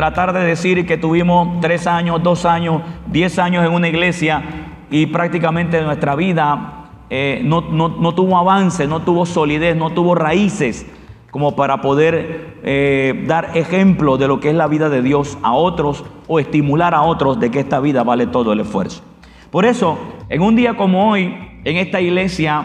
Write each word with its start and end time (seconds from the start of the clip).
tratar 0.00 0.32
de 0.32 0.40
decir 0.40 0.86
que 0.86 0.96
tuvimos 0.96 1.60
tres 1.60 1.86
años, 1.86 2.22
dos 2.22 2.46
años, 2.46 2.80
diez 3.08 3.38
años 3.38 3.66
en 3.66 3.74
una 3.74 3.86
iglesia 3.86 4.42
y 4.90 5.04
prácticamente 5.04 5.78
nuestra 5.82 6.16
vida 6.16 6.86
eh, 7.10 7.42
no, 7.44 7.60
no, 7.60 8.14
tuvo 8.14 8.38
avance, 8.38 8.86
no 8.86 9.00
tuvo 9.02 9.26
solidez, 9.26 9.76
no 9.76 9.90
tuvo 9.90 10.14
raíces 10.14 10.86
como 11.30 11.54
para 11.54 11.82
poder 11.82 12.56
eh, 12.62 13.26
dar 13.26 13.50
ejemplo 13.52 14.16
de 14.16 14.26
lo 14.26 14.40
que 14.40 14.48
es 14.48 14.54
la 14.54 14.68
vida 14.68 14.88
de 14.88 15.02
Dios 15.02 15.36
a 15.42 15.52
otros 15.52 16.02
o 16.28 16.40
estimular 16.40 16.94
a 16.94 17.02
otros 17.02 17.38
de 17.38 17.50
que 17.50 17.60
esta 17.60 17.78
vida 17.78 18.02
vale 18.02 18.26
todo 18.26 18.54
el 18.54 18.60
esfuerzo. 18.60 19.02
Por 19.50 19.66
eso, 19.66 19.98
en 20.30 20.40
un 20.40 20.56
día 20.56 20.78
como 20.78 21.10
hoy, 21.10 21.36
en 21.62 21.76
esta 21.76 22.00
iglesia, 22.00 22.64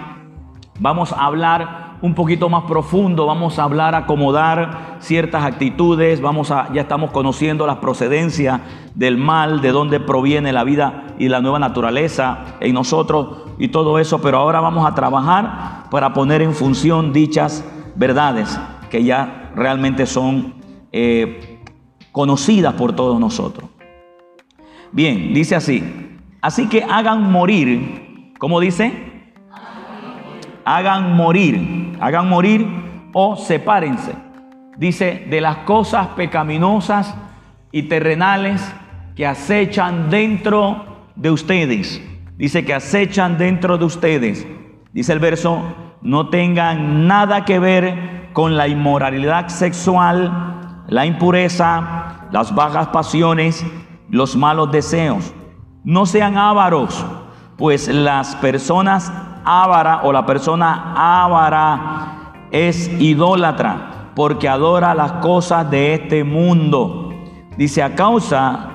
vamos 0.80 1.12
a 1.12 1.26
hablar 1.26 1.85
un 2.06 2.14
poquito 2.14 2.50
más 2.50 2.66
profundo, 2.66 3.26
vamos 3.26 3.58
a 3.58 3.64
hablar, 3.64 3.96
acomodar 3.96 4.98
ciertas 5.00 5.44
actitudes, 5.44 6.22
vamos 6.22 6.52
a, 6.52 6.72
ya 6.72 6.82
estamos 6.82 7.10
conociendo 7.10 7.66
las 7.66 7.78
procedencias 7.78 8.62
del 8.94 9.18
mal, 9.18 9.60
de 9.60 9.72
dónde 9.72 10.00
proviene 10.00 10.54
la 10.54 10.64
vida 10.64 11.16
y 11.18 11.30
la 11.30 11.42
nueva 11.42 11.58
naturaleza 11.58 12.58
en 12.60 12.76
nosotros 12.76 13.46
y 13.58 13.70
todo 13.70 13.98
eso, 13.98 14.22
pero 14.22 14.38
ahora 14.38 14.60
vamos 14.60 14.86
a 14.86 14.94
trabajar 14.94 15.86
para 15.90 16.14
poner 16.14 16.44
en 16.44 16.54
función 16.54 17.12
dichas 17.12 17.66
verdades 17.96 18.60
que 18.92 19.04
ya 19.04 19.52
realmente 19.56 20.06
son 20.06 20.54
eh, 20.92 21.60
conocidas 22.12 22.76
por 22.76 22.94
todos 22.94 23.20
nosotros. 23.20 23.68
Bien, 24.92 25.34
dice 25.34 25.56
así, 25.56 25.84
así 26.40 26.70
que 26.70 26.84
hagan 26.84 27.32
morir, 27.32 28.32
¿cómo 28.38 28.60
dice? 28.60 29.16
hagan 30.66 31.16
morir, 31.16 31.85
hagan 32.00 32.30
morir 32.30 32.68
o 33.14 33.36
sepárense. 33.36 34.14
Dice, 34.78 35.26
de 35.30 35.42
las 35.42 35.58
cosas 35.60 36.08
pecaminosas 36.16 37.16
y 37.72 37.84
terrenales 37.84 38.62
que 39.16 39.26
acechan 39.26 40.10
dentro 40.10 41.10
de 41.16 41.32
ustedes. 41.32 42.02
Dice 42.38 42.66
que 42.66 42.74
acechan 42.74 43.38
dentro 43.38 43.78
de 43.78 43.86
ustedes. 43.86 44.46
Dice 44.92 45.14
el 45.14 45.20
verso, 45.20 45.62
no 46.02 46.30
tengan 46.30 47.08
nada 47.08 47.46
que 47.46 47.60
ver 47.60 48.30
con 48.34 48.58
la 48.58 48.68
inmoralidad 48.68 49.48
sexual, 49.48 50.84
la 50.88 51.06
impureza, 51.06 52.28
las 52.32 52.54
bajas 52.54 52.90
pasiones, 52.90 53.66
los 54.10 54.36
malos 54.36 54.72
deseos. 54.72 55.34
No 55.86 56.06
sean 56.06 56.38
ávaros, 56.38 57.06
pues 57.58 57.88
las 57.88 58.36
personas 58.36 59.12
ávara 59.46 60.02
o 60.04 60.12
la 60.12 60.26
persona 60.26 60.94
ávara 61.24 62.48
es 62.52 62.90
idólatra 63.00 64.12
porque 64.16 64.50
adora 64.50 64.96
las 64.96 65.14
cosas 65.14 65.70
de 65.70 65.94
este 65.94 66.24
mundo. 66.24 67.14
Dice, 67.58 67.84
a 67.84 67.96
causa, 67.96 68.70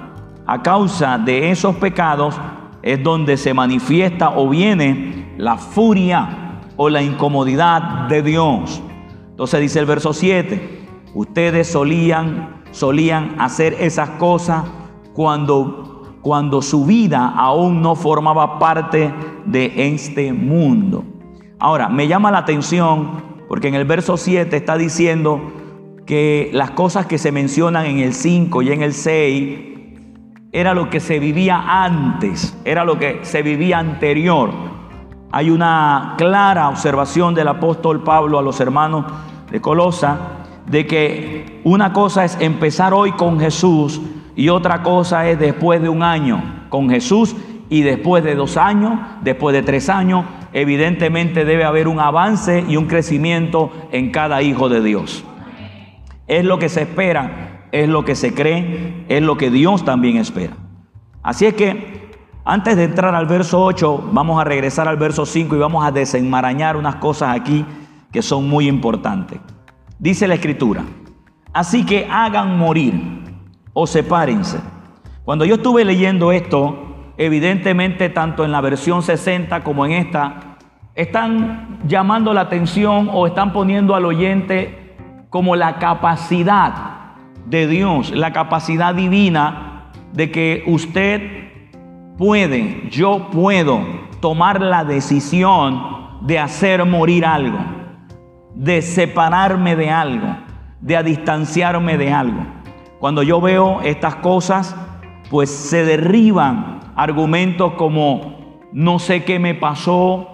a 0.47 0.63
causa 0.63 1.19
de 1.19 1.51
esos 1.51 1.77
pecados 1.77 2.39
es 2.83 3.03
donde 3.03 3.37
se 3.37 3.53
manifiesta 3.55 4.31
o 4.37 4.49
viene 4.49 5.35
la 5.39 5.57
furia 5.57 6.61
o 6.77 6.89
la 6.89 7.03
incomodidad 7.03 8.09
de 8.09 8.23
Dios. 8.23 8.83
Entonces 9.31 9.61
dice 9.61 9.79
el 9.81 9.87
verso 9.87 10.13
7, 10.13 10.89
ustedes 11.15 11.71
solían, 11.71 12.63
solían 12.71 13.37
hacer 13.39 13.75
esas 13.81 14.11
cosas 14.11 14.65
cuando 15.15 15.90
cuando 16.23 16.63
su 16.63 16.85
vida 16.85 17.33
aún 17.37 17.83
no 17.83 17.95
formaba 17.95 18.59
parte 18.59 19.13
de 19.47 19.95
este 19.95 20.33
mundo. 20.33 21.05
Ahora, 21.59 21.89
me 21.89 22.09
llama 22.09 22.31
la 22.31 22.39
atención 22.39 23.23
porque 23.49 23.69
en 23.69 23.75
el 23.75 23.85
verso 23.85 24.17
7 24.17 24.57
está 24.57 24.77
diciendo 24.77 25.41
que 26.07 26.51
las 26.53 26.71
cosas 26.71 27.07
que 27.07 27.19
se 27.19 27.33
mencionan 27.33 27.87
en 27.87 27.99
el 27.99 28.15
5 28.15 28.63
y 28.63 28.73
en 28.73 28.83
el 28.83 28.93
6 28.93 29.59
era 30.53 30.75
lo 30.75 30.91
que 30.91 31.01
se 31.01 31.19
vivía 31.19 31.85
antes, 31.85 32.57
era 32.65 32.85
lo 32.85 32.99
que 32.99 33.21
se 33.23 33.43
vivía 33.43 33.79
anterior. 33.79 34.51
Hay 35.33 35.51
una 35.51 36.15
clara 36.19 36.69
observación 36.69 37.35
del 37.35 37.49
apóstol 37.49 38.03
Pablo 38.03 38.39
a 38.39 38.43
los 38.43 38.61
hermanos 38.61 39.07
de 39.51 39.61
Colosa 39.61 40.19
de 40.67 40.87
que 40.87 41.61
una 41.65 41.93
cosa 41.93 42.25
es 42.25 42.37
empezar 42.41 42.95
hoy 42.95 43.13
con 43.13 43.39
Jesús 43.39 44.01
y 44.41 44.49
otra 44.49 44.83
cosa 44.83 45.29
es 45.29 45.39
después 45.39 45.83
de 45.83 45.91
un 45.91 46.03
año 46.03 46.65
con 46.71 46.89
Jesús 46.89 47.37
y 47.69 47.83
después 47.83 48.25
de 48.25 48.35
dos 48.35 48.57
años, 48.57 48.99
después 49.21 49.53
de 49.55 49.63
tres 49.63 49.91
años, 49.91 50.25
evidentemente 50.55 51.45
debe 51.45 51.65
haber 51.65 51.89
un 51.89 52.01
avance 52.01 52.65
y 52.67 52.79
un 52.79 52.87
crecimiento 52.87 53.71
en 53.93 54.11
cada 54.11 54.41
hijo 54.41 54.71
de 54.71 54.83
Dios. 54.83 55.27
Es 56.27 56.43
lo 56.43 56.59
que 56.59 56.71
se 56.71 56.81
espera, 56.81 57.67
es 57.71 57.87
lo 57.87 58.07
que 58.07 58.15
se 58.15 58.33
cree, 58.33 59.05
es 59.11 59.21
lo 59.21 59.37
que 59.37 59.51
Dios 59.51 59.85
también 59.85 60.17
espera. 60.17 60.57
Así 61.23 61.45
es 61.45 61.53
que 61.53 62.09
antes 62.43 62.79
de 62.79 62.85
entrar 62.85 63.15
al 63.15 63.27
verso 63.27 63.63
8, 63.63 64.09
vamos 64.11 64.41
a 64.41 64.45
regresar 64.45 64.89
al 64.89 64.97
verso 64.97 65.27
5 65.27 65.55
y 65.55 65.59
vamos 65.59 65.85
a 65.85 65.93
desenmarañar 65.93 66.79
unas 66.79 66.97
cosas 66.97 67.37
aquí 67.39 67.67
que 68.11 68.23
son 68.23 68.49
muy 68.49 68.69
importantes. 68.69 69.39
Dice 69.99 70.27
la 70.27 70.33
escritura, 70.33 70.83
así 71.53 71.85
que 71.85 72.09
hagan 72.11 72.57
morir 72.57 73.21
o 73.73 73.87
sepárense. 73.87 74.61
Cuando 75.25 75.45
yo 75.45 75.57
estuve 75.57 75.85
leyendo 75.85 76.33
esto, 76.33 77.13
evidentemente 77.17 78.09
tanto 78.09 78.45
en 78.45 78.53
la 78.53 78.61
versión 78.61 79.03
60 79.03 79.63
como 79.63 79.87
en 79.87 79.93
esta, 79.93 80.57
están 80.95 81.79
llamando 81.87 82.35
la 82.35 82.43
atención 82.43 83.11
o 83.13 83.27
están 83.27 83.53
poniendo 83.53 83.95
al 83.95 84.05
oyente 84.05 84.97
como 85.31 85.55
la 85.57 85.79
capacidad 85.79 86.73
de 87.47 87.67
Dios, 87.67 88.11
la 88.11 88.33
capacidad 88.33 88.95
divina 88.95 89.91
de 90.13 90.31
que 90.31 90.65
usted 90.67 91.21
puede, 92.19 92.89
yo 92.91 93.29
puedo 93.31 93.81
tomar 94.21 94.61
la 94.61 94.85
decisión 94.85 96.01
de 96.21 96.39
hacer 96.39 96.85
morir 96.85 97.25
algo, 97.25 97.59
de 98.55 98.83
separarme 98.83 99.77
de 99.77 99.91
algo, 99.91 100.37
de 100.81 101.03
distanciarme 101.03 101.97
de 101.97 102.13
algo. 102.13 102.60
Cuando 103.01 103.23
yo 103.23 103.41
veo 103.41 103.81
estas 103.81 104.17
cosas, 104.17 104.77
pues 105.31 105.49
se 105.49 105.87
derriban 105.87 106.81
argumentos 106.97 107.73
como 107.73 108.61
no 108.75 108.99
sé 108.99 109.25
qué 109.25 109.39
me 109.39 109.55
pasó, 109.55 110.29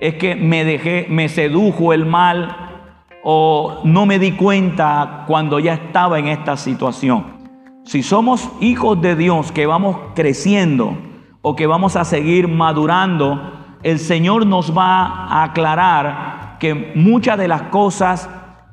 es 0.00 0.16
que 0.16 0.34
me 0.34 0.64
dejé, 0.64 1.06
me 1.08 1.28
sedujo 1.28 1.92
el 1.92 2.06
mal 2.06 2.82
o 3.22 3.82
no 3.84 4.06
me 4.06 4.18
di 4.18 4.32
cuenta 4.32 5.22
cuando 5.28 5.60
ya 5.60 5.74
estaba 5.74 6.18
en 6.18 6.26
esta 6.26 6.56
situación. 6.56 7.38
Si 7.84 8.02
somos 8.02 8.50
hijos 8.60 9.00
de 9.00 9.14
Dios 9.14 9.52
que 9.52 9.66
vamos 9.66 9.96
creciendo 10.16 10.98
o 11.42 11.54
que 11.54 11.68
vamos 11.68 11.94
a 11.94 12.04
seguir 12.04 12.48
madurando, 12.48 13.52
el 13.84 14.00
Señor 14.00 14.46
nos 14.46 14.76
va 14.76 15.26
a 15.26 15.44
aclarar 15.44 16.56
que 16.58 16.92
muchas 16.96 17.38
de 17.38 17.46
las 17.46 17.62
cosas 17.62 18.28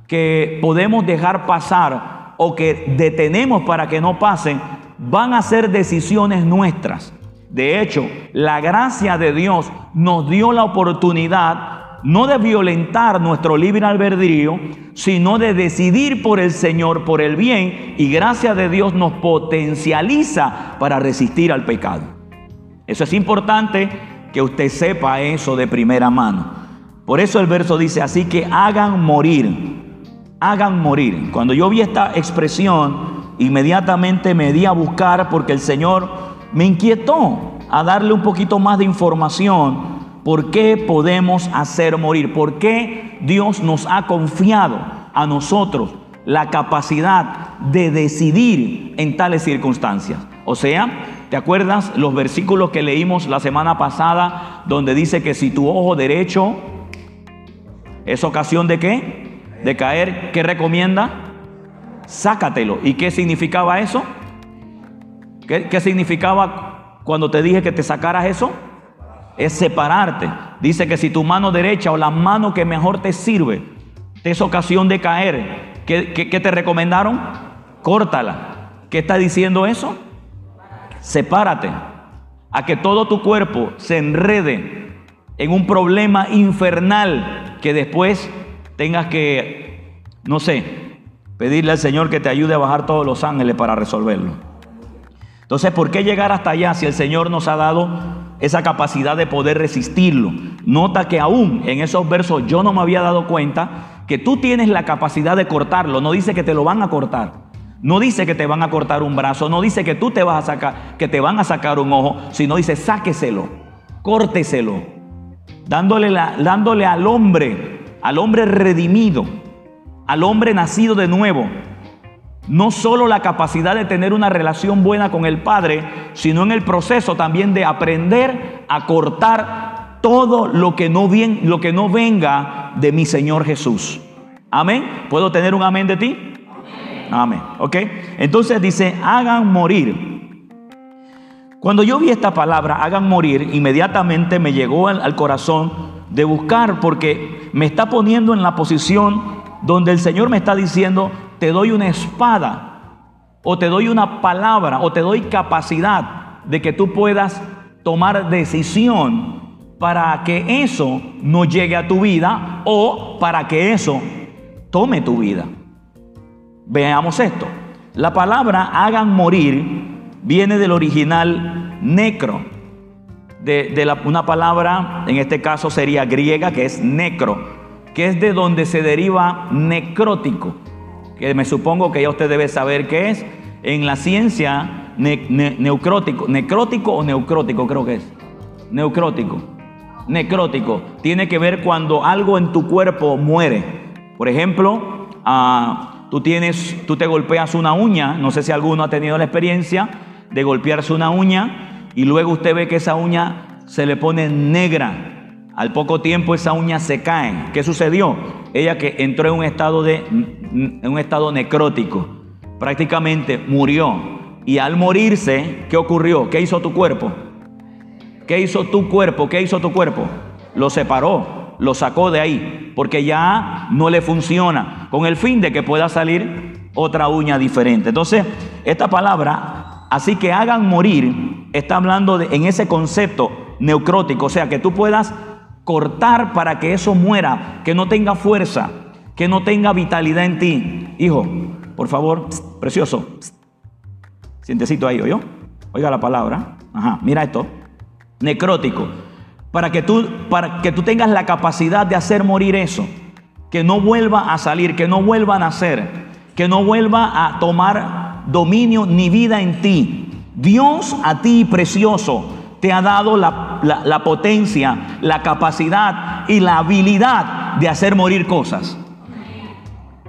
que 0.08 0.58
podemos 0.60 1.06
dejar 1.06 1.46
pasar 1.46 2.17
o 2.38 2.56
que 2.56 2.94
detenemos 2.98 3.64
para 3.64 3.88
que 3.88 4.00
no 4.00 4.20
pasen, 4.20 4.62
van 4.98 5.34
a 5.34 5.42
ser 5.42 5.70
decisiones 5.70 6.46
nuestras. 6.46 7.14
De 7.50 7.82
hecho, 7.82 8.08
la 8.34 8.62
gracia 8.62 9.18
de 9.18 9.34
Dios 9.34 9.72
nos 9.94 10.30
dio 10.30 10.52
la 10.52 10.64
oportunidad 10.64 11.78
no 12.04 12.28
de 12.28 12.38
violentar 12.38 13.20
nuestro 13.20 13.58
libre 13.58 13.86
albedrío, 13.86 14.60
sino 14.94 15.38
de 15.38 15.54
decidir 15.54 16.22
por 16.22 16.40
el 16.40 16.52
Señor, 16.52 17.06
por 17.06 17.22
el 17.22 17.36
bien, 17.36 17.96
y 17.98 18.12
gracia 18.12 18.56
de 18.56 18.70
Dios 18.70 18.94
nos 18.94 19.14
potencializa 19.14 20.76
para 20.80 21.00
resistir 21.00 21.52
al 21.52 21.66
pecado. 21.66 22.04
Eso 22.86 23.04
es 23.04 23.14
importante 23.14 23.90
que 24.32 24.42
usted 24.42 24.70
sepa 24.70 25.22
eso 25.22 25.56
de 25.56 25.68
primera 25.68 26.10
mano. 26.10 26.54
Por 27.06 27.20
eso 27.20 27.40
el 27.40 27.48
verso 27.48 27.78
dice, 27.78 28.02
así 28.02 28.26
que 28.26 28.46
hagan 28.46 29.04
morir 29.04 29.77
hagan 30.40 30.80
morir. 30.80 31.32
Cuando 31.32 31.54
yo 31.54 31.70
vi 31.70 31.82
esta 31.82 32.12
expresión, 32.16 33.34
inmediatamente 33.40 34.34
me 34.34 34.54
di 34.54 34.66
a 34.66 34.72
buscar 34.72 35.30
porque 35.30 35.54
el 35.54 35.60
Señor 35.60 36.10
me 36.54 36.66
inquietó 36.66 37.58
a 37.70 37.84
darle 37.84 38.14
un 38.14 38.22
poquito 38.22 38.60
más 38.60 38.78
de 38.78 38.86
información. 38.86 39.98
¿Por 40.24 40.52
qué 40.52 40.78
podemos 40.78 41.50
hacer 41.54 41.98
morir? 41.98 42.34
¿Por 42.34 42.60
qué 42.60 43.18
Dios 43.22 43.62
nos 43.62 43.88
ha 43.90 44.08
confiado 44.08 44.80
a 45.14 45.26
nosotros 45.26 45.96
la 46.26 46.50
capacidad 46.50 47.58
de 47.60 47.92
decidir 47.92 48.94
en 48.98 49.18
tales 49.18 49.44
circunstancias? 49.44 50.20
O 50.46 50.56
sea, 50.56 51.06
¿te 51.30 51.38
acuerdas 51.38 51.92
los 51.96 52.14
versículos 52.14 52.70
que 52.70 52.84
leímos 52.84 53.28
la 53.28 53.40
semana 53.40 53.78
pasada 53.78 54.64
donde 54.68 54.94
dice 54.94 55.24
que 55.24 55.34
si 55.34 55.50
tu 55.50 55.68
ojo 55.68 55.96
derecho 55.96 56.56
es 58.06 58.24
ocasión 58.24 58.68
de 58.68 58.80
qué? 58.80 59.27
De 59.68 59.76
caer, 59.76 60.32
¿qué 60.32 60.44
recomienda? 60.44 61.10
Sácatelo. 62.06 62.80
¿Y 62.84 62.94
qué 62.94 63.12
significaba 63.12 63.82
eso? 63.82 64.02
¿Qué, 65.46 65.82
significaba 65.82 67.02
cuando 67.04 67.30
te 67.30 67.42
dije 67.42 67.62
que 67.62 67.74
te 67.74 67.84
sacaras 67.84 68.28
eso? 68.28 68.54
Es 69.38 69.52
separarte. 69.52 70.32
Dice 70.62 70.88
que 70.88 70.96
si 70.96 71.10
tu 71.10 71.26
mano 71.26 71.52
derecha 71.52 71.92
o 71.92 71.98
la 71.98 72.10
mano 72.10 72.54
que 72.54 72.64
mejor 72.64 73.02
te 73.02 73.12
sirve 73.12 73.62
te 74.24 74.32
es 74.32 74.40
ocasión 74.40 74.88
de 74.88 75.02
caer, 75.02 75.84
¿qué, 75.86 76.14
qué 76.14 76.40
te 76.40 76.50
recomendaron? 76.50 77.20
Córtala. 77.82 78.86
¿Qué 78.90 79.00
está 79.00 79.18
diciendo 79.18 79.66
eso? 79.66 79.98
Sepárate. 81.02 81.70
A 82.52 82.66
que 82.66 82.78
todo 82.78 83.10
tu 83.10 83.22
cuerpo 83.22 83.74
se 83.76 83.98
enrede 83.98 84.96
en 85.38 85.52
un 85.52 85.68
problema 85.68 86.30
infernal 86.30 87.58
que 87.62 87.74
después 87.74 88.32
tengas 88.78 89.08
que, 89.08 90.02
no 90.24 90.40
sé, 90.40 90.64
pedirle 91.38 91.72
al 91.72 91.78
Señor 91.78 92.10
que 92.10 92.22
te 92.22 92.30
ayude 92.30 92.54
a 92.54 92.58
bajar 92.58 92.86
todos 92.86 93.06
los 93.06 93.24
ángeles 93.26 93.56
para 93.56 93.76
resolverlo. 93.76 94.32
Entonces, 95.42 95.72
¿por 95.72 95.92
qué 95.92 96.04
llegar 96.04 96.32
hasta 96.32 96.52
allá 96.52 96.74
si 96.74 96.86
el 96.86 96.94
Señor 96.94 97.30
nos 97.30 97.48
ha 97.48 97.56
dado 97.56 97.90
esa 98.40 98.64
capacidad 98.64 99.18
de 99.18 99.28
poder 99.28 99.58
resistirlo? 99.58 100.32
Nota 100.66 101.08
que 101.08 101.20
aún 101.20 101.64
en 101.66 101.82
esos 101.82 102.08
versos 102.08 102.44
yo 102.48 102.64
no 102.64 102.74
me 102.74 102.82
había 102.82 103.02
dado 103.02 103.28
cuenta 103.28 104.04
que 104.08 104.18
tú 104.18 104.38
tienes 104.38 104.70
la 104.70 104.86
capacidad 104.86 105.36
de 105.36 105.48
cortarlo. 105.48 106.02
No 106.02 106.12
dice 106.12 106.34
que 106.34 106.44
te 106.44 106.54
lo 106.54 106.64
van 106.64 106.82
a 106.82 106.90
cortar. 106.90 107.48
No 107.82 108.00
dice 108.00 108.26
que 108.26 108.36
te 108.36 108.48
van 108.48 108.64
a 108.64 108.70
cortar 108.70 109.04
un 109.04 109.16
brazo, 109.16 109.50
no 109.50 109.62
dice 109.62 109.84
que 109.84 109.94
tú 109.94 110.10
te 110.10 110.24
vas 110.24 110.44
a 110.44 110.54
sacar, 110.54 110.98
que 110.98 111.08
te 111.08 111.20
van 111.20 111.40
a 111.40 111.44
sacar 111.44 111.78
un 111.78 111.94
ojo, 111.94 112.18
sino 112.32 112.56
dice 112.56 112.76
sáqueselo, 112.76 113.50
córteselo, 114.02 114.82
dándole, 115.68 116.10
la, 116.10 116.38
dándole 116.40 116.88
al 116.88 117.06
hombre, 117.06 117.77
al 118.08 118.20
hombre 118.20 118.46
redimido, 118.46 119.26
al 120.08 120.24
hombre 120.24 120.54
nacido 120.54 120.96
de 120.96 121.10
nuevo, 121.10 121.46
no 122.48 122.72
solo 122.72 123.06
la 123.06 123.20
capacidad 123.20 123.76
de 123.76 123.84
tener 123.84 124.14
una 124.14 124.30
relación 124.30 124.82
buena 124.82 125.12
con 125.12 125.26
el 125.26 125.44
Padre, 125.44 125.84
sino 126.14 126.44
en 126.44 126.54
el 126.54 126.64
proceso 126.64 127.16
también 127.16 127.54
de 127.54 127.66
aprender 127.66 128.64
a 128.70 128.86
cortar 128.86 129.98
todo 130.02 130.48
lo 130.48 130.74
que 130.78 130.90
no, 130.90 131.10
venga 131.10 132.72
de 132.78 132.94
mi 132.94 133.06
Señor 133.06 133.44
Jesús. 133.44 134.00
Amén. 134.52 134.86
¿Puedo 135.10 135.30
tener 135.34 135.54
un 135.54 135.64
amén 135.64 135.88
de 135.88 135.98
ti? 135.98 136.34
Amén. 137.12 137.42
¿Ok? 137.60 137.76
Entonces 138.20 138.62
dice, 138.62 138.96
hagan 139.04 139.52
morir. 139.52 140.48
Cuando 141.60 141.84
yo 141.84 142.00
vi 142.00 142.10
esta 142.10 142.34
palabra, 142.34 142.76
hagan 142.76 143.10
morir, 143.10 143.50
inmediatamente 143.52 144.40
me 144.40 144.54
llegó 144.54 144.88
al 144.88 145.14
corazón 145.18 145.97
de 146.10 146.24
buscar 146.24 146.80
porque 146.80 147.50
me 147.54 147.66
está 147.66 147.90
poniendo 147.90 148.34
en 148.34 148.42
la 148.42 148.56
posición 148.56 149.38
donde 149.62 149.92
el 149.92 150.00
Señor 150.00 150.30
me 150.30 150.38
está 150.38 150.56
diciendo, 150.56 151.12
te 151.40 151.52
doy 151.52 151.72
una 151.72 151.88
espada, 151.88 152.78
o 153.44 153.58
te 153.58 153.68
doy 153.68 153.88
una 153.88 154.22
palabra, 154.22 154.80
o 154.82 154.92
te 154.92 155.02
doy 155.02 155.22
capacidad 155.22 156.44
de 156.46 156.62
que 156.62 156.74
tú 156.74 156.94
puedas 156.94 157.42
tomar 157.84 158.30
decisión 158.30 159.38
para 159.80 160.24
que 160.24 160.64
eso 160.64 161.02
no 161.22 161.46
llegue 161.46 161.76
a 161.76 161.88
tu 161.88 162.02
vida 162.02 162.62
o 162.66 163.18
para 163.20 163.48
que 163.48 163.74
eso 163.74 164.02
tome 164.72 165.02
tu 165.02 165.18
vida. 165.18 165.46
Veamos 166.66 167.20
esto. 167.20 167.48
La 167.94 168.14
palabra 168.14 168.64
hagan 168.74 169.10
morir 169.10 170.10
viene 170.24 170.58
del 170.58 170.72
original 170.72 171.78
necro, 171.82 172.42
de, 173.44 173.98
una 174.06 174.26
palabra, 174.26 175.06
en 175.08 175.18
este 175.18 175.42
caso 175.42 175.70
sería 175.70 176.06
griega, 176.06 176.52
que 176.52 176.66
es 176.66 176.82
necro, 176.82 177.38
que 177.94 178.08
es 178.08 178.20
de 178.20 178.34
donde 178.34 178.66
se 178.66 178.82
deriva 178.82 179.48
necrótico, 179.52 180.56
que 181.18 181.34
me 181.34 181.46
supongo 181.46 181.92
que 181.92 182.02
ya 182.02 182.10
usted 182.10 182.30
debe 182.30 182.48
saber 182.48 182.88
qué 182.88 183.10
es. 183.10 183.26
En 183.64 183.86
la 183.86 183.96
ciencia, 183.96 184.94
necrótico, 184.98 186.28
necrótico 186.28 186.94
o 186.94 187.04
neucrótico 187.04 187.68
creo 187.68 187.86
que 187.86 187.96
es. 187.96 188.14
Neucrótico. 188.72 189.42
Necrótico. 190.08 190.82
Tiene 191.02 191.28
que 191.28 191.38
ver 191.38 191.64
cuando 191.64 192.06
algo 192.06 192.38
en 192.38 192.52
tu 192.52 192.68
cuerpo 192.68 193.18
muere. 193.18 193.64
Por 194.18 194.30
ejemplo, 194.30 195.10
a 195.26 196.08
tú 196.10 196.22
tienes, 196.22 196.86
tú 196.86 196.96
te 196.96 197.08
golpeas 197.08 197.56
una 197.56 197.74
uña, 197.74 198.14
no 198.14 198.32
sé 198.32 198.44
si 198.44 198.52
alguno 198.52 198.84
ha 198.84 198.90
tenido 198.90 199.18
la 199.18 199.26
experiencia 199.26 199.90
de 200.32 200.44
golpearse 200.44 200.94
una 200.94 201.10
uña 201.10 201.77
y 201.98 202.06
luego 202.06 202.34
usted 202.34 202.54
ve 202.54 202.68
que 202.68 202.76
esa 202.76 202.94
uña 202.94 203.64
se 203.66 203.88
le 203.88 203.98
pone 203.98 204.30
negra. 204.30 205.48
Al 205.56 205.74
poco 205.74 206.00
tiempo 206.00 206.36
esa 206.36 206.54
uña 206.54 206.78
se 206.80 207.02
cae. 207.02 207.34
¿Qué 207.54 207.64
sucedió? 207.64 208.16
Ella 208.54 208.78
que 208.78 208.98
entró 209.00 209.30
en 209.30 209.40
un 209.40 209.44
estado 209.44 209.82
de 209.82 210.06
en 210.08 210.82
un 210.84 211.00
estado 211.00 211.32
necrótico. 211.32 212.08
Prácticamente 212.60 213.40
murió. 213.40 213.96
Y 214.46 214.60
al 214.60 214.78
morirse, 214.78 215.66
¿qué 215.70 215.76
ocurrió? 215.76 216.30
¿Qué 216.30 216.40
hizo 216.40 216.62
tu 216.62 216.72
cuerpo? 216.72 217.12
¿Qué 218.28 218.42
hizo 218.42 218.66
tu 218.66 218.90
cuerpo? 218.90 219.28
¿Qué 219.28 219.42
hizo 219.42 219.60
tu 219.60 219.74
cuerpo? 219.74 220.08
Lo 220.54 220.70
separó 220.70 221.38
lo 221.60 221.74
sacó 221.74 222.12
de 222.12 222.20
ahí, 222.20 222.74
porque 222.76 223.04
ya 223.04 223.68
no 223.72 223.90
le 223.90 224.02
funciona, 224.02 224.88
con 224.92 225.06
el 225.06 225.16
fin 225.16 225.42
de 225.42 225.52
que 225.52 225.64
pueda 225.64 225.90
salir 225.90 226.70
otra 226.76 227.08
uña 227.08 227.40
diferente. 227.40 227.90
Entonces, 227.90 228.26
esta 228.64 228.88
palabra, 228.90 229.77
así 229.90 230.16
que 230.16 230.34
hagan 230.34 230.68
morir, 230.68 231.48
está 231.54 231.78
hablando 231.78 232.20
en 232.22 232.46
ese 232.46 232.68
concepto 232.68 233.32
neucrótico, 233.60 234.28
o 234.28 234.30
sea, 234.30 234.50
que 234.50 234.60
tú 234.60 234.74
puedas 234.74 235.14
cortar 235.64 236.34
para 236.34 236.60
que 236.60 236.74
eso 236.74 236.96
muera, 236.96 237.62
que 237.64 237.76
no 237.76 237.88
tenga 237.88 238.16
fuerza, 238.16 238.70
que 239.16 239.28
no 239.28 239.44
tenga 239.44 239.74
vitalidad 239.74 240.26
en 240.26 240.40
ti. 240.40 240.96
Hijo, 240.98 241.26
por 241.76 241.88
favor, 241.88 242.28
precioso, 242.60 243.18
sientecito 244.42 244.88
ahí, 244.88 245.02
¿oyó? 245.02 245.20
Oiga 245.74 245.90
la 245.90 246.00
palabra. 246.00 246.58
Ajá, 246.74 247.00
mira 247.02 247.24
esto. 247.24 247.46
Necrótico 248.20 248.88
para 249.52 249.72
que 249.72 249.82
tú, 249.82 250.08
para 250.30 250.62
que 250.62 250.72
tú 250.72 250.84
tengas 250.84 251.10
la 251.10 251.26
capacidad 251.26 251.86
de 251.88 251.96
hacer 251.96 252.24
morir 252.24 252.56
eso, 252.56 252.88
que 253.50 253.64
no 253.64 253.82
vuelva 253.82 254.34
a 254.34 254.38
salir, 254.38 254.76
que 254.76 254.88
no 254.88 255.02
vuelva 255.02 255.38
a 255.38 255.40
nacer, 255.40 256.06
que 256.36 256.48
no 256.48 256.64
vuelva 256.64 257.26
a 257.26 257.40
tomar 257.40 258.07
dominio 258.28 258.86
ni 258.86 259.10
vida 259.10 259.42
en 259.42 259.62
ti. 259.62 260.10
Dios 260.36 260.96
a 261.04 261.22
ti, 261.22 261.46
precioso, 261.46 262.38
te 262.60 262.72
ha 262.72 262.82
dado 262.82 263.18
la, 263.18 263.60
la 263.64 264.04
potencia, 264.04 264.98
la 265.02 265.22
capacidad 265.22 266.28
y 266.28 266.40
la 266.40 266.60
habilidad 266.60 267.56
de 267.56 267.70
hacer 267.70 267.96
morir 267.96 268.28
cosas. 268.28 268.78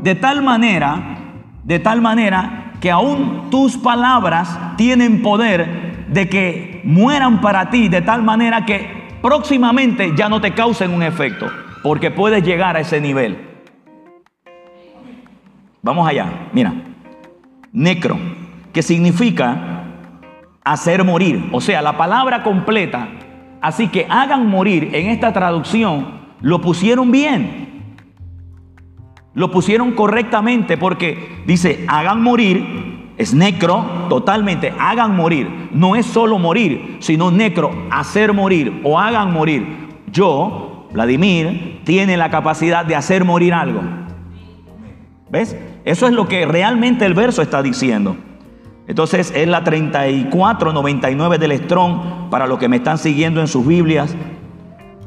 De 0.01 0.15
tal 0.15 0.43
manera, 0.43 1.19
de 1.65 1.79
tal 1.79 2.01
manera 2.01 2.73
que 2.81 2.91
aún 2.91 3.51
tus 3.51 3.77
palabras 3.77 4.77
tienen 4.77 5.23
poder 5.23 6.07
de 6.09 6.29
que 6.29 6.81
mueran 6.85 7.41
para 7.41 7.71
ti, 7.71 7.89
de 7.89 8.03
tal 8.03 8.23
manera 8.23 8.65
que 8.65 9.19
próximamente 9.21 10.13
ya 10.17 10.29
no 10.29 10.41
te 10.41 10.55
causen 10.55 10.93
un 10.93 11.03
efecto, 11.03 11.47
porque 11.83 12.11
puedes 12.11 12.45
llegar 12.45 12.77
a 12.77 12.81
ese 12.81 13.01
nivel. 13.01 13.47
Vamos 15.83 16.09
allá, 16.09 16.49
mira, 16.53 16.73
necro, 17.73 18.19
que 18.73 18.83
significa 18.83 19.85
hacer 20.65 21.05
morir, 21.05 21.49
o 21.53 21.61
sea, 21.61 21.83
la 21.83 21.97
palabra 21.97 22.43
completa, 22.43 23.09
así 23.61 23.89
que 23.89 24.07
hagan 24.09 24.47
morir 24.47 24.91
en 24.93 25.09
esta 25.09 25.33
traducción, 25.33 26.19
lo 26.41 26.61
pusieron 26.61 27.11
bien. 27.11 27.67
Lo 29.35 29.51
pusieron 29.51 29.93
correctamente 29.93 30.77
porque 30.77 31.43
dice, 31.47 31.85
hagan 31.89 32.23
morir 32.23 32.99
es 33.19 33.35
necro 33.35 33.85
totalmente, 34.09 34.73
hagan 34.79 35.17
morir. 35.17 35.69
No 35.73 35.97
es 35.97 36.07
solo 36.07 36.39
morir, 36.39 36.99
sino 37.01 37.33
necro, 37.33 37.71
hacer 37.91 38.33
morir 38.33 38.81
o 38.85 38.99
hagan 38.99 39.33
morir. 39.33 39.89
Yo, 40.13 40.89
Vladimir, 40.93 41.81
tiene 41.85 42.17
la 42.17 42.31
capacidad 42.31 42.85
de 42.85 42.95
hacer 42.95 43.25
morir 43.25 43.53
algo. 43.53 43.83
¿Ves? 45.31 45.57
Eso 45.85 46.07
es 46.07 46.13
lo 46.13 46.29
que 46.29 46.47
realmente 46.47 47.07
el 47.07 47.15
verso 47.15 47.43
está 47.43 47.63
diciendo. 47.63 48.17
Entonces 48.87 49.33
es 49.35 49.47
la 49.49 49.65
3499 49.65 51.39
del 51.39 51.59
Strong, 51.59 52.31
para 52.31 52.47
los 52.47 52.59
que 52.59 52.69
me 52.69 52.77
están 52.77 52.99
siguiendo 52.99 53.41
en 53.41 53.49
sus 53.49 53.67
Biblias. 53.67 54.15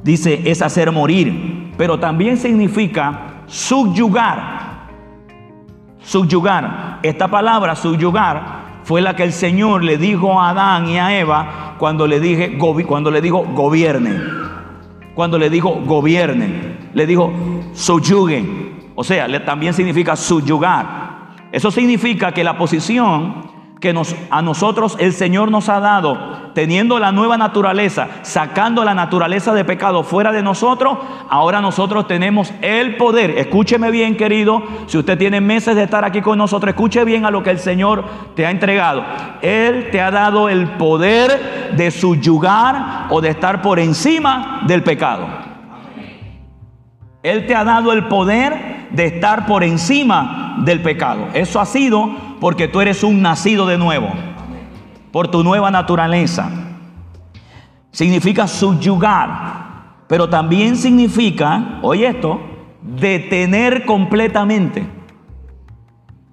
Dice, 0.03 0.41
es 0.45 0.61
hacer 0.61 0.91
morir, 0.91 1.73
pero 1.77 1.99
también 1.99 2.37
significa 2.37 3.43
subyugar 3.47 4.71
Subyugar. 6.03 6.99
Esta 7.03 7.27
palabra, 7.27 7.75
subyugar, 7.75 8.61
fue 8.83 9.01
la 9.01 9.15
que 9.15 9.23
el 9.23 9.33
Señor 9.33 9.83
le 9.83 9.97
dijo 9.97 10.39
a 10.39 10.49
Adán 10.49 10.87
y 10.87 10.97
a 10.97 11.17
Eva 11.17 11.75
cuando 11.77 12.07
le, 12.07 12.19
dije, 12.19 12.57
cuando 12.57 13.11
le 13.11 13.21
dijo 13.21 13.45
gobierne. 13.53 14.19
Cuando 15.13 15.37
le 15.37 15.49
dijo 15.49 15.81
gobierne. 15.85 16.77
Le 16.93 17.05
dijo 17.05 17.31
subyuguen. 17.73 18.70
O 18.95 19.03
sea, 19.03 19.27
también 19.45 19.73
significa 19.73 20.15
subyugar. 20.15 21.11
Eso 21.51 21.71
significa 21.71 22.31
que 22.31 22.43
la 22.43 22.57
posición 22.57 23.49
que 23.81 23.93
nos, 23.93 24.15
a 24.29 24.41
nosotros 24.43 24.95
el 24.99 25.11
Señor 25.11 25.49
nos 25.49 25.67
ha 25.67 25.79
dado, 25.79 26.51
teniendo 26.53 26.99
la 26.99 27.11
nueva 27.11 27.37
naturaleza, 27.37 28.07
sacando 28.21 28.85
la 28.85 28.93
naturaleza 28.93 29.53
de 29.53 29.65
pecado 29.65 30.03
fuera 30.03 30.31
de 30.31 30.43
nosotros, 30.43 30.99
ahora 31.29 31.61
nosotros 31.61 32.07
tenemos 32.07 32.53
el 32.61 32.95
poder. 32.95 33.31
Escúcheme 33.31 33.89
bien, 33.89 34.15
querido, 34.15 34.61
si 34.85 34.99
usted 34.99 35.17
tiene 35.17 35.41
meses 35.41 35.75
de 35.75 35.83
estar 35.83 36.05
aquí 36.05 36.21
con 36.21 36.37
nosotros, 36.37 36.69
escuche 36.69 37.03
bien 37.03 37.25
a 37.25 37.31
lo 37.31 37.41
que 37.41 37.49
el 37.49 37.59
Señor 37.59 38.05
te 38.35 38.45
ha 38.45 38.51
entregado. 38.51 39.03
Él 39.41 39.89
te 39.91 39.99
ha 39.99 40.11
dado 40.11 40.47
el 40.47 40.69
poder 40.73 41.73
de 41.75 41.89
subyugar 41.89 43.07
o 43.09 43.19
de 43.19 43.29
estar 43.29 43.63
por 43.63 43.79
encima 43.79 44.61
del 44.67 44.83
pecado. 44.83 45.27
Él 47.23 47.47
te 47.47 47.55
ha 47.55 47.63
dado 47.63 47.93
el 47.93 48.07
poder 48.07 48.80
de 48.93 49.05
estar 49.05 49.45
por 49.45 49.63
encima 49.63 50.57
del 50.65 50.81
pecado. 50.81 51.27
Eso 51.33 51.59
ha 51.59 51.65
sido 51.65 52.09
porque 52.39 52.67
tú 52.67 52.81
eres 52.81 53.03
un 53.03 53.21
nacido 53.21 53.65
de 53.65 53.77
nuevo, 53.77 54.09
por 55.11 55.29
tu 55.29 55.43
nueva 55.43 55.71
naturaleza. 55.71 56.49
Significa 57.91 58.47
subyugar, 58.47 60.05
pero 60.07 60.29
también 60.29 60.75
significa, 60.75 61.79
oye 61.81 62.07
esto, 62.07 62.41
detener 62.81 63.85
completamente. 63.85 64.85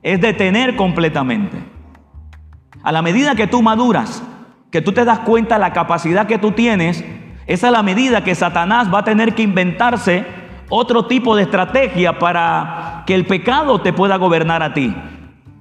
Es 0.03 0.21
detener 0.21 0.77
completamente. 0.77 1.59
A 2.83 2.93
la 2.93 3.03
medida 3.03 3.35
que 3.35 3.47
tú 3.47 3.61
maduras, 3.61 4.23
que 4.71 4.81
tú 4.81 4.93
te 4.93 5.05
das 5.05 5.21
cuenta 5.21 5.57
de 5.57 5.61
la 5.61 5.73
capacidad 5.73 6.27
que 6.27 6.39
tú 6.39 6.53
tienes, 6.53 7.05
esa 7.47 7.67
es 7.67 7.73
la 7.73 7.83
medida 7.83 8.25
que 8.25 8.35
Satanás 8.35 8.93
va 8.93 9.01
a 9.01 9.05
tener 9.05 9.35
que 9.35 9.43
inventarse 9.43 10.25
otro 10.69 11.07
tipo 11.07 11.35
de 11.35 11.43
estrategia 11.45 12.19
para 12.19 13.03
que 13.07 13.15
el 13.15 13.27
pecado 13.27 13.81
te 13.81 13.93
pueda 13.93 14.17
gobernar 14.17 14.63
a 14.63 14.75
ti. 14.75 14.95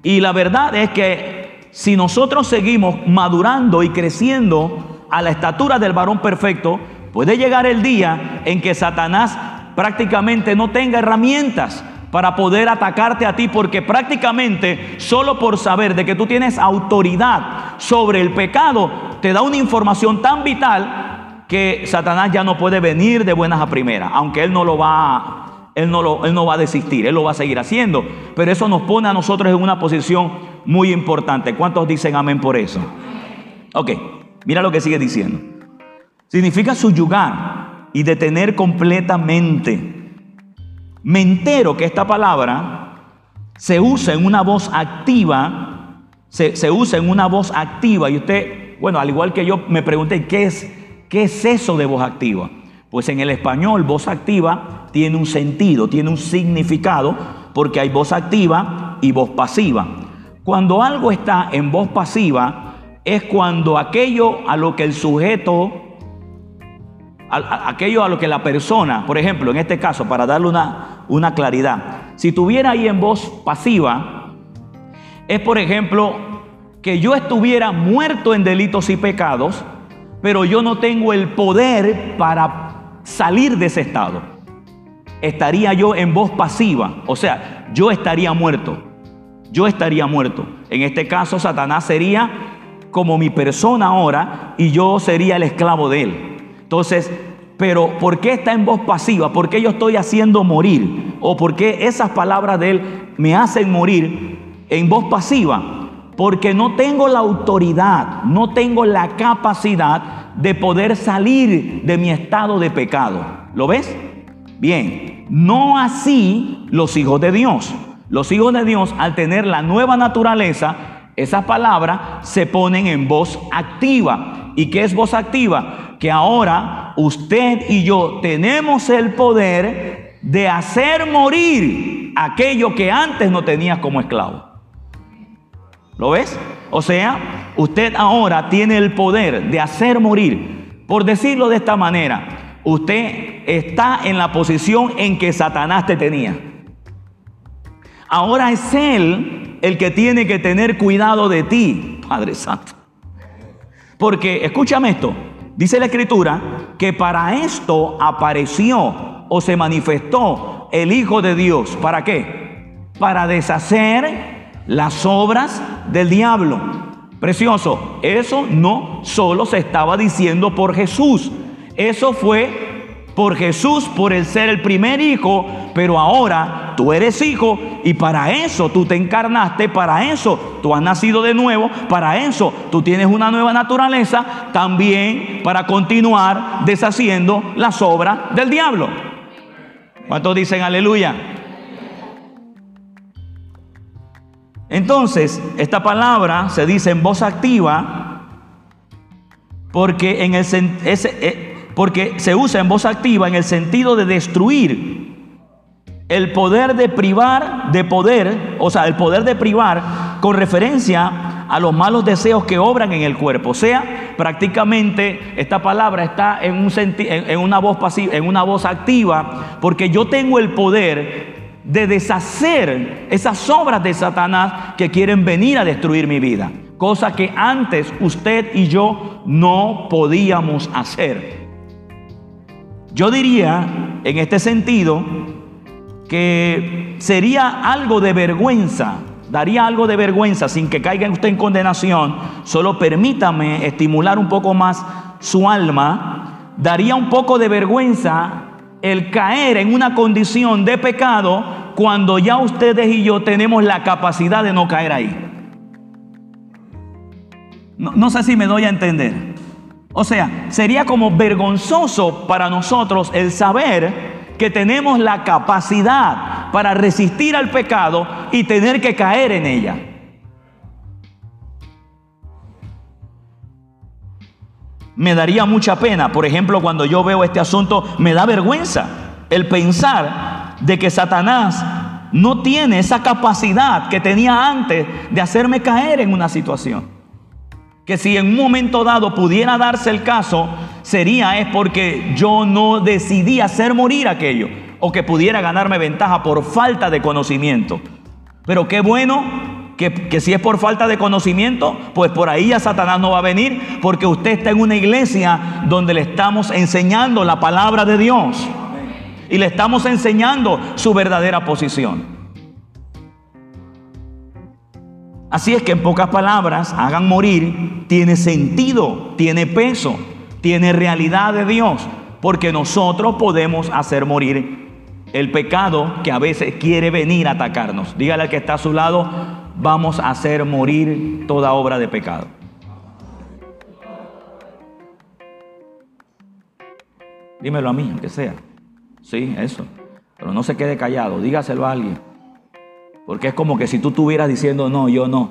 Y 0.03 0.19
la 0.19 0.31
verdad 0.31 0.75
es 0.75 0.89
que 0.91 1.69
si 1.71 1.95
nosotros 1.95 2.47
seguimos 2.47 2.95
madurando 3.07 3.83
y 3.83 3.89
creciendo 3.89 5.05
a 5.09 5.21
la 5.21 5.29
estatura 5.29 5.79
del 5.79 5.93
varón 5.93 6.19
perfecto, 6.19 6.79
puede 7.13 7.37
llegar 7.37 7.65
el 7.65 7.81
día 7.81 8.41
en 8.45 8.61
que 8.61 8.75
Satanás 8.75 9.37
prácticamente 9.75 10.55
no 10.55 10.71
tenga 10.71 10.99
herramientas 10.99 11.83
para 12.11 12.35
poder 12.35 12.69
atacarte 12.69 13.25
a 13.25 13.35
ti, 13.35 13.47
porque 13.47 13.81
prácticamente 13.81 14.95
solo 14.97 15.37
por 15.39 15.57
saber 15.57 15.93
de 15.93 16.05
que 16.05 16.15
tú 16.15 16.25
tienes 16.25 16.57
autoridad 16.57 17.75
sobre 17.77 18.21
el 18.21 18.33
pecado, 18.33 18.89
te 19.21 19.33
da 19.33 19.41
una 19.41 19.57
información 19.57 20.21
tan 20.21 20.43
vital 20.43 21.16
que 21.47 21.83
Satanás 21.85 22.31
ya 22.31 22.43
no 22.43 22.57
puede 22.57 22.79
venir 22.79 23.25
de 23.25 23.33
buenas 23.33 23.61
a 23.61 23.67
primeras, 23.67 24.11
aunque 24.13 24.43
él 24.43 24.51
no 24.51 24.63
lo 24.63 24.77
va, 24.77 25.71
él 25.75 25.89
no, 25.89 26.01
lo, 26.01 26.25
él 26.25 26.33
no 26.33 26.45
va 26.45 26.55
a 26.55 26.57
desistir, 26.57 27.05
él 27.05 27.15
lo 27.15 27.23
va 27.23 27.31
a 27.31 27.35
seguir 27.35 27.59
haciendo, 27.59 28.05
pero 28.35 28.51
eso 28.51 28.67
nos 28.67 28.83
pone 28.83 29.07
a 29.07 29.13
nosotros 29.13 29.53
en 29.53 29.61
una 29.61 29.79
posición 29.79 30.31
muy 30.65 30.91
importante. 30.91 31.55
¿Cuántos 31.55 31.87
dicen 31.87 32.15
amén 32.15 32.41
por 32.41 32.57
eso? 32.57 32.79
Ok, 33.73 33.91
mira 34.45 34.61
lo 34.61 34.71
que 34.71 34.81
sigue 34.81 34.99
diciendo. 34.99 35.39
Significa 36.27 36.75
subyugar 36.75 37.87
y 37.93 38.03
detener 38.03 38.55
completamente 38.55 39.97
me 41.07 41.21
entero 41.21 41.77
que 41.77 41.85
esta 41.85 42.05
palabra 42.05 42.95
se 43.57 43.79
usa 43.79 44.13
en 44.13 44.25
una 44.25 44.41
voz 44.41 44.69
activa, 44.73 46.03
se, 46.27 46.69
usa 46.69 46.99
en 46.99 47.09
una 47.09 47.27
voz 47.27 47.49
activa 47.55 48.09
y 48.09 48.17
usted, 48.17 48.77
bueno, 48.81 48.99
al 48.99 49.07
igual 49.07 49.31
que 49.31 49.45
yo 49.45 49.63
me 49.69 49.83
pregunté, 49.83 50.27
¿qué 50.27 50.43
es, 50.43 50.69
¿qué 51.09 51.23
es 51.23 51.45
eso 51.45 51.77
de 51.77 51.85
voz 51.85 52.01
activa? 52.01 52.49
Pues 52.89 53.09
en 53.09 53.19
el 53.19 53.29
español 53.29 53.83
voz 53.83 54.07
activa 54.07 54.87
tiene 54.91 55.17
un 55.17 55.25
sentido, 55.25 55.87
tiene 55.87 56.09
un 56.09 56.17
significado, 56.17 57.15
porque 57.53 57.79
hay 57.79 57.89
voz 57.89 58.11
activa 58.13 58.97
y 59.01 59.11
voz 59.11 59.29
pasiva. 59.31 59.87
Cuando 60.43 60.81
algo 60.81 61.11
está 61.11 61.49
en 61.51 61.71
voz 61.71 61.89
pasiva 61.89 62.75
es 63.03 63.23
cuando 63.23 63.77
aquello 63.77 64.47
a 64.49 64.55
lo 64.55 64.75
que 64.75 64.83
el 64.83 64.93
sujeto 64.93 65.83
aquello 67.29 68.03
a 68.03 68.09
lo 68.09 68.17
que 68.17 68.27
la 68.27 68.41
persona, 68.41 69.05
por 69.05 69.17
ejemplo, 69.17 69.51
en 69.51 69.57
este 69.57 69.79
caso, 69.79 70.05
para 70.05 70.25
darle 70.25 70.47
una, 70.47 71.03
una 71.09 71.33
claridad, 71.35 72.13
si 72.15 72.31
tuviera 72.31 72.71
ahí 72.71 72.87
en 72.87 72.99
voz 72.99 73.29
pasiva, 73.43 74.33
es 75.27 75.39
por 75.41 75.57
ejemplo 75.57 76.15
que 76.81 76.99
yo 76.99 77.15
estuviera 77.15 77.71
muerto 77.71 78.33
en 78.33 78.43
delitos 78.43 78.89
y 78.89 78.97
pecados, 78.97 79.63
pero 80.21 80.45
yo 80.45 80.61
no 80.61 80.79
tengo 80.79 81.13
el 81.13 81.29
poder 81.29 82.15
para 82.17 82.99
salir 83.03 83.57
de 83.57 83.67
ese 83.67 83.81
estado. 83.81 84.21
Estaría 85.21 85.73
yo 85.73 85.95
en 85.95 86.13
voz 86.13 86.31
pasiva, 86.31 87.03
o 87.07 87.15
sea, 87.15 87.69
yo 87.73 87.91
estaría 87.91 88.33
muerto. 88.33 88.77
Yo 89.51 89.65
estaría 89.65 90.05
muerto. 90.07 90.45
En 90.69 90.81
este 90.81 91.07
caso, 91.07 91.39
Satanás 91.39 91.85
sería 91.85 92.29
como 92.91 93.17
mi 93.17 93.29
persona 93.29 93.87
ahora 93.87 94.55
y 94.57 94.71
yo 94.71 94.99
sería 94.99 95.37
el 95.37 95.43
esclavo 95.43 95.89
de 95.89 96.01
él. 96.01 96.37
Entonces, 96.61 97.09
pero 97.57 97.97
¿por 97.97 98.19
qué 98.19 98.33
está 98.33 98.53
en 98.53 98.65
voz 98.65 98.81
pasiva? 98.81 99.33
¿Por 99.33 99.49
qué 99.49 99.61
yo 99.61 99.71
estoy 99.71 99.95
haciendo 99.95 100.43
morir? 100.43 101.15
¿O 101.19 101.35
por 101.35 101.55
qué 101.55 101.87
esas 101.87 102.11
palabras 102.11 102.59
de 102.59 102.69
Él 102.71 102.81
me 103.17 103.35
hacen 103.35 103.71
morir 103.71 104.37
en 104.69 104.89
voz 104.89 105.05
pasiva? 105.05 105.76
Porque 106.17 106.53
no 106.53 106.75
tengo 106.75 107.07
la 107.07 107.19
autoridad, 107.19 108.23
no 108.23 108.53
tengo 108.53 108.83
la 108.83 109.15
capacidad 109.15 110.33
de 110.35 110.53
poder 110.53 110.97
salir 110.97 111.83
de 111.85 111.97
mi 111.97 112.09
estado 112.09 112.59
de 112.59 112.69
pecado. 112.69 113.25
¿Lo 113.55 113.67
ves? 113.67 113.95
Bien, 114.59 115.25
no 115.29 115.77
así 115.77 116.65
los 116.69 116.97
hijos 116.97 117.21
de 117.21 117.31
Dios. 117.31 117.73
Los 118.09 118.31
hijos 118.31 118.51
de 118.51 118.65
Dios, 118.65 118.93
al 118.97 119.15
tener 119.15 119.45
la 119.45 119.61
nueva 119.61 119.95
naturaleza, 119.95 120.75
esas 121.15 121.45
palabras 121.45 122.27
se 122.27 122.45
ponen 122.45 122.87
en 122.87 123.07
voz 123.07 123.39
activa. 123.51 124.51
¿Y 124.55 124.69
qué 124.71 124.83
es 124.83 124.93
voz 124.93 125.13
activa? 125.13 125.87
que 125.99 126.11
ahora 126.11 126.93
usted 126.95 127.69
y 127.69 127.83
yo 127.83 128.19
tenemos 128.21 128.89
el 128.89 129.13
poder 129.13 130.17
de 130.21 130.47
hacer 130.47 131.09
morir 131.09 132.13
aquello 132.15 132.75
que 132.75 132.91
antes 132.91 133.31
no 133.31 133.43
tenías 133.43 133.79
como 133.79 133.99
esclavo. 133.99 134.46
¿Lo 135.97 136.11
ves? 136.11 136.37
O 136.69 136.81
sea, 136.81 137.53
usted 137.55 137.95
ahora 137.95 138.49
tiene 138.49 138.77
el 138.77 138.93
poder 138.93 139.49
de 139.49 139.59
hacer 139.59 139.99
morir. 139.99 140.83
Por 140.87 141.03
decirlo 141.03 141.49
de 141.49 141.57
esta 141.57 141.75
manera, 141.75 142.59
usted 142.63 143.43
está 143.45 144.01
en 144.03 144.17
la 144.17 144.31
posición 144.31 144.93
en 144.97 145.17
que 145.17 145.33
Satanás 145.33 145.85
te 145.85 145.97
tenía. 145.97 146.37
Ahora 148.09 148.51
es 148.51 148.73
Él 148.73 149.59
el 149.61 149.77
que 149.77 149.91
tiene 149.91 150.27
que 150.27 150.39
tener 150.39 150.77
cuidado 150.77 151.29
de 151.29 151.43
ti, 151.43 152.01
Padre 152.07 152.35
Santo. 152.35 152.73
Porque, 153.97 154.45
escúchame 154.45 154.91
esto, 154.91 155.13
Dice 155.57 155.79
la 155.79 155.87
escritura 155.87 156.75
que 156.77 156.93
para 156.93 157.43
esto 157.43 157.97
apareció 157.99 159.25
o 159.27 159.41
se 159.41 159.57
manifestó 159.57 160.69
el 160.71 160.91
Hijo 160.91 161.23
de 161.23 161.33
Dios. 161.33 161.75
¿Para 161.81 162.03
qué? 162.03 162.77
Para 162.99 163.25
deshacer 163.25 164.36
las 164.67 165.05
obras 165.05 165.61
del 165.91 166.09
diablo. 166.09 166.59
Precioso, 167.19 167.99
eso 168.03 168.45
no 168.47 169.01
solo 169.03 169.45
se 169.45 169.57
estaba 169.57 169.97
diciendo 169.97 170.53
por 170.53 170.75
Jesús, 170.75 171.31
eso 171.75 172.13
fue 172.13 172.67
por 173.15 173.35
Jesús, 173.35 173.85
por 173.85 174.13
el 174.13 174.25
ser 174.25 174.49
el 174.49 174.61
primer 174.61 175.01
hijo, 175.01 175.43
pero 175.73 175.97
ahora 175.97 176.73
tú 176.77 176.93
eres 176.93 177.19
hijo 177.23 177.57
y 177.83 177.95
para 177.95 178.31
eso 178.31 178.69
tú 178.69 178.85
te 178.85 178.95
encarnaste, 178.95 179.69
para 179.69 180.11
eso 180.11 180.59
tú 180.61 180.75
has 180.75 180.83
nacido 180.83 181.23
de 181.23 181.33
nuevo, 181.33 181.71
para 181.89 182.17
eso 182.17 182.53
tú 182.69 182.83
tienes 182.83 183.07
una 183.07 183.31
nueva 183.31 183.53
naturaleza, 183.53 184.23
también 184.53 185.41
para 185.43 185.65
continuar 185.65 186.65
deshaciendo 186.65 187.41
las 187.55 187.81
obras 187.81 188.35
del 188.35 188.51
diablo. 188.51 188.87
¿Cuántos 190.07 190.35
dicen 190.35 190.61
aleluya? 190.61 191.36
Entonces, 194.69 195.41
esta 195.57 195.81
palabra 195.81 196.49
se 196.49 196.65
dice 196.65 196.91
en 196.91 197.01
voz 197.03 197.21
activa 197.21 198.07
porque 199.71 200.23
en 200.23 200.35
el 200.35 200.45
eh, 200.51 201.67
porque 201.75 202.19
se 202.19 202.33
usa 202.33 202.59
en 202.61 202.67
voz 202.67 202.85
activa 202.85 203.27
en 203.27 203.35
el 203.35 203.43
sentido 203.43 203.95
de 203.95 204.05
destruir. 204.05 205.07
El 206.09 206.31
poder 206.31 206.75
de 206.75 206.89
privar, 206.89 207.71
de 207.71 207.83
poder, 207.83 208.55
o 208.59 208.69
sea, 208.69 208.87
el 208.87 208.95
poder 208.95 209.25
de 209.25 209.35
privar 209.35 210.19
con 210.21 210.35
referencia 210.35 211.45
a 211.47 211.59
los 211.59 211.73
malos 211.73 212.03
deseos 212.05 212.45
que 212.45 212.57
obran 212.57 212.93
en 212.93 213.03
el 213.03 213.17
cuerpo. 213.17 213.49
O 213.49 213.53
sea, 213.53 214.13
prácticamente 214.17 215.33
esta 215.35 215.61
palabra 215.61 216.03
está 216.03 216.39
en, 216.41 216.55
un 216.55 216.71
en, 216.75 217.39
una 217.39 217.59
voz 217.59 217.77
pasiva, 217.77 218.15
en 218.15 218.27
una 218.27 218.43
voz 218.43 218.65
activa, 218.65 219.57
porque 219.61 219.89
yo 219.89 220.07
tengo 220.07 220.39
el 220.39 220.53
poder 220.53 221.36
de 221.67 221.85
deshacer 221.85 223.07
esas 223.11 223.49
obras 223.49 223.83
de 223.83 223.93
Satanás 223.93 224.75
que 224.77 224.89
quieren 224.89 225.25
venir 225.25 225.59
a 225.59 225.65
destruir 225.65 226.07
mi 226.07 226.19
vida. 226.19 226.49
Cosa 226.77 227.13
que 227.13 227.33
antes 227.35 227.93
usted 227.99 228.55
y 228.55 228.67
yo 228.67 229.21
no 229.25 229.87
podíamos 229.89 230.69
hacer. 230.73 231.45
Yo 232.93 233.11
diría, 233.11 233.99
en 234.03 234.17
este 234.17 234.39
sentido, 234.39 235.03
que 236.07 236.95
sería 236.99 237.71
algo 237.71 237.99
de 237.99 238.13
vergüenza, 238.13 238.99
daría 239.29 239.67
algo 239.67 239.87
de 239.87 239.97
vergüenza 239.97 240.47
sin 240.47 240.69
que 240.69 240.81
caiga 240.81 241.09
usted 241.09 241.27
en 241.27 241.35
condenación, 241.35 242.15
solo 242.43 242.79
permítame 242.79 243.65
estimular 243.67 244.17
un 244.17 244.29
poco 244.29 244.53
más 244.53 244.85
su 245.19 245.49
alma, 245.49 246.53
daría 246.55 246.95
un 246.95 247.09
poco 247.09 247.37
de 247.37 247.49
vergüenza 247.49 248.46
el 248.81 249.09
caer 249.11 249.57
en 249.57 249.73
una 249.73 249.95
condición 249.95 250.65
de 250.65 250.77
pecado 250.77 251.73
cuando 251.75 252.19
ya 252.19 252.37
ustedes 252.37 252.87
y 252.87 253.03
yo 253.03 253.23
tenemos 253.23 253.63
la 253.63 253.83
capacidad 253.83 254.43
de 254.43 254.53
no 254.53 254.67
caer 254.67 254.91
ahí. 254.91 255.23
No, 257.77 257.91
no 257.91 258.09
sé 258.09 258.23
si 258.23 258.35
me 258.35 258.45
doy 258.45 258.63
a 258.65 258.69
entender. 258.69 259.35
O 259.93 260.03
sea, 260.03 260.45
sería 260.49 260.85
como 260.85 261.15
vergonzoso 261.15 262.27
para 262.27 262.49
nosotros 262.49 263.11
el 263.13 263.31
saber 263.31 264.17
que 264.37 264.49
tenemos 264.49 264.99
la 264.99 265.23
capacidad 265.23 266.51
para 266.51 266.73
resistir 266.73 267.35
al 267.35 267.49
pecado 267.49 268.07
y 268.31 268.43
tener 268.43 268.79
que 268.81 268.95
caer 268.95 269.31
en 269.31 269.45
ella. 269.45 269.75
Me 274.97 275.15
daría 275.15 275.45
mucha 275.45 275.77
pena. 275.77 276.11
Por 276.11 276.25
ejemplo, 276.25 276.61
cuando 276.61 276.83
yo 276.83 277.03
veo 277.03 277.23
este 277.23 277.39
asunto, 277.39 277.95
me 277.99 278.13
da 278.13 278.25
vergüenza 278.25 278.87
el 279.29 279.47
pensar 279.47 280.55
de 280.59 280.77
que 280.77 280.89
Satanás 280.89 281.63
no 282.11 282.41
tiene 282.41 282.79
esa 282.79 283.03
capacidad 283.03 283.89
que 283.89 283.99
tenía 283.99 284.49
antes 284.49 284.87
de 285.11 285.21
hacerme 285.21 285.61
caer 285.61 286.01
en 286.01 286.13
una 286.13 286.27
situación. 286.27 286.89
Que 287.85 287.97
si 287.97 288.17
en 288.17 288.27
un 288.27 288.35
momento 288.35 288.83
dado 288.83 289.13
pudiera 289.13 289.57
darse 289.57 289.91
el 289.91 290.03
caso, 290.03 290.49
sería 290.81 291.39
es 291.39 291.47
porque 291.47 292.13
yo 292.15 292.45
no 292.45 292.79
decidí 292.79 293.39
hacer 293.39 293.73
morir 293.73 294.07
aquello 294.07 294.49
o 294.79 294.91
que 294.91 295.03
pudiera 295.03 295.41
ganarme 295.41 295.77
ventaja 295.77 296.23
por 296.23 296.43
falta 296.43 296.89
de 296.89 297.01
conocimiento. 297.01 297.79
Pero 298.45 298.67
qué 298.67 298.81
bueno 298.81 299.66
que, 299.77 300.19
si 300.19 300.33
es 300.33 300.41
por 300.41 300.57
falta 300.57 300.87
de 300.87 300.97
conocimiento, 300.97 301.77
pues 301.93 302.11
por 302.11 302.29
ahí 302.29 302.47
ya 302.47 302.59
Satanás 302.59 302.99
no 302.99 303.11
va 303.11 303.19
a 303.19 303.21
venir, 303.21 303.79
porque 303.81 304.07
usted 304.07 304.31
está 304.31 304.49
en 304.49 304.59
una 304.59 304.75
iglesia 304.75 305.63
donde 305.67 305.93
le 305.93 306.01
estamos 306.01 306.49
enseñando 306.49 307.23
la 307.23 307.39
palabra 307.39 307.85
de 307.85 307.97
Dios 307.97 308.47
y 309.29 309.37
le 309.37 309.45
estamos 309.45 309.85
enseñando 309.85 310.59
su 310.75 310.93
verdadera 310.93 311.45
posición. 311.45 312.17
Así 315.29 315.53
es 315.53 315.61
que 315.61 315.73
en 315.73 315.83
pocas 315.83 316.07
palabras, 316.07 316.73
hagan 316.73 317.07
morir 317.07 317.85
tiene 317.87 318.15
sentido, 318.15 319.13
tiene 319.17 319.45
peso, 319.45 319.99
tiene 320.41 320.73
realidad 320.73 321.33
de 321.33 321.45
Dios, 321.45 321.85
porque 322.21 322.51
nosotros 322.51 323.17
podemos 323.19 323.69
hacer 323.71 324.05
morir 324.05 324.65
el 325.13 325.31
pecado 325.31 326.01
que 326.03 326.11
a 326.11 326.19
veces 326.19 326.55
quiere 326.55 326.89
venir 326.91 327.27
a 327.27 327.31
atacarnos. 327.31 327.97
Dígale 327.97 328.23
al 328.23 328.29
que 328.29 328.37
está 328.37 328.55
a 328.55 328.57
su 328.57 328.73
lado, 328.73 329.46
vamos 329.59 329.99
a 329.99 330.09
hacer 330.09 330.45
morir 330.45 331.25
toda 331.27 331.53
obra 331.53 331.79
de 331.79 331.87
pecado. 331.87 332.27
Dímelo 337.41 337.69
a 337.69 337.73
mí, 337.73 337.87
aunque 337.89 338.09
sea. 338.09 338.33
Sí, 339.01 339.35
eso. 339.37 339.65
Pero 340.17 340.33
no 340.33 340.43
se 340.43 340.57
quede 340.57 340.77
callado, 340.77 341.21
dígaselo 341.21 341.65
a 341.65 341.71
alguien. 341.71 341.99
Porque 343.05 343.29
es 343.29 343.33
como 343.33 343.57
que 343.57 343.67
si 343.67 343.79
tú 343.79 343.89
estuvieras 343.89 344.27
diciendo, 344.27 344.69
no, 344.69 344.89
yo 344.89 345.07
no. 345.07 345.29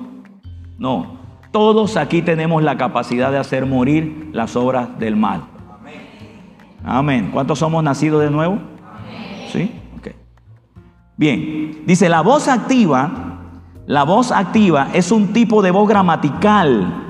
No. 0.79 1.17
Todos 1.51 1.97
aquí 1.97 2.21
tenemos 2.21 2.63
la 2.63 2.77
capacidad 2.77 3.31
de 3.31 3.37
hacer 3.37 3.65
morir 3.65 4.29
las 4.31 4.55
obras 4.55 4.97
del 4.99 5.15
mal. 5.15 5.43
Amén. 6.83 7.29
¿Cuántos 7.33 7.59
somos 7.59 7.83
nacidos 7.83 8.21
de 8.21 8.31
nuevo? 8.31 8.59
¿Sí? 9.51 9.71
Ok. 9.97 10.09
Bien. 11.17 11.83
Dice, 11.85 12.07
la 12.09 12.21
voz 12.21 12.47
activa 12.47 13.36
la 13.87 14.03
voz 14.03 14.33
activa 14.33 14.89
es 14.93 15.13
un 15.13 15.31
tipo 15.31 15.61
de 15.61 15.71
voz 15.71 15.87
gramatical 15.87 17.05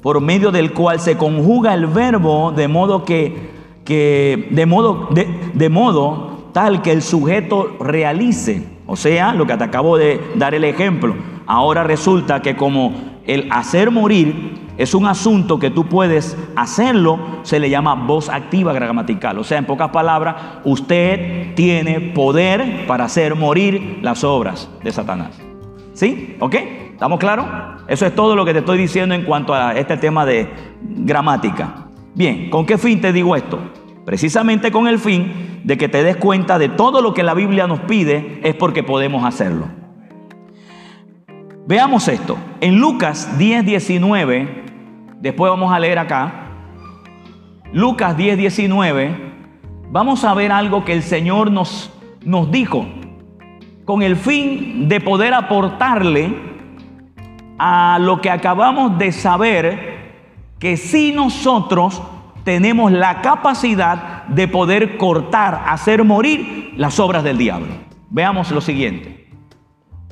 por 0.00 0.22
medio 0.22 0.50
del 0.50 0.72
cual 0.72 0.98
se 0.98 1.18
conjuga 1.18 1.74
el 1.74 1.86
verbo 1.86 2.52
de 2.52 2.68
modo 2.68 3.04
que, 3.04 3.50
de, 3.86 4.66
modo, 4.66 5.10
de, 5.12 5.68
modo 5.68 6.48
tal 6.54 6.80
que 6.80 6.90
el 6.90 7.02
sujeto 7.02 7.76
realice. 7.80 8.66
O 8.86 8.96
sea, 8.96 9.34
lo 9.34 9.46
que 9.46 9.58
te 9.58 9.64
acabo 9.64 9.98
de 9.98 10.22
dar 10.34 10.54
el 10.54 10.64
ejemplo. 10.64 11.14
Ahora 11.46 11.84
resulta 11.84 12.40
que 12.40 12.56
como 12.56 12.94
el 13.26 13.48
hacer 13.52 13.90
morir 13.90 14.72
es 14.78 14.94
un 14.94 15.06
asunto 15.06 15.58
que 15.58 15.68
tú 15.68 15.84
puedes 15.84 16.34
hacerlo, 16.56 17.18
se 17.42 17.60
le 17.60 17.68
llama 17.68 17.94
voz 17.94 18.30
activa 18.30 18.72
gramatical. 18.72 19.38
O 19.38 19.44
sea, 19.44 19.58
en 19.58 19.66
pocas 19.66 19.90
palabras, 19.90 20.36
usted 20.64 21.54
tiene 21.54 22.00
poder 22.00 22.86
para 22.86 23.04
hacer 23.04 23.34
morir 23.34 23.98
las 24.00 24.24
obras 24.24 24.70
de 24.82 24.92
Satanás. 24.92 25.51
¿Sí? 25.94 26.36
¿Ok? 26.40 26.54
¿Estamos 26.92 27.18
claros? 27.18 27.46
Eso 27.88 28.06
es 28.06 28.14
todo 28.14 28.36
lo 28.36 28.44
que 28.44 28.52
te 28.52 28.60
estoy 28.60 28.78
diciendo 28.78 29.14
en 29.14 29.24
cuanto 29.24 29.54
a 29.54 29.72
este 29.72 29.96
tema 29.96 30.24
de 30.24 30.48
gramática. 30.80 31.86
Bien, 32.14 32.48
¿con 32.50 32.64
qué 32.64 32.78
fin 32.78 33.00
te 33.00 33.12
digo 33.12 33.36
esto? 33.36 33.58
Precisamente 34.04 34.70
con 34.70 34.86
el 34.86 34.98
fin 34.98 35.60
de 35.64 35.76
que 35.76 35.88
te 35.88 36.02
des 36.02 36.16
cuenta 36.16 36.58
de 36.58 36.68
todo 36.68 37.00
lo 37.00 37.14
que 37.14 37.22
la 37.22 37.34
Biblia 37.34 37.66
nos 37.66 37.80
pide 37.80 38.40
es 38.42 38.54
porque 38.54 38.82
podemos 38.82 39.24
hacerlo. 39.24 39.66
Veamos 41.66 42.08
esto. 42.08 42.36
En 42.60 42.78
Lucas 42.78 43.38
10, 43.38 43.64
19, 43.64 44.64
después 45.20 45.50
vamos 45.50 45.72
a 45.72 45.78
leer 45.78 45.98
acá. 45.98 46.50
Lucas 47.72 48.16
10, 48.16 48.38
19, 48.38 49.16
vamos 49.90 50.24
a 50.24 50.34
ver 50.34 50.52
algo 50.52 50.84
que 50.84 50.92
el 50.92 51.02
Señor 51.02 51.50
nos, 51.50 51.92
nos 52.24 52.50
dijo 52.50 52.86
con 53.84 54.02
el 54.02 54.16
fin 54.16 54.88
de 54.88 55.00
poder 55.00 55.34
aportarle 55.34 56.52
a 57.58 57.98
lo 58.00 58.20
que 58.20 58.30
acabamos 58.30 58.98
de 58.98 59.12
saber, 59.12 59.92
que 60.58 60.76
si 60.76 61.12
nosotros 61.12 62.02
tenemos 62.44 62.92
la 62.92 63.20
capacidad 63.20 64.24
de 64.26 64.48
poder 64.48 64.96
cortar, 64.96 65.64
hacer 65.66 66.04
morir 66.04 66.74
las 66.76 66.98
obras 66.98 67.22
del 67.24 67.38
diablo. 67.38 67.68
Veamos 68.10 68.50
lo 68.50 68.60
siguiente. 68.60 69.28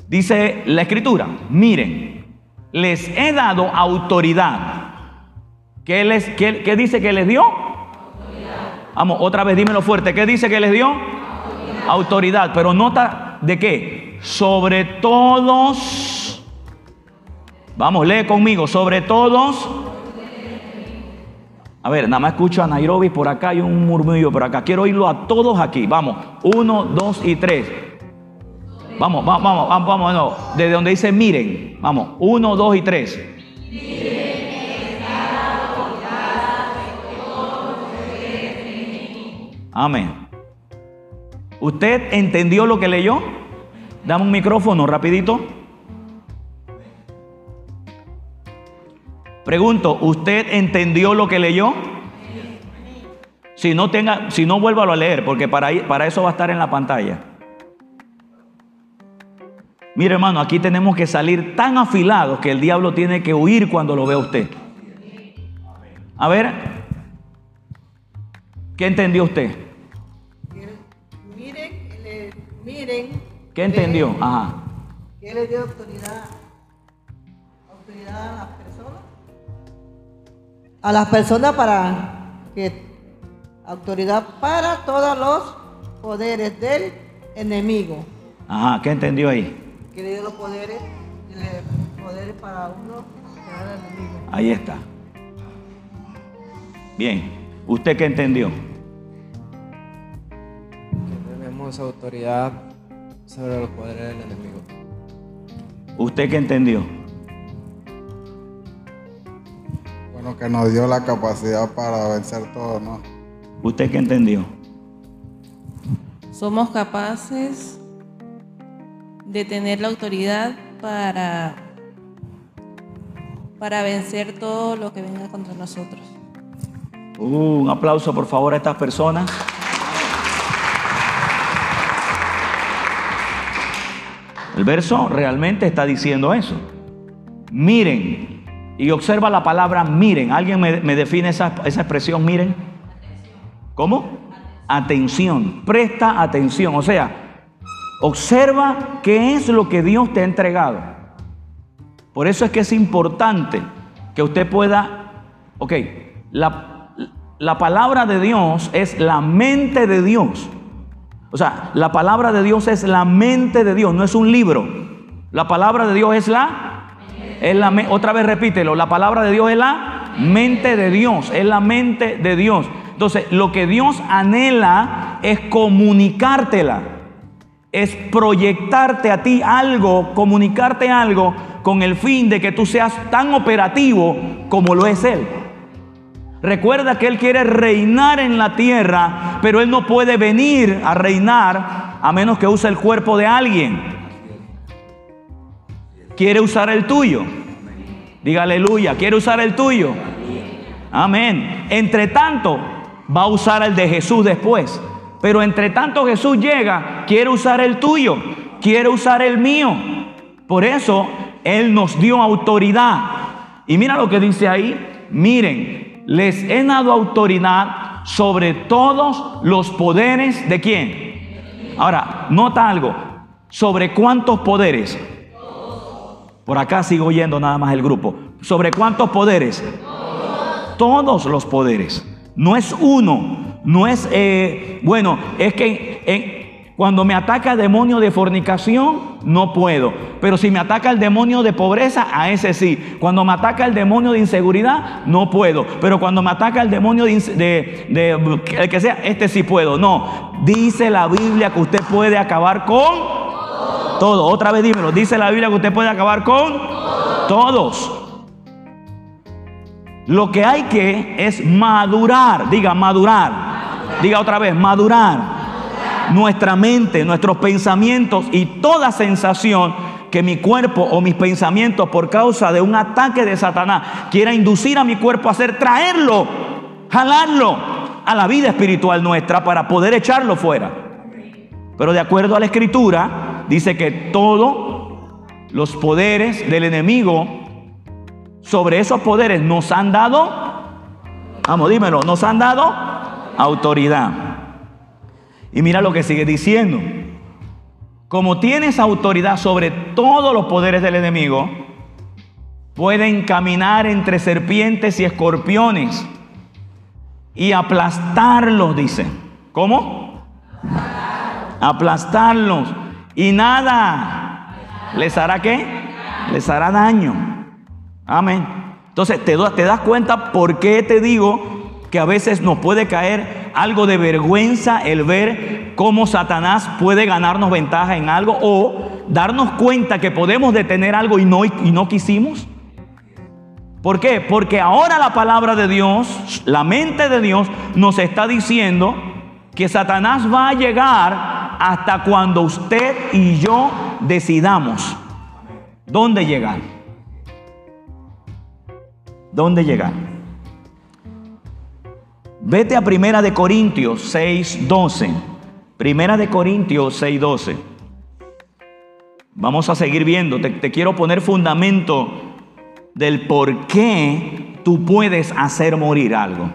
Dice 0.07 0.63
la 0.65 0.81
escritura, 0.81 1.27
miren, 1.49 2.25
les 2.71 3.07
he 3.17 3.31
dado 3.33 3.67
autoridad. 3.67 4.59
¿Qué, 5.85 6.03
les, 6.05 6.29
qué, 6.31 6.75
dice 6.77 7.01
que 7.01 7.13
les 7.13 7.27
dio? 7.27 7.43
Vamos, 8.93 9.17
otra 9.21 9.43
vez 9.43 9.55
dímelo 9.55 9.81
fuerte. 9.81 10.13
¿Qué 10.13 10.25
dice 10.25 10.49
que 10.49 10.59
les 10.59 10.71
dio? 10.71 10.87
Autoridad. 10.87 11.89
autoridad. 11.89 12.51
Pero 12.53 12.73
nota 12.73 13.30
¿De 13.41 13.57
qué? 13.57 14.19
Sobre 14.21 14.85
todos. 14.85 16.43
Vamos, 17.75 18.07
lee 18.07 18.25
conmigo. 18.25 18.67
Sobre 18.67 19.01
todos. 19.01 19.67
A 21.83 21.89
ver, 21.89 22.07
nada 22.07 22.19
más 22.19 22.33
escucho 22.33 22.61
a 22.61 22.67
Nairobi 22.67 23.09
por 23.09 23.27
acá 23.27 23.53
y 23.55 23.59
un 23.59 23.87
murmullo 23.87 24.31
por 24.31 24.43
acá. 24.43 24.63
Quiero 24.63 24.83
oírlo 24.83 25.07
a 25.07 25.27
todos 25.27 25.59
aquí. 25.59 25.87
Vamos. 25.87 26.17
Uno, 26.43 26.83
dos 26.83 27.25
y 27.25 27.35
tres. 27.35 27.67
Vamos, 28.99 29.25
vamos, 29.25 29.43
vamos, 29.43 29.87
vamos, 29.87 30.13
vamos. 30.13 30.33
Desde 30.55 30.73
donde 30.73 30.91
dice 30.91 31.11
miren. 31.11 31.77
Vamos. 31.81 32.09
Uno, 32.19 32.55
dos 32.55 32.75
y 32.75 32.81
tres. 32.83 33.19
Amén. 39.73 40.30
¿Usted 41.61 42.11
entendió 42.11 42.65
lo 42.65 42.79
que 42.79 42.87
leyó? 42.87 43.21
Dame 44.03 44.23
un 44.23 44.31
micrófono 44.31 44.87
rapidito. 44.87 45.39
Pregunto, 49.45 49.97
¿usted 50.01 50.47
entendió 50.53 51.13
lo 51.13 51.27
que 51.27 51.37
leyó? 51.37 51.73
Si 53.53 53.75
no 53.75 53.91
tenga, 53.91 54.31
si 54.31 54.47
no 54.47 54.59
vuélvalo 54.59 54.91
a 54.91 54.95
leer, 54.95 55.23
porque 55.23 55.47
para, 55.47 55.69
para 55.87 56.07
eso 56.07 56.23
va 56.23 56.29
a 56.29 56.31
estar 56.31 56.49
en 56.49 56.57
la 56.57 56.71
pantalla. 56.71 57.19
Mire 59.93 60.15
hermano, 60.15 60.39
aquí 60.39 60.57
tenemos 60.57 60.95
que 60.95 61.05
salir 61.05 61.55
tan 61.55 61.77
afilados 61.77 62.39
que 62.39 62.49
el 62.49 62.59
diablo 62.59 62.95
tiene 62.95 63.21
que 63.21 63.35
huir 63.35 63.69
cuando 63.69 63.95
lo 63.95 64.07
vea 64.07 64.17
usted. 64.17 64.47
A 66.17 66.27
ver, 66.27 66.53
¿qué 68.77 68.87
entendió 68.87 69.25
usted? 69.25 69.70
¿Qué 73.53 73.65
entendió? 73.65 74.15
Ajá. 74.21 74.55
¿Qué 75.19 75.33
le 75.33 75.47
dio 75.47 75.61
autoridad? 75.61 76.25
Autoridad 77.69 78.29
a 78.29 78.35
las 78.35 78.47
personas. 78.47 79.01
A 80.81 80.91
las 80.91 81.09
personas 81.09 81.53
para 81.53 82.43
que 82.55 82.71
autoridad 83.65 84.25
para 84.39 84.77
todos 84.85 85.17
los 85.17 85.55
poderes 86.01 86.59
del 86.59 86.93
enemigo. 87.35 88.03
Ajá, 88.47 88.81
¿qué 88.81 88.91
entendió 88.91 89.29
ahí? 89.29 89.57
Que 89.93 90.03
le 90.03 90.13
dio 90.13 90.23
los 90.23 90.33
poderes, 90.33 90.81
poderes 92.03 92.33
para 92.41 92.69
uno 92.69 93.03
para 93.45 93.73
el 93.73 93.79
enemigo. 93.79 94.19
Ahí 94.31 94.51
está. 94.51 94.77
Bien, 96.97 97.31
¿usted 97.67 97.97
qué 97.97 98.05
entendió? 98.05 98.49
autoridad 101.79 102.51
sobre 103.33 103.61
los 103.61 103.69
poderes 103.69 104.09
del 104.09 104.21
enemigo. 104.21 104.59
¿Usted 105.97 106.29
qué 106.29 106.35
entendió? 106.35 106.83
Bueno, 110.11 110.37
que 110.37 110.49
nos 110.49 110.71
dio 110.71 110.85
la 110.85 111.05
capacidad 111.05 111.69
para 111.71 112.09
vencer 112.09 112.51
todo, 112.51 112.79
¿no? 112.81 112.99
¿Usted 113.63 113.89
qué 113.89 113.99
entendió? 113.99 114.43
Somos 116.31 116.71
capaces 116.71 117.79
de 119.25 119.45
tener 119.45 119.79
la 119.79 119.87
autoridad 119.87 120.53
para, 120.81 121.55
para 123.59 123.81
vencer 123.81 124.37
todo 124.39 124.75
lo 124.75 124.91
que 124.91 125.01
venga 125.01 125.29
contra 125.29 125.53
nosotros. 125.53 126.01
Uh, 127.17 127.61
un 127.61 127.69
aplauso 127.69 128.13
por 128.13 128.25
favor 128.25 128.53
a 128.53 128.57
estas 128.57 128.75
personas. 128.75 129.31
El 134.57 134.63
verso 134.63 135.07
realmente 135.09 135.65
está 135.65 135.85
diciendo 135.85 136.33
eso. 136.33 136.55
Miren, 137.51 138.43
Y 138.77 138.89
observa 138.91 139.29
la 139.29 139.43
palabra 139.43 139.83
miren. 139.83 140.31
¿Alguien 140.31 140.59
me, 140.59 140.81
me 140.81 140.95
define 140.95 141.29
esa, 141.29 141.53
esa 141.65 141.81
expresión 141.81 142.25
miren? 142.25 142.55
¿Cómo? 143.75 144.17
Atención. 144.67 145.63
Presta 145.65 146.21
atención. 146.21 146.75
O 146.75 146.81
sea, 146.81 147.45
observa 148.01 148.99
qué 149.03 149.35
es 149.35 149.47
lo 149.49 149.69
que 149.69 149.83
Dios 149.83 150.11
te 150.13 150.21
ha 150.21 150.23
entregado. 150.23 150.79
Por 152.13 152.27
eso 152.27 152.43
es 152.43 152.51
que 152.51 152.61
es 152.61 152.73
importante 152.73 153.61
que 154.15 154.23
usted 154.23 154.49
pueda, 154.49 155.25
ok, 155.59 155.73
la, 156.31 156.95
la 157.39 157.57
palabra 157.57 158.05
de 158.05 158.19
Dios 158.19 158.69
es 158.73 158.99
la 158.99 159.21
mente 159.21 159.87
de 159.87 160.01
Dios. 160.01 160.49
O 161.31 161.37
sea, 161.37 161.71
la 161.73 161.91
palabra 161.91 162.33
de 162.33 162.43
Dios 162.43 162.67
es 162.67 162.83
la 162.83 163.05
mente 163.05 163.63
de 163.63 163.73
Dios, 163.73 163.93
no 163.93 164.03
es 164.03 164.15
un 164.15 164.31
libro. 164.31 164.67
La 165.31 165.47
palabra 165.47 165.87
de 165.87 165.93
Dios 165.93 166.13
es 166.15 166.27
la, 166.27 166.97
es 167.39 167.55
la 167.55 167.73
otra 167.89 168.11
vez 168.11 168.25
repítelo, 168.25 168.75
la 168.75 168.89
palabra 168.89 169.23
de 169.23 169.31
Dios 169.31 169.49
es 169.49 169.57
la 169.57 170.13
mente 170.19 170.75
de 170.75 170.89
Dios, 170.89 171.31
es 171.33 171.45
la 171.45 171.61
mente 171.61 172.17
de 172.17 172.35
Dios. 172.35 172.67
Entonces, 172.91 173.31
lo 173.31 173.53
que 173.53 173.65
Dios 173.65 174.01
anhela 174.09 175.19
es 175.21 175.39
comunicártela, 175.39 176.81
es 177.71 177.95
proyectarte 178.11 179.09
a 179.09 179.23
ti 179.23 179.41
algo, 179.41 180.13
comunicarte 180.13 180.89
algo 180.89 181.33
con 181.63 181.81
el 181.81 181.95
fin 181.95 182.27
de 182.27 182.41
que 182.41 182.51
tú 182.51 182.65
seas 182.65 182.93
tan 183.09 183.33
operativo 183.33 184.17
como 184.49 184.75
lo 184.75 184.85
es 184.85 185.03
Él. 185.05 185.25
Recuerda 186.41 186.97
que 186.97 187.07
Él 187.07 187.19
quiere 187.19 187.43
reinar 187.43 188.19
en 188.19 188.37
la 188.37 188.55
tierra, 188.55 189.39
pero 189.41 189.61
Él 189.61 189.69
no 189.69 189.85
puede 189.85 190.17
venir 190.17 190.81
a 190.83 190.95
reinar 190.95 191.99
a 192.01 192.11
menos 192.11 192.39
que 192.39 192.47
use 192.47 192.67
el 192.67 192.77
cuerpo 192.77 193.17
de 193.17 193.27
alguien. 193.27 193.79
Quiere 196.17 196.39
usar 196.39 196.69
el 196.69 196.85
tuyo. 196.87 197.23
Diga 198.23 198.43
aleluya. 198.43 198.95
Quiere 198.95 199.15
usar 199.15 199.39
el 199.39 199.55
tuyo. 199.55 199.93
Amén. 200.91 201.67
Entre 201.69 202.07
tanto, 202.07 202.59
va 203.15 203.21
a 203.23 203.27
usar 203.27 203.63
el 203.63 203.75
de 203.75 203.87
Jesús 203.87 204.25
después. 204.25 204.81
Pero 205.21 205.43
entre 205.43 205.69
tanto 205.69 206.05
Jesús 206.05 206.37
llega, 206.37 207.05
quiere 207.07 207.29
usar 207.29 207.61
el 207.61 207.77
tuyo. 207.79 208.17
Quiere 208.61 208.89
usar 208.89 209.21
el 209.21 209.37
mío. 209.37 209.75
Por 210.47 210.63
eso 210.63 211.07
Él 211.43 211.73
nos 211.73 211.99
dio 211.99 212.21
autoridad. 212.21 213.03
Y 213.67 213.77
mira 213.77 213.95
lo 213.95 214.09
que 214.09 214.19
dice 214.19 214.47
ahí. 214.47 215.07
Miren, 215.11 215.90
les 216.05 216.43
he 216.43 216.63
dado 216.63 216.91
autoridad 216.91 218.03
sobre 218.03 218.53
todos 218.53 219.39
los 219.43 219.69
poderes 219.71 220.47
de 220.49 220.59
quién. 220.59 221.75
Ahora, 221.77 222.27
nota 222.29 222.67
algo. 222.67 222.95
¿Sobre 223.49 223.93
cuántos 223.93 224.39
poderes? 224.41 224.97
Por 226.45 226.57
acá 226.57 226.83
sigo 226.83 227.05
oyendo 227.07 227.39
nada 227.39 227.57
más 227.57 227.73
el 227.73 227.81
grupo. 227.81 228.15
¿Sobre 228.41 228.71
cuántos 228.71 229.09
poderes? 229.09 229.63
Todos 230.77 231.25
los 231.25 231.45
poderes. 231.45 232.07
No 232.35 232.55
es 232.55 232.75
uno. 232.79 233.59
No 233.63 233.85
es, 233.85 234.09
eh, 234.11 234.79
bueno, 234.83 235.19
es 235.37 235.53
que 235.53 236.01
eh, 236.05 236.40
cuando 236.77 237.05
me 237.05 237.13
ataca 237.13 237.51
el 237.51 237.57
demonio 237.57 237.99
de 237.99 238.09
fornicación, 238.11 239.17
no 239.23 239.53
puedo. 239.53 239.93
Pero 240.19 240.37
si 240.37 240.49
me 240.49 240.57
ataca 240.57 240.89
el 240.89 240.99
demonio 240.99 241.43
de 241.43 241.53
pobreza, 241.53 242.07
a 242.11 242.29
ese 242.31 242.53
sí. 242.53 242.97
Cuando 242.99 243.23
me 243.23 243.33
ataca 243.33 243.65
el 243.65 243.73
demonio 243.75 244.13
de 244.13 244.19
inseguridad, 244.19 245.01
no 245.05 245.29
puedo. 245.29 245.65
Pero 245.79 245.99
cuando 245.99 246.21
me 246.23 246.31
ataca 246.31 246.61
el 246.61 246.69
demonio 246.71 247.05
de, 247.05 247.13
de- 247.89 248.41
el 248.57 248.69
que 248.69 248.79
sea, 248.79 248.93
este 249.03 249.27
sí 249.27 249.43
puedo. 249.43 249.77
No. 249.77 250.31
Dice 250.43 250.89
la 250.89 251.07
Biblia 251.07 251.51
que 251.51 251.59
usted 251.61 251.81
puede 251.91 252.17
acabar 252.17 252.65
con 252.65 252.95
todo. 253.99 254.25
Otra 254.25 254.51
vez 254.51 254.63
dímelo. 254.63 254.91
Dice 254.91 255.17
la 255.17 255.29
Biblia 255.29 255.49
que 255.49 255.55
usted 255.55 255.73
puede 255.73 255.89
acabar 255.89 256.23
con 256.23 256.53
todos. 257.27 257.91
Lo 260.07 260.31
que 260.31 260.43
hay 260.43 260.63
que 260.63 261.15
es 261.19 261.45
madurar. 261.45 262.49
Diga, 262.49 262.73
madurar. 262.73 263.31
Diga 264.01 264.19
otra 264.19 264.39
vez, 264.39 264.55
madurar. 264.55 265.40
Nuestra 266.13 266.55
mente, 266.55 267.05
nuestros 267.05 267.37
pensamientos 267.37 268.25
y 268.31 268.45
toda 268.45 268.91
sensación 268.91 269.73
que 270.11 270.21
mi 270.21 270.37
cuerpo 270.37 270.81
o 270.81 271.01
mis 271.01 271.15
pensamientos 271.15 271.89
por 271.89 272.09
causa 272.09 272.51
de 272.51 272.61
un 272.61 272.75
ataque 272.75 273.25
de 273.25 273.37
Satanás 273.37 274.09
quiera 274.11 274.33
inducir 274.33 274.77
a 274.77 274.83
mi 274.83 274.97
cuerpo 274.97 275.29
a 275.29 275.31
hacer, 275.31 275.57
traerlo, 275.57 276.27
jalarlo 276.89 277.57
a 278.05 278.13
la 278.13 278.27
vida 278.27 278.49
espiritual 278.49 279.01
nuestra 279.01 279.43
para 279.43 279.67
poder 279.67 279.93
echarlo 279.93 280.35
fuera. 280.35 280.69
Pero 281.77 281.93
de 281.93 281.99
acuerdo 281.99 282.35
a 282.35 282.39
la 282.39 282.45
escritura, 282.45 283.45
dice 283.47 283.77
que 283.77 283.91
todos 284.11 284.71
los 285.51 285.75
poderes 285.75 286.49
del 286.49 286.65
enemigo, 286.65 287.27
sobre 288.41 288.79
esos 288.79 289.01
poderes 289.01 289.41
nos 289.41 289.71
han 289.71 289.91
dado, 289.91 290.29
vamos, 291.47 291.69
dímelo, 291.69 292.01
nos 292.01 292.23
han 292.23 292.37
dado 292.39 292.73
autoridad. 293.37 294.30
Y 295.53 295.61
mira 295.61 295.81
lo 295.81 295.91
que 295.93 296.03
sigue 296.03 296.25
diciendo. 296.25 296.79
Como 298.07 298.39
tienes 298.39 298.79
autoridad 298.79 299.37
sobre 299.37 299.71
todos 299.71 300.33
los 300.33 300.45
poderes 300.45 300.81
del 300.81 300.95
enemigo, 300.95 301.49
pueden 302.73 303.23
caminar 303.23 303.85
entre 303.85 304.19
serpientes 304.19 304.99
y 304.99 305.05
escorpiones 305.05 306.05
y 307.35 307.51
aplastarlos, 307.53 308.75
dice. 308.75 309.05
¿Cómo? 309.51 310.09
aplastarlos 311.59 312.67
y 313.15 313.31
nada 313.33 314.55
les 314.95 315.17
hará 315.17 315.41
qué? 315.41 315.65
Les 316.31 316.49
hará 316.49 316.71
daño. 316.71 317.13
Amén. 318.05 318.45
Entonces 318.89 319.23
te, 319.23 319.37
das- 319.37 319.55
te 319.55 319.63
das 319.63 319.81
cuenta 319.81 320.31
por 320.31 320.59
qué 320.59 320.81
te 320.83 320.99
digo 321.01 321.81
que 321.91 321.99
a 321.99 322.05
veces 322.05 322.41
nos 322.41 322.57
puede 322.59 322.87
caer 322.87 323.40
algo 323.53 323.87
de 323.87 323.97
vergüenza 323.97 324.81
el 324.81 325.03
ver 325.03 325.73
cómo 325.75 326.07
Satanás 326.07 326.69
puede 326.79 327.05
ganarnos 327.05 327.49
ventaja 327.49 327.97
en 327.97 328.09
algo 328.09 328.37
o 328.41 329.03
darnos 329.07 329.51
cuenta 329.51 329.99
que 329.99 330.11
podemos 330.11 330.53
detener 330.53 330.95
algo 330.95 331.19
y 331.19 331.25
no, 331.25 331.45
y 331.45 331.71
no 331.71 331.87
quisimos. 331.87 332.47
¿Por 333.81 333.99
qué? 333.99 334.21
Porque 334.21 334.61
ahora 334.61 334.99
la 334.99 335.13
palabra 335.13 335.55
de 335.55 335.67
Dios, 335.67 336.43
la 336.45 336.63
mente 336.63 337.09
de 337.09 337.19
Dios 337.19 337.47
nos 337.75 337.97
está 337.97 338.27
diciendo 338.27 338.95
que 339.55 339.67
Satanás 339.67 340.31
va 340.31 340.49
a 340.49 340.53
llegar 340.53 341.57
hasta 341.59 342.03
cuando 342.03 342.41
usted 342.41 342.95
y 343.11 343.39
yo 343.39 343.71
decidamos 344.01 344.95
dónde 345.85 346.25
llegar. 346.25 346.59
¿Dónde 349.31 349.63
llegar? 349.63 350.10
Vete 352.43 352.75
a 352.75 352.81
Primera 352.81 353.21
de 353.21 353.33
Corintios 353.33 354.01
6:12. 354.15 355.11
Primera 355.77 356.17
de 356.17 356.27
Corintios 356.27 356.95
6:12. 357.01 357.55
Vamos 359.35 359.69
a 359.69 359.75
seguir 359.75 360.03
viendo. 360.03 360.41
Te, 360.41 360.71
quiero 360.71 360.95
poner 360.95 361.21
fundamento 361.21 362.09
del 362.95 363.27
por 363.27 363.67
qué 363.67 364.55
tú 364.63 364.83
puedes 364.85 365.31
hacer 365.37 365.77
morir 365.77 366.15
algo. 366.15 366.51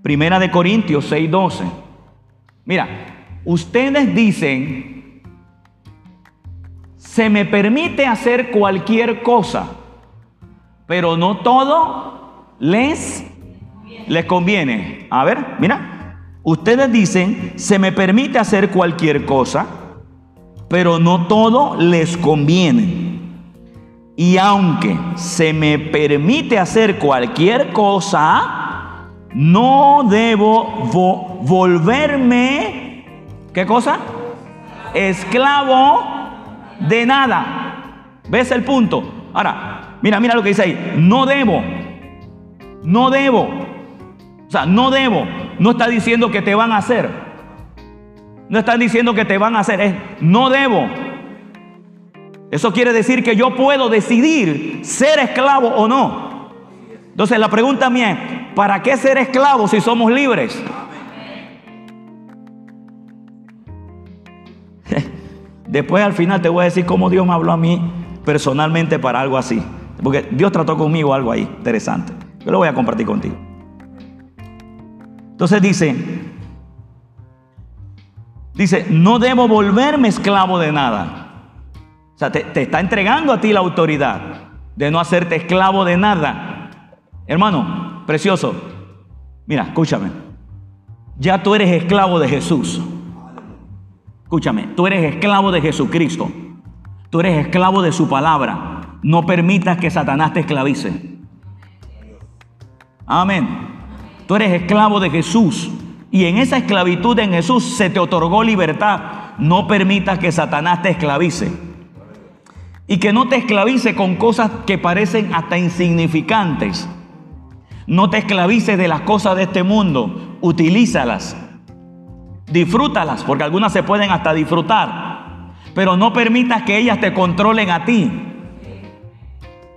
Primera 0.00 0.38
de 0.38 0.52
Corintios 0.52 1.10
6:12. 1.10 1.64
Mira, 2.64 3.40
ustedes 3.44 4.14
dicen, 4.14 5.22
se 6.96 7.28
me 7.28 7.44
permite 7.44 8.06
hacer 8.06 8.52
cualquier 8.52 9.22
cosa, 9.22 9.77
pero 10.88 11.16
no 11.16 11.36
todo 11.38 12.46
les, 12.58 13.24
les 14.08 14.24
conviene. 14.24 15.06
A 15.10 15.22
ver, 15.24 15.38
mira, 15.60 16.18
ustedes 16.42 16.90
dicen, 16.90 17.52
se 17.56 17.78
me 17.78 17.92
permite 17.92 18.38
hacer 18.40 18.70
cualquier 18.70 19.24
cosa, 19.24 19.66
pero 20.68 20.98
no 20.98 21.26
todo 21.28 21.76
les 21.80 22.16
conviene. 22.16 23.06
Y 24.16 24.36
aunque 24.38 24.98
se 25.14 25.52
me 25.52 25.78
permite 25.78 26.58
hacer 26.58 26.98
cualquier 26.98 27.72
cosa, 27.72 29.04
no 29.32 30.02
debo 30.10 30.90
vo- 30.90 31.38
volverme, 31.46 33.04
¿qué 33.52 33.64
cosa? 33.64 33.98
Esclavo 34.94 36.00
de 36.80 37.06
nada. 37.06 38.20
¿Ves 38.28 38.50
el 38.50 38.64
punto? 38.64 39.04
Ahora, 39.32 39.87
mira, 40.02 40.20
mira 40.20 40.34
lo 40.34 40.42
que 40.42 40.50
dice 40.50 40.62
ahí. 40.62 40.94
No 40.96 41.26
debo. 41.26 41.62
No 42.82 43.10
debo. 43.10 43.42
O 44.46 44.50
sea, 44.50 44.66
no 44.66 44.90
debo. 44.90 45.26
No 45.58 45.72
está 45.72 45.88
diciendo 45.88 46.30
que 46.30 46.42
te 46.42 46.54
van 46.54 46.72
a 46.72 46.78
hacer. 46.78 47.08
No 48.48 48.58
están 48.60 48.80
diciendo 48.80 49.14
que 49.14 49.24
te 49.24 49.36
van 49.38 49.56
a 49.56 49.60
hacer. 49.60 49.80
Es 49.80 49.94
no 50.20 50.50
debo. 50.50 50.88
Eso 52.50 52.72
quiere 52.72 52.92
decir 52.92 53.22
que 53.22 53.36
yo 53.36 53.54
puedo 53.54 53.90
decidir 53.90 54.80
ser 54.82 55.18
esclavo 55.18 55.68
o 55.68 55.86
no. 55.86 56.48
Entonces 57.10 57.38
la 57.38 57.48
pregunta 57.48 57.90
mía 57.90 58.12
es, 58.12 58.18
¿para 58.54 58.82
qué 58.82 58.96
ser 58.96 59.18
esclavo 59.18 59.68
si 59.68 59.80
somos 59.80 60.10
libres? 60.10 60.62
Después 65.68 66.02
al 66.02 66.14
final 66.14 66.40
te 66.40 66.48
voy 66.48 66.62
a 66.62 66.64
decir 66.64 66.86
cómo 66.86 67.10
Dios 67.10 67.26
me 67.26 67.34
habló 67.34 67.52
a 67.52 67.58
mí 67.58 67.92
personalmente 68.24 68.98
para 68.98 69.20
algo 69.20 69.36
así. 69.36 69.62
Porque 70.02 70.28
Dios 70.30 70.52
trató 70.52 70.76
conmigo 70.76 71.12
algo 71.14 71.32
ahí 71.32 71.42
interesante. 71.42 72.12
Yo 72.44 72.52
lo 72.52 72.58
voy 72.58 72.68
a 72.68 72.74
compartir 72.74 73.06
contigo. 73.06 73.36
Entonces 75.30 75.62
dice, 75.62 75.94
dice, 78.54 78.86
no 78.90 79.18
debo 79.18 79.46
volverme 79.46 80.08
esclavo 80.08 80.58
de 80.58 80.72
nada. 80.72 81.28
O 82.14 82.18
sea, 82.18 82.32
te, 82.32 82.40
te 82.40 82.62
está 82.62 82.80
entregando 82.80 83.32
a 83.32 83.40
ti 83.40 83.52
la 83.52 83.60
autoridad 83.60 84.20
de 84.74 84.90
no 84.90 85.00
hacerte 85.00 85.36
esclavo 85.36 85.84
de 85.84 85.96
nada. 85.96 86.70
Hermano, 87.26 88.04
precioso, 88.06 88.54
mira, 89.46 89.64
escúchame. 89.64 90.10
Ya 91.18 91.42
tú 91.42 91.54
eres 91.54 91.70
esclavo 91.70 92.18
de 92.18 92.28
Jesús. 92.28 92.80
Escúchame, 94.22 94.68
tú 94.76 94.86
eres 94.86 95.14
esclavo 95.14 95.50
de 95.50 95.60
Jesucristo. 95.60 96.30
Tú 97.10 97.20
eres 97.20 97.46
esclavo 97.46 97.82
de 97.82 97.92
su 97.92 98.08
palabra. 98.08 98.77
No 99.02 99.26
permitas 99.26 99.78
que 99.78 99.90
Satanás 99.90 100.32
te 100.32 100.40
esclavice. 100.40 101.18
Amén. 103.06 103.48
Tú 104.26 104.36
eres 104.36 104.52
esclavo 104.52 105.00
de 105.00 105.10
Jesús. 105.10 105.70
Y 106.10 106.24
en 106.24 106.38
esa 106.38 106.56
esclavitud 106.58 107.18
en 107.18 107.32
Jesús 107.32 107.76
se 107.76 107.90
te 107.90 107.98
otorgó 107.98 108.42
libertad. 108.42 109.00
No 109.38 109.66
permitas 109.66 110.18
que 110.18 110.32
Satanás 110.32 110.82
te 110.82 110.90
esclavice. 110.90 111.50
Y 112.86 112.98
que 112.98 113.12
no 113.12 113.28
te 113.28 113.36
esclavice 113.36 113.94
con 113.94 114.16
cosas 114.16 114.50
que 114.66 114.78
parecen 114.78 115.34
hasta 115.34 115.58
insignificantes. 115.58 116.88
No 117.86 118.10
te 118.10 118.18
esclavices 118.18 118.76
de 118.76 118.88
las 118.88 119.02
cosas 119.02 119.36
de 119.36 119.44
este 119.44 119.62
mundo. 119.62 120.36
Utilízalas. 120.40 121.36
Disfrútalas, 122.50 123.24
porque 123.24 123.44
algunas 123.44 123.72
se 123.72 123.82
pueden 123.82 124.10
hasta 124.10 124.32
disfrutar. 124.32 125.52
Pero 125.74 125.96
no 125.96 126.12
permitas 126.12 126.62
que 126.62 126.78
ellas 126.78 127.00
te 127.00 127.12
controlen 127.12 127.70
a 127.70 127.84
ti. 127.84 128.10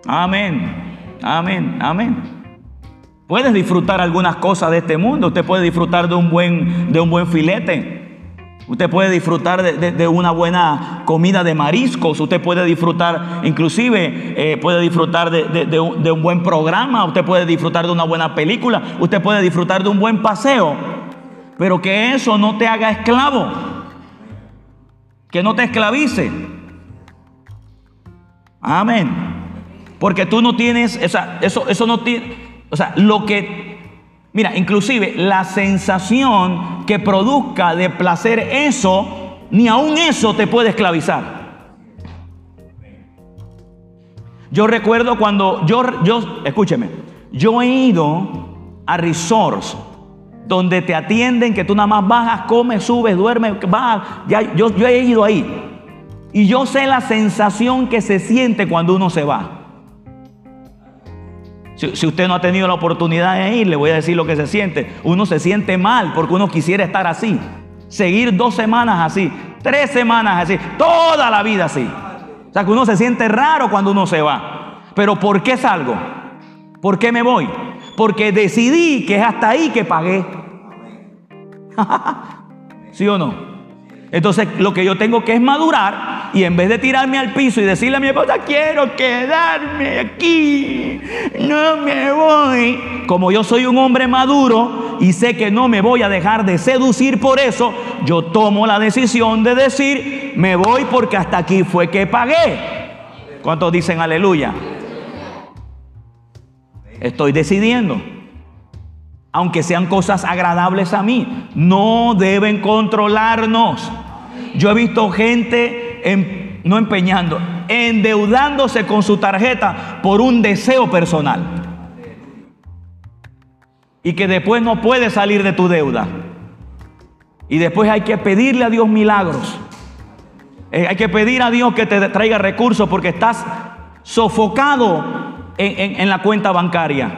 Amén. 0.08 1.18
Amén. 1.22 1.80
Amén. 1.82 2.18
Puedes 3.28 3.54
disfrutar 3.54 4.02
algunas 4.02 4.38
cosas 4.38 4.72
de 4.72 4.80
este 4.80 4.98
mundo. 4.98 5.28
Usted 5.28 5.46
puede 5.46 5.64
disfrutar 5.64 6.10
de 6.10 6.16
un 6.16 6.30
buen, 6.30 6.92
de 6.92 7.00
un 7.00 7.10
buen 7.10 7.28
filete. 7.28 8.00
Usted 8.68 8.90
puede 8.90 9.10
disfrutar 9.10 9.62
de, 9.64 9.92
de- 9.92 10.08
una 10.08 10.32
buena 10.32 11.04
comida 11.06 11.44
de 11.44 11.54
mariscos. 11.56 12.20
Usted 12.20 12.42
puede 12.42 12.64
disfrutar, 12.66 13.42
inclusive, 13.44 14.34
eh, 14.54 14.58
puede 14.58 14.82
disfrutar 14.82 15.30
de, 15.30 15.44
de 15.66 16.12
un 16.12 16.22
buen 16.22 16.42
programa. 16.44 17.04
Usted 17.06 17.24
puede 17.26 17.46
disfrutar 17.46 17.86
de 17.86 17.92
una 17.92 18.04
buena 18.04 18.34
película. 18.36 18.82
Usted 19.00 19.22
puede 19.22 19.42
disfrutar 19.42 19.84
de 19.84 19.90
un 19.90 20.00
buen 20.00 20.22
paseo. 20.22 20.76
Pero 21.58 21.82
que 21.82 22.14
eso 22.14 22.38
no 22.38 22.58
te 22.58 22.68
haga 22.68 22.92
esclavo. 22.92 23.48
Que 25.30 25.44
no 25.44 25.54
te 25.56 25.64
esclavice. 25.64 26.32
Amén. 28.62 29.31
Porque 30.02 30.26
tú 30.26 30.42
no 30.42 30.56
tienes, 30.56 31.00
o 31.06 31.08
sea, 31.08 31.38
eso, 31.44 31.70
eso 31.70 31.86
no 31.86 32.00
tiene, 32.00 32.34
o 32.72 32.76
sea, 32.76 32.92
lo 32.96 33.24
que, 33.28 33.78
mira, 34.34 34.58
inclusive 34.58 35.14
la 35.16 35.44
sensación 35.44 36.86
que 36.88 36.98
produzca 36.98 37.76
de 37.76 37.92
placer 37.92 38.40
eso, 38.40 39.38
ni 39.52 39.68
aún 39.68 40.00
eso 40.00 40.36
te 40.36 40.48
puede 40.48 40.70
esclavizar. 40.70 41.68
Yo 44.50 44.66
recuerdo 44.66 45.20
cuando 45.20 45.68
yo, 45.68 46.04
yo, 46.04 46.42
escúcheme, 46.46 46.90
yo 47.32 47.62
he 47.62 47.68
ido 47.68 48.82
a 48.88 48.98
resorts 48.98 49.78
donde 50.48 50.82
te 50.82 50.96
atienden, 50.96 51.54
que 51.54 51.64
tú 51.64 51.76
nada 51.76 51.86
más 51.86 52.08
bajas, 52.08 52.42
comes, 52.48 52.84
subes, 52.84 53.16
duermes, 53.16 53.54
vas, 53.70 54.02
ya, 54.28 54.56
yo, 54.56 54.76
yo 54.76 54.88
he 54.88 54.98
ido 55.04 55.24
ahí. 55.24 55.46
Y 56.34 56.48
yo 56.48 56.66
sé 56.66 56.88
la 56.88 57.02
sensación 57.02 57.86
que 57.86 58.02
se 58.02 58.18
siente 58.18 58.68
cuando 58.68 58.96
uno 58.96 59.12
se 59.12 59.24
va. 59.24 59.61
Si, 61.94 62.06
usted 62.06 62.28
no 62.28 62.36
ha 62.36 62.42
tenido 62.42 62.68
la 62.68 62.76
oportunidad 62.76 63.36
de 63.36 63.58
ir, 63.58 63.68
le 63.68 63.76
voy 63.76 63.90
a 63.90 63.96
decir 63.96 64.16
lo 64.16 64.26
que 64.26 64.36
se 64.36 64.46
siente. 64.46 64.92
Uno 65.04 65.26
se 65.26 65.40
siente 65.40 65.80
mal 65.80 66.14
porque 66.14 66.36
uno 66.36 66.48
quisiera 66.48 66.84
estar 66.84 67.08
así. 67.08 67.40
Seguir 67.88 68.38
dos 68.38 68.54
semanas 68.54 69.00
así, 69.00 69.32
tres 69.64 69.90
semanas 69.90 70.44
así, 70.44 70.60
toda 70.78 71.32
la 71.32 71.42
vida 71.42 71.66
así. 71.66 71.90
O 72.50 72.54
sea 72.54 72.64
que 72.64 72.72
uno 72.72 72.86
se 72.86 72.96
siente 72.96 73.28
raro 73.28 73.72
cuando 73.72 73.92
uno 73.92 74.06
se 74.06 74.22
va. 74.22 74.82
Pero 74.94 75.16
¿por 75.16 75.42
qué 75.42 75.58
salgo? 75.58 75.96
¿Por 76.82 77.00
qué 77.00 77.12
me 77.12 77.24
voy? 77.24 77.50
Porque 77.98 78.32
decidí 78.32 79.06
que 79.06 79.16
es 79.16 79.24
hasta 79.24 79.50
ahí 79.50 79.70
que 79.70 79.84
pagué. 79.84 80.24
¿Sí 82.92 83.08
o 83.08 83.18
no? 83.18 83.51
Entonces 84.12 84.48
lo 84.60 84.74
que 84.74 84.84
yo 84.84 84.98
tengo 84.98 85.24
que 85.24 85.34
es 85.34 85.42
madurar 85.42 86.32
y 86.34 86.44
en 86.44 86.58
vez 86.58 86.68
de 86.68 86.78
tirarme 86.78 87.18
al 87.18 87.34
piso 87.34 87.62
y 87.62 87.64
decirle 87.64 87.96
a 87.96 88.00
mi 88.02 88.08
esposa, 88.08 88.40
quiero 88.40 88.94
quedarme 88.96 90.00
aquí, 90.00 91.00
no 91.40 91.78
me 91.78 92.12
voy. 92.12 92.80
Como 93.08 93.32
yo 93.32 93.44
soy 93.44 93.66
un 93.66 93.78
hombre 93.78 94.08
maduro 94.10 94.98
y 95.00 95.14
sé 95.14 95.38
que 95.38 95.50
no 95.50 95.70
me 95.70 95.80
voy 95.80 96.04
a 96.04 96.10
dejar 96.10 96.46
de 96.46 96.58
seducir 96.58 97.22
por 97.22 97.40
eso, 97.40 97.74
yo 98.06 98.26
tomo 98.26 98.68
la 98.68 98.80
decisión 98.80 99.44
de 99.44 99.56
decir, 99.56 100.34
me 100.36 100.58
voy 100.58 100.86
porque 100.92 101.16
hasta 101.16 101.38
aquí 101.38 101.64
fue 101.64 101.90
que 101.90 102.06
pagué. 102.06 102.60
¿Cuántos 103.42 103.72
dicen 103.72 104.02
aleluya? 104.02 104.54
Estoy 107.00 107.32
decidiendo 107.32 108.02
aunque 109.32 109.64
sean 109.64 109.86
cosas 109.88 110.26
agradables 110.26 110.94
a 110.94 111.04
mí, 111.04 111.48
no 111.56 112.16
deben 112.18 112.62
controlarnos. 112.62 113.92
Yo 114.56 114.70
he 114.72 114.74
visto 114.74 115.10
gente, 115.12 116.02
em- 116.12 116.60
no 116.64 116.78
empeñando, 116.78 117.40
endeudándose 117.68 118.86
con 118.86 119.04
su 119.04 119.18
tarjeta 119.18 120.00
por 120.04 120.20
un 120.22 120.42
deseo 120.42 120.90
personal. 120.92 121.42
Y 124.04 124.14
que 124.14 124.28
después 124.28 124.62
no 124.62 124.82
puede 124.82 125.10
salir 125.10 125.44
de 125.44 125.54
tu 125.54 125.68
deuda. 125.68 126.08
Y 127.48 127.58
después 127.58 127.90
hay 127.90 128.02
que 128.02 128.18
pedirle 128.18 128.66
a 128.66 128.70
Dios 128.70 128.88
milagros. 128.88 129.60
Eh, 130.72 130.88
hay 130.88 130.96
que 130.96 131.10
pedir 131.10 131.44
a 131.44 131.52
Dios 131.52 131.74
que 131.74 131.86
te 131.86 132.00
traiga 132.10 132.38
recursos 132.38 132.88
porque 132.90 133.10
estás 133.10 133.46
sofocado 134.04 135.04
en- 135.58 136.10
la 136.10 136.22
cuenta 136.22 136.52
bancaria. 136.52 137.12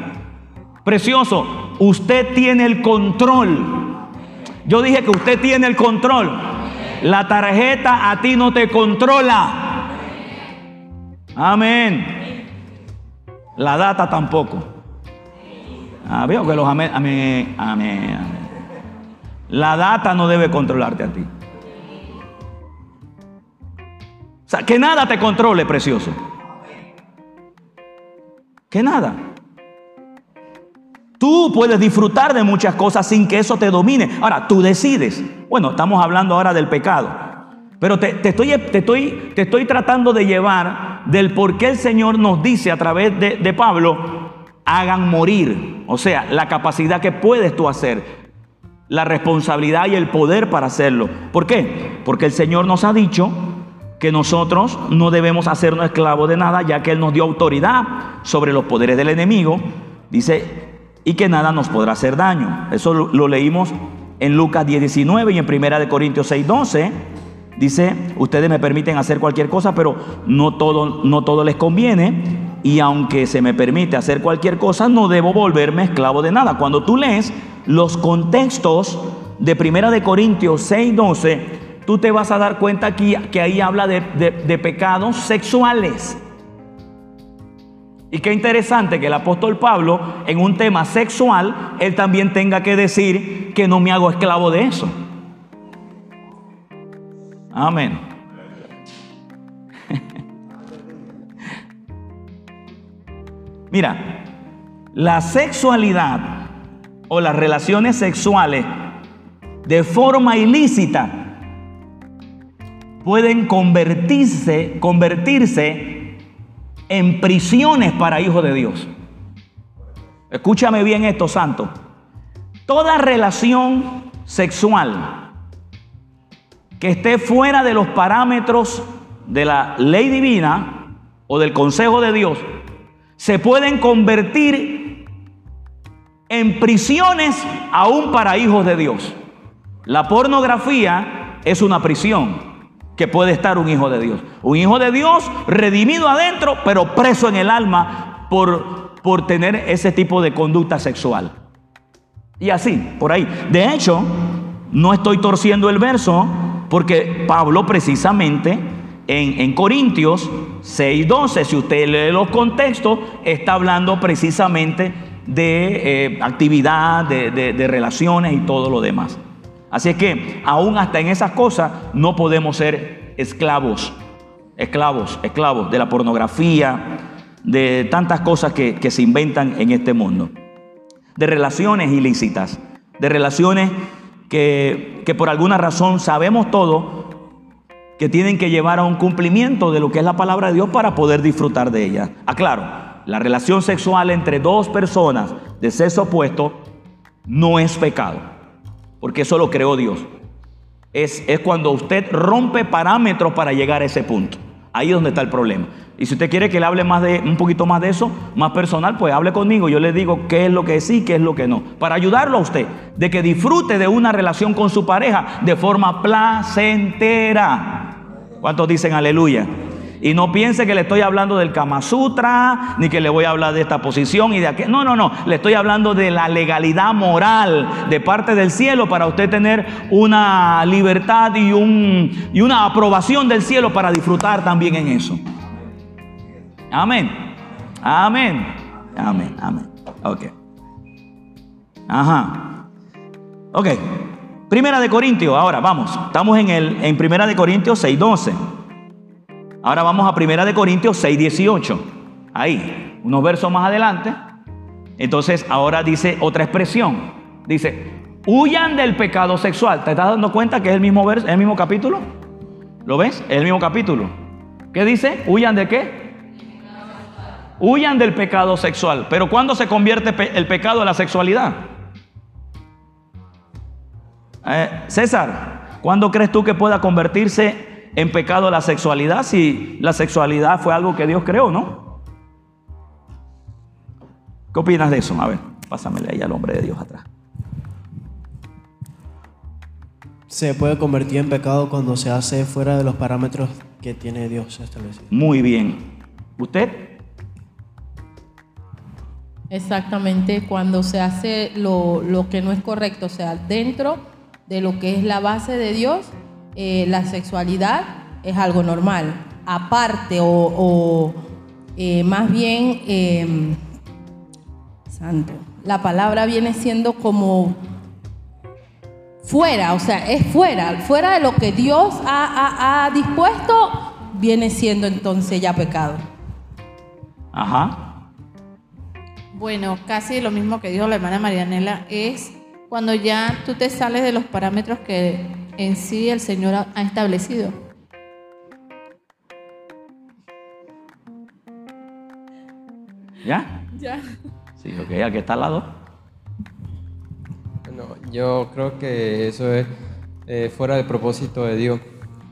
Precioso, 0.84 1.63
usted 1.80 2.34
tiene 2.34 2.66
el 2.66 2.82
control. 2.82 3.84
Yo 4.66 4.82
dije 4.82 5.04
que 5.04 5.12
usted 5.12 5.40
tiene 5.40 5.68
el 5.68 5.76
control. 5.76 6.32
La 7.04 7.28
tarjeta 7.28 8.12
a 8.12 8.22
ti 8.22 8.36
no 8.36 8.54
te 8.54 8.70
controla. 8.70 9.90
Amén. 11.36 12.48
La 13.58 13.78
data 13.78 14.10
tampoco. 14.10 14.64
Ah, 16.10 16.26
veo 16.26 16.46
que 16.46 16.56
los 16.56 16.68
amén, 16.68 16.92
amén, 16.94 17.56
amén. 17.58 18.20
La 19.50 19.78
data 19.78 20.14
no 20.14 20.28
debe 20.28 20.50
controlarte 20.50 21.04
a 21.04 21.08
ti. 21.08 21.26
O 24.46 24.50
sea, 24.50 24.64
que 24.64 24.78
nada 24.80 25.08
te 25.08 25.18
controle, 25.20 25.66
precioso. 25.66 26.12
Que 28.70 28.82
nada. 28.82 29.33
Tú 31.24 31.54
puedes 31.54 31.80
disfrutar 31.80 32.34
de 32.34 32.44
muchas 32.44 32.76
cosas 32.76 33.08
sin 33.08 33.30
que 33.30 33.40
eso 33.40 33.56
te 33.56 33.72
domine. 33.72 34.12
Ahora, 34.20 34.46
tú 34.46 34.62
decides. 34.62 35.24
Bueno, 35.50 35.70
estamos 35.70 36.04
hablando 36.04 36.36
ahora 36.36 36.54
del 36.54 36.68
pecado. 36.68 37.08
Pero 37.80 37.98
te, 37.98 38.28
estoy, 38.28 38.50
te, 38.50 38.80
estoy, 38.80 39.32
te 39.34 39.44
estoy 39.44 39.64
tratando 39.64 40.12
de 40.12 40.26
llevar 40.26 41.04
del 41.06 41.34
por 41.34 41.58
qué 41.58 41.70
el 41.70 41.78
Señor 41.78 42.20
nos 42.20 42.44
dice 42.44 42.72
a 42.72 42.78
través 42.78 43.18
de, 43.22 43.38
de 43.38 43.54
Pablo, 43.54 44.34
hagan 44.66 45.08
morir. 45.08 45.86
O 45.88 45.98
sea, 45.98 46.26
la 46.30 46.50
capacidad 46.50 47.00
que 47.00 47.14
puedes 47.14 47.56
tú 47.56 47.70
hacer, 47.70 48.04
la 48.90 49.06
responsabilidad 49.06 49.86
y 49.86 49.96
el 49.96 50.10
poder 50.10 50.50
para 50.50 50.68
hacerlo. 50.68 51.10
¿Por 51.32 51.48
qué? 51.48 52.02
Porque 52.04 52.26
el 52.26 52.34
Señor 52.34 52.66
nos 52.66 52.84
ha 52.84 52.92
dicho 52.92 53.32
que 53.98 54.12
nosotros 54.12 54.78
no 54.90 55.10
debemos 55.10 55.48
hacernos 55.48 55.86
esclavos 55.86 56.28
de 56.28 56.36
nada, 56.36 56.64
ya 56.64 56.84
que 56.84 56.92
Él 56.92 57.00
nos 57.00 57.14
dio 57.14 57.24
autoridad 57.24 57.84
sobre 58.24 58.52
los 58.52 58.66
poderes 58.66 58.98
del 58.98 59.08
enemigo. 59.08 59.62
Dice, 60.10 60.73
y 61.06 61.14
que 61.16 61.30
nada 61.30 61.52
nos 61.52 61.70
podrá 61.70 61.92
hacer 61.94 62.16
daño. 62.16 62.68
Eso 62.72 62.94
lo, 62.94 63.28
leímos 63.28 63.74
en 64.20 64.38
Lucas 64.38 64.66
19 64.66 65.34
y 65.34 65.38
en 65.38 65.46
Primera 65.46 65.80
de 65.80 65.90
Corintios 65.90 66.28
6, 66.28 66.48
12. 66.48 66.92
Dice, 67.58 67.96
ustedes 68.18 68.50
me 68.50 68.58
permiten 68.60 68.98
hacer 68.98 69.20
cualquier 69.20 69.48
cosa, 69.50 69.76
pero 69.76 69.96
no 70.26 70.56
todo, 70.56 71.04
no 71.04 71.24
todo 71.24 71.44
les 71.44 71.56
conviene. 71.56 72.42
Y 72.64 72.80
aunque 72.80 73.28
se 73.28 73.42
me 73.42 73.54
permite 73.54 73.98
hacer 73.98 74.22
cualquier 74.22 74.58
cosa, 74.58 74.88
no 74.88 75.08
debo 75.08 75.34
volverme 75.34 75.84
esclavo 75.84 76.22
de 76.22 76.32
nada. 76.32 76.58
Cuando 76.58 76.84
tú 76.84 76.96
lees 76.98 77.34
los 77.66 77.98
contextos 77.98 78.98
de 79.40 79.56
Primera 79.56 79.92
de 79.92 80.02
Corintios 80.02 80.62
6, 80.62 80.96
12, 80.96 81.48
tú 81.86 81.98
te 81.98 82.12
vas 82.12 82.32
a 82.32 82.38
dar 82.38 82.60
cuenta 82.60 82.88
aquí 82.88 83.16
que 83.32 83.42
ahí 83.42 83.60
habla 83.60 83.88
de- 83.88 84.02
de 84.48 84.58
pecados 84.58 85.18
sexuales. 85.18 86.18
Y 88.14 88.20
qué 88.20 88.32
interesante 88.32 89.00
que 89.00 89.08
el 89.08 89.14
apóstol 89.14 89.58
Pablo, 89.58 90.00
en 90.28 90.40
un 90.40 90.56
tema 90.56 90.86
sexual, 90.86 91.76
él 91.80 91.96
también 91.96 92.32
tenga 92.32 92.62
que 92.62 92.76
decir 92.76 93.54
que 93.56 93.68
no 93.68 93.80
me 93.80 93.92
hago 93.92 94.12
esclavo 94.12 94.52
de 94.52 94.66
eso. 94.66 94.88
Amén. 97.52 98.00
Mira, 103.72 104.24
la 104.94 105.20
sexualidad 105.20 106.20
o 107.08 107.20
las 107.20 107.36
relaciones 107.36 107.96
sexuales 107.96 108.64
de 109.66 109.84
forma 109.84 110.38
ilícita 110.38 111.10
pueden 113.04 113.48
convertirse, 113.48 114.78
convertirse 114.80 115.93
en 116.90 117.22
prisiones 117.22 117.92
para 117.94 118.22
hijos 118.22 118.44
de 118.44 118.54
Dios. 118.54 118.88
Escúchame 120.30 120.84
bien 120.84 121.06
esto, 121.06 121.28
santo. 121.28 121.70
Toda 122.66 122.98
relación 122.98 124.12
sexual 124.26 125.32
que 126.80 126.90
esté 126.90 127.18
fuera 127.18 127.64
de 127.64 127.74
los 127.74 127.88
parámetros 127.88 128.84
de 129.28 129.46
la 129.46 129.76
ley 129.78 130.10
divina 130.10 130.98
o 131.28 131.40
del 131.40 131.54
consejo 131.54 132.02
de 132.02 132.12
Dios, 132.12 132.38
se 133.16 133.40
pueden 133.40 133.78
convertir 133.78 135.06
en 136.30 136.60
prisiones 136.60 137.42
aún 137.72 138.12
para 138.12 138.38
hijos 138.38 138.66
de 138.66 138.76
Dios. 138.76 139.16
La 139.86 140.08
pornografía 140.08 141.40
es 141.46 141.62
una 141.62 141.82
prisión 141.82 142.53
que 142.96 143.08
puede 143.08 143.32
estar 143.32 143.58
un 143.58 143.70
hijo 143.70 143.90
de 143.90 144.00
Dios. 144.00 144.20
Un 144.42 144.58
hijo 144.58 144.78
de 144.80 144.92
Dios 144.92 145.30
redimido 145.48 146.08
adentro, 146.08 146.58
pero 146.64 146.94
preso 146.96 147.28
en 147.28 147.36
el 147.36 147.50
alma 147.50 148.28
por, 148.30 148.96
por 149.02 149.26
tener 149.28 149.56
ese 149.68 149.92
tipo 149.92 150.22
de 150.22 150.34
conducta 150.34 150.78
sexual. 150.80 151.32
Y 152.40 152.50
así, 152.50 152.96
por 153.00 153.12
ahí. 153.12 153.28
De 153.52 153.74
hecho, 153.74 154.02
no 154.72 154.94
estoy 154.94 155.20
torciendo 155.20 155.70
el 155.70 155.80
verso 155.80 156.28
porque 156.70 157.26
Pablo 157.28 157.66
precisamente 157.66 158.60
en, 159.08 159.40
en 159.40 159.54
Corintios 159.54 160.30
6:12, 160.62 161.44
si 161.46 161.56
usted 161.56 161.88
lee 161.88 162.12
los 162.12 162.30
contextos, 162.30 163.00
está 163.24 163.54
hablando 163.54 164.00
precisamente 164.00 164.94
de 165.28 165.82
eh, 166.16 166.20
actividad, 166.22 167.06
de, 167.06 167.32
de- 167.32 167.54
de 167.54 167.68
relaciones 167.68 168.34
y 168.34 168.38
todo 168.40 168.70
lo 168.70 168.82
demás. 168.82 169.18
Así 169.74 169.90
es 169.90 169.96
que 169.96 170.44
aún 170.46 170.78
hasta 170.78 171.00
en 171.00 171.08
esas 171.08 171.32
cosas 171.32 171.72
no 171.96 172.16
podemos 172.16 172.58
ser 172.58 173.16
esclavos, 173.18 173.92
esclavos, 174.56 175.20
esclavos 175.24 175.72
de 175.72 175.80
la 175.80 175.90
pornografía, 175.90 177.00
de 177.44 177.88
tantas 177.90 178.22
cosas 178.22 178.54
que, 178.54 178.92
se 178.92 179.02
inventan 179.02 179.60
en 179.60 179.72
este 179.72 179.94
mundo. 179.94 180.30
De 181.18 181.26
relaciones 181.26 181.92
ilícitas, 181.92 182.60
de 183.00 183.10
relaciones 183.10 183.72
que, 184.30 185.02
que 185.08 185.16
por 185.16 185.28
alguna 185.28 185.58
razón 185.58 186.00
sabemos 186.00 186.52
todo, 186.52 187.10
que 187.98 188.10
tienen 188.10 188.38
que 188.38 188.52
llevar 188.52 188.78
a 188.78 188.84
un 188.84 188.98
cumplimiento 188.98 189.72
de 189.72 189.80
lo 189.80 189.92
que 189.92 189.98
es 189.98 190.06
la 190.06 190.16
palabra 190.16 190.50
de 190.50 190.54
Dios 190.54 190.70
para 190.70 190.94
poder 190.94 191.24
disfrutar 191.24 191.72
de 191.72 191.84
ella. 191.84 192.12
Aclaro, 192.28 192.64
la 193.08 193.18
relación 193.18 193.64
sexual 193.64 194.12
entre 194.12 194.40
dos 194.40 194.70
personas 194.70 195.34
de 195.60 195.72
sexo 195.72 196.04
opuesto 196.04 196.62
no 197.26 197.58
es 197.58 197.76
pecado, 197.76 198.20
porque 199.04 199.24
eso 199.24 199.38
lo 199.38 199.50
creó 199.50 199.76
Dios. 199.76 200.00
Es, 200.94 201.26
es 201.28 201.40
cuando 201.42 201.72
usted 201.72 202.10
rompe 202.10 202.64
parámetros 202.64 203.34
para 203.34 203.52
llegar 203.52 203.82
a 203.82 203.86
ese 203.86 204.02
punto. 204.02 204.38
Ahí 204.72 204.88
es 204.88 204.94
donde 204.94 205.10
está 205.10 205.20
el 205.20 205.28
problema. 205.28 205.66
Y 205.98 206.06
si 206.06 206.14
usted 206.14 206.30
quiere 206.30 206.50
que 206.50 206.58
le 206.62 206.66
hable 206.66 206.86
más 206.86 207.02
de, 207.02 207.20
un 207.20 207.36
poquito 207.36 207.66
más 207.66 207.82
de 207.82 207.90
eso, 207.90 208.10
más 208.34 208.52
personal, 208.52 208.98
pues 208.98 209.14
hable 209.14 209.34
conmigo. 209.34 209.68
Yo 209.68 209.82
le 209.82 209.92
digo 209.92 210.30
qué 210.30 210.46
es 210.46 210.52
lo 210.54 210.64
que 210.64 210.80
sí, 210.80 211.04
qué 211.04 211.16
es 211.16 211.22
lo 211.22 211.36
que 211.36 211.50
no. 211.50 211.64
Para 211.80 211.96
ayudarlo 211.96 212.38
a 212.38 212.42
usted 212.42 212.66
de 212.96 213.10
que 213.10 213.22
disfrute 213.22 213.78
de 213.78 213.90
una 213.90 214.14
relación 214.14 214.54
con 214.54 214.70
su 214.70 214.86
pareja 214.86 215.42
de 215.42 215.58
forma 215.58 216.02
placentera. 216.02 217.98
¿Cuántos 218.40 218.70
dicen 218.70 218.94
aleluya? 218.94 219.46
Y 220.04 220.14
no 220.14 220.34
piense 220.34 220.68
que 220.68 220.76
le 220.76 220.82
estoy 220.82 221.00
hablando 221.00 221.38
del 221.38 221.54
Kama 221.54 221.82
Sutra, 221.82 222.76
ni 222.78 222.90
que 222.90 223.00
le 223.00 223.08
voy 223.08 223.24
a 223.24 223.30
hablar 223.30 223.54
de 223.54 223.62
esta 223.62 223.82
posición 223.82 224.34
y 224.34 224.42
de 224.42 224.48
aquel. 224.48 224.70
No, 224.70 224.84
no, 224.84 224.98
no. 224.98 225.14
Le 225.26 225.36
estoy 225.36 225.54
hablando 225.54 225.94
de 225.94 226.12
la 226.12 226.28
legalidad 226.28 226.94
moral 226.94 227.88
de 227.90 228.02
parte 228.02 228.36
del 228.36 228.52
cielo 228.52 228.90
para 228.90 229.08
usted 229.08 229.30
tener 229.30 229.66
una 229.92 230.66
libertad 230.66 231.34
y, 231.36 231.54
un, 231.54 232.30
y 232.34 232.42
una 232.42 232.66
aprobación 232.66 233.30
del 233.30 233.42
cielo 233.42 233.72
para 233.72 233.94
disfrutar 233.94 234.44
también 234.44 234.76
en 234.76 234.90
eso. 234.90 235.18
Amén. 236.70 237.10
Amén. 237.82 238.46
Amén. 238.98 239.38
Amén. 239.42 239.70
Ok. 240.04 240.26
Ajá. 241.88 242.68
Ok. 243.54 243.68
Primera 244.50 244.82
de 244.82 244.90
Corintios, 244.90 245.34
ahora 245.38 245.62
vamos. 245.62 245.98
Estamos 246.08 246.38
en, 246.38 246.50
el, 246.50 246.84
en 246.84 246.98
Primera 246.98 247.26
de 247.26 247.38
Corintios 247.38 247.82
6.12. 247.82 248.63
Ahora 249.66 249.82
vamos 249.82 250.06
a 250.06 250.14
Primera 250.14 250.44
de 250.44 250.54
Corintios 250.54 251.02
6.18. 251.02 251.80
Ahí, 252.34 253.00
unos 253.02 253.24
versos 253.24 253.50
más 253.50 253.66
adelante. 253.66 254.14
Entonces 254.98 255.46
ahora 255.48 255.84
dice 255.84 256.18
otra 256.20 256.44
expresión. 256.44 257.14
Dice, 257.48 257.94
huyan 258.28 258.76
del 258.76 258.98
pecado 258.98 259.38
sexual. 259.38 259.86
¿Te 259.86 259.92
estás 259.92 260.10
dando 260.10 260.34
cuenta 260.34 260.62
que 260.62 260.68
es 260.68 260.76
el 260.76 260.82
mismo 260.82 261.06
verso, 261.06 261.28
el 261.30 261.38
mismo 261.38 261.56
capítulo? 261.56 262.02
¿Lo 262.86 262.98
ves? 262.98 263.24
Es 263.30 263.38
el 263.38 263.44
mismo 263.44 263.60
capítulo. 263.60 264.10
¿Qué 264.74 264.84
dice? 264.84 265.24
¿Huyan 265.28 265.56
de 265.56 265.70
qué? 265.70 266.14
Huyan 267.58 267.98
del 267.98 268.14
pecado 268.14 268.58
sexual. 268.58 269.08
Pero 269.10 269.30
¿cuándo 269.30 269.56
se 269.56 269.68
convierte 269.68 270.14
el 270.38 270.46
pecado 270.46 270.82
en 270.82 270.88
la 270.88 270.94
sexualidad? 270.94 271.54
Eh, 274.46 274.84
César, 274.88 275.80
¿cuándo 275.82 276.12
crees 276.12 276.34
tú 276.34 276.44
que 276.44 276.54
pueda 276.54 276.82
convertirse 276.82 277.73
en 277.96 278.12
pecado 278.12 278.50
la 278.50 278.62
sexualidad 278.62 279.24
si 279.24 279.78
la 279.80 279.94
sexualidad 279.94 280.60
fue 280.60 280.74
algo 280.74 280.96
que 280.96 281.08
Dios 281.08 281.24
creó, 281.24 281.52
no? 281.52 282.02
¿Qué 284.54 284.60
opinas 284.60 284.92
de 284.92 285.00
eso? 285.00 285.20
A 285.20 285.28
ver, 285.28 285.40
pásamele 285.68 286.10
ahí 286.12 286.22
al 286.22 286.32
hombre 286.32 286.54
de 286.54 286.62
Dios 286.62 286.78
atrás. 286.80 287.04
Se 290.28 290.54
puede 290.54 290.78
convertir 290.78 291.18
en 291.18 291.30
pecado 291.30 291.70
cuando 291.70 291.96
se 291.96 292.10
hace 292.10 292.46
fuera 292.46 292.78
de 292.78 292.84
los 292.84 292.96
parámetros 292.96 293.50
que 293.82 293.94
tiene 293.94 294.30
Dios 294.30 294.60
establecido. 294.60 295.06
Muy 295.10 295.42
bien. 295.42 295.78
¿Usted? 296.40 297.00
Exactamente, 299.50 300.48
cuando 300.48 300.82
se 300.82 301.00
hace 301.00 301.52
lo, 301.56 302.02
lo 302.02 302.30
que 302.30 302.42
no 302.42 302.52
es 302.52 302.62
correcto, 302.64 303.06
o 303.06 303.10
sea, 303.10 303.36
dentro 303.36 303.98
de 304.48 304.62
lo 304.62 304.80
que 304.80 304.96
es 304.96 305.04
la 305.04 305.20
base 305.20 305.56
de 305.58 305.74
Dios, 305.74 306.08
eh, 306.56 306.86
la 306.88 307.06
sexualidad 307.06 307.84
es 308.24 308.38
algo 308.38 308.64
normal. 308.64 309.14
Aparte 309.46 310.20
o, 310.20 310.26
o, 310.28 311.14
eh, 311.78 312.04
más 312.04 312.32
bien, 312.32 312.82
eh, 312.88 313.56
santo, 314.90 315.34
la 315.66 315.82
palabra 315.82 316.26
viene 316.26 316.54
siendo 316.54 316.94
como 316.94 317.56
fuera, 319.24 319.74
o 319.74 319.80
sea, 319.80 320.06
es 320.10 320.26
fuera, 320.28 320.80
fuera 320.82 321.14
de 321.14 321.20
lo 321.20 321.36
que 321.36 321.52
Dios 321.52 321.94
ha, 322.06 322.26
ha- 322.26 322.86
ha 322.86 322.92
dispuesto, 322.92 323.94
viene 324.16 324.50
siendo 324.50 324.88
entonces 324.88 325.42
ya 325.42 325.54
pecado. 325.54 325.96
Ajá. 327.32 328.10
Bueno, 329.34 329.78
casi 329.88 330.22
lo 330.22 330.32
mismo 330.32 330.62
que 330.62 330.70
dijo 330.70 330.88
la 330.88 330.96
hermana 330.96 331.20
Marianela, 331.20 331.86
es 331.90 332.32
cuando 332.70 332.94
ya 332.94 333.40
tú 333.46 333.56
te 333.56 333.70
sales 333.70 334.04
de 334.04 334.12
los 334.12 334.24
parámetros 334.26 334.80
que 334.80 335.26
en 335.58 335.76
sí 335.76 336.10
el 336.10 336.20
Señor 336.20 336.54
ha, 336.54 336.82
establecido. 336.82 337.52
¿Ya? 343.26 343.66
Ya. 343.80 344.02
Sí, 344.56 344.74
ok, 344.78 344.92
aquí 345.04 345.18
está 345.18 345.34
al 345.34 345.40
lado. 345.40 345.64
Bueno, 347.66 347.96
yo 348.12 348.50
creo 348.54 348.78
que 348.80 349.28
eso 349.28 349.54
es 349.54 349.66
eh, 350.28 350.52
fuera 350.56 350.76
del 350.76 350.86
propósito 350.86 351.46
de 351.46 351.56
Dios 351.56 351.80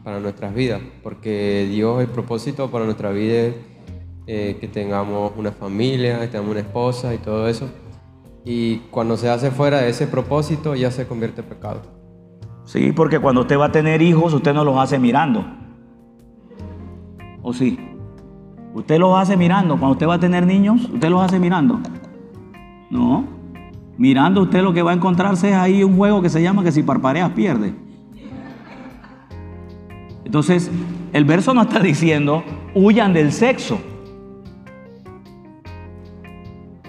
para 0.03 0.19
nuestras 0.19 0.53
vidas, 0.53 0.81
porque 1.03 1.67
Dios, 1.69 2.01
el 2.01 2.07
propósito 2.07 2.69
para 2.71 2.85
nuestra 2.85 3.11
vida 3.11 3.47
es 3.47 3.55
eh, 4.27 4.57
que 4.59 4.67
tengamos 4.67 5.31
una 5.37 5.51
familia, 5.51 6.19
que 6.19 6.27
tengamos 6.27 6.51
una 6.51 6.61
esposa 6.61 7.13
y 7.13 7.19
todo 7.19 7.47
eso. 7.47 7.69
Y 8.43 8.77
cuando 8.89 9.15
se 9.17 9.29
hace 9.29 9.51
fuera 9.51 9.81
de 9.81 9.89
ese 9.89 10.07
propósito, 10.07 10.75
ya 10.75 10.91
se 10.91 11.07
convierte 11.07 11.41
en 11.41 11.47
pecado. 11.47 12.00
Sí, 12.65 12.91
porque 12.91 13.19
cuando 13.19 13.41
usted 13.41 13.57
va 13.57 13.65
a 13.65 13.71
tener 13.71 14.01
hijos, 14.01 14.33
usted 14.33 14.53
no 14.53 14.63
los 14.63 14.77
hace 14.77 14.99
mirando. 14.99 15.45
¿O 17.41 17.53
sí? 17.53 17.79
Usted 18.73 18.99
los 18.99 19.17
hace 19.17 19.35
mirando. 19.35 19.77
Cuando 19.77 19.93
usted 19.93 20.07
va 20.07 20.15
a 20.15 20.19
tener 20.19 20.45
niños, 20.45 20.89
usted 20.93 21.09
los 21.09 21.21
hace 21.21 21.39
mirando. 21.39 21.79
No. 22.89 23.25
Mirando 23.97 24.41
usted 24.43 24.61
lo 24.61 24.73
que 24.73 24.81
va 24.81 24.91
a 24.91 24.93
encontrarse 24.93 25.49
es 25.49 25.55
ahí 25.55 25.83
un 25.83 25.97
juego 25.97 26.21
que 26.21 26.29
se 26.29 26.41
llama 26.41 26.63
que 26.63 26.71
si 26.71 26.83
parpadeas 26.83 27.31
pierde. 27.31 27.73
Entonces, 30.23 30.71
el 31.11 31.25
verso 31.25 31.53
no 31.53 31.63
está 31.63 31.79
diciendo 31.79 32.43
huyan 32.73 33.13
del 33.13 33.33
sexo. 33.33 33.79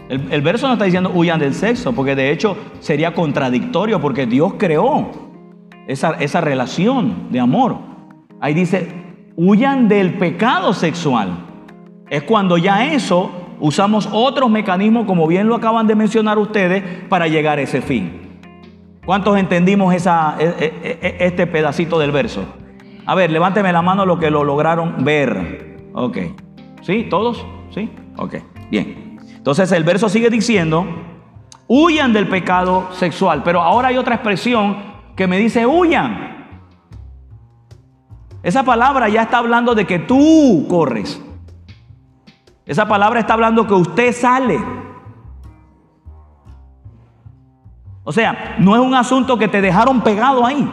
El, 0.08 0.32
el 0.32 0.42
verso 0.42 0.68
no 0.68 0.74
está 0.74 0.84
diciendo 0.84 1.10
huyan 1.12 1.40
del 1.40 1.54
sexo, 1.54 1.92
porque 1.92 2.14
de 2.14 2.30
hecho 2.30 2.56
sería 2.80 3.14
contradictorio, 3.14 4.00
porque 4.00 4.26
Dios 4.26 4.54
creó 4.58 5.10
esa, 5.92 6.12
esa 6.12 6.40
relación 6.40 7.28
de 7.30 7.40
amor. 7.40 7.76
Ahí 8.40 8.54
dice, 8.54 8.92
huyan 9.36 9.88
del 9.88 10.14
pecado 10.18 10.72
sexual. 10.72 11.46
Es 12.10 12.22
cuando 12.24 12.58
ya 12.58 12.92
eso 12.92 13.30
usamos 13.60 14.08
otros 14.12 14.50
mecanismos, 14.50 15.06
como 15.06 15.26
bien 15.26 15.46
lo 15.46 15.54
acaban 15.54 15.86
de 15.86 15.94
mencionar 15.94 16.38
ustedes, 16.38 16.82
para 17.08 17.28
llegar 17.28 17.58
a 17.58 17.62
ese 17.62 17.80
fin. 17.80 18.40
¿Cuántos 19.04 19.38
entendimos 19.38 19.94
esa, 19.94 20.36
e- 20.38 20.44
e- 20.82 20.98
e- 21.02 21.26
este 21.26 21.46
pedacito 21.46 21.98
del 21.98 22.12
verso? 22.12 22.44
A 23.06 23.14
ver, 23.14 23.30
levánteme 23.30 23.72
la 23.72 23.82
mano 23.82 24.06
los 24.06 24.18
que 24.18 24.30
lo 24.30 24.44
lograron 24.44 25.04
ver. 25.04 25.88
Ok. 25.92 26.18
¿Sí? 26.82 27.06
¿Todos? 27.10 27.44
¿Sí? 27.70 27.90
Ok. 28.16 28.36
Bien. 28.70 29.18
Entonces 29.36 29.72
el 29.72 29.82
verso 29.82 30.08
sigue 30.08 30.30
diciendo, 30.30 30.86
huyan 31.66 32.12
del 32.12 32.28
pecado 32.28 32.88
sexual. 32.92 33.42
Pero 33.44 33.60
ahora 33.60 33.88
hay 33.88 33.96
otra 33.96 34.14
expresión 34.14 34.91
que 35.16 35.26
me 35.26 35.38
dice, 35.38 35.66
huyan. 35.66 36.32
Esa 38.42 38.64
palabra 38.64 39.08
ya 39.08 39.22
está 39.22 39.38
hablando 39.38 39.74
de 39.74 39.86
que 39.86 39.98
tú 39.98 40.66
corres. 40.68 41.22
Esa 42.66 42.86
palabra 42.86 43.20
está 43.20 43.34
hablando 43.34 43.66
que 43.66 43.74
usted 43.74 44.12
sale. 44.12 44.58
O 48.04 48.12
sea, 48.12 48.56
no 48.58 48.74
es 48.74 48.80
un 48.80 48.94
asunto 48.94 49.38
que 49.38 49.48
te 49.48 49.60
dejaron 49.60 50.00
pegado 50.00 50.44
ahí. 50.44 50.68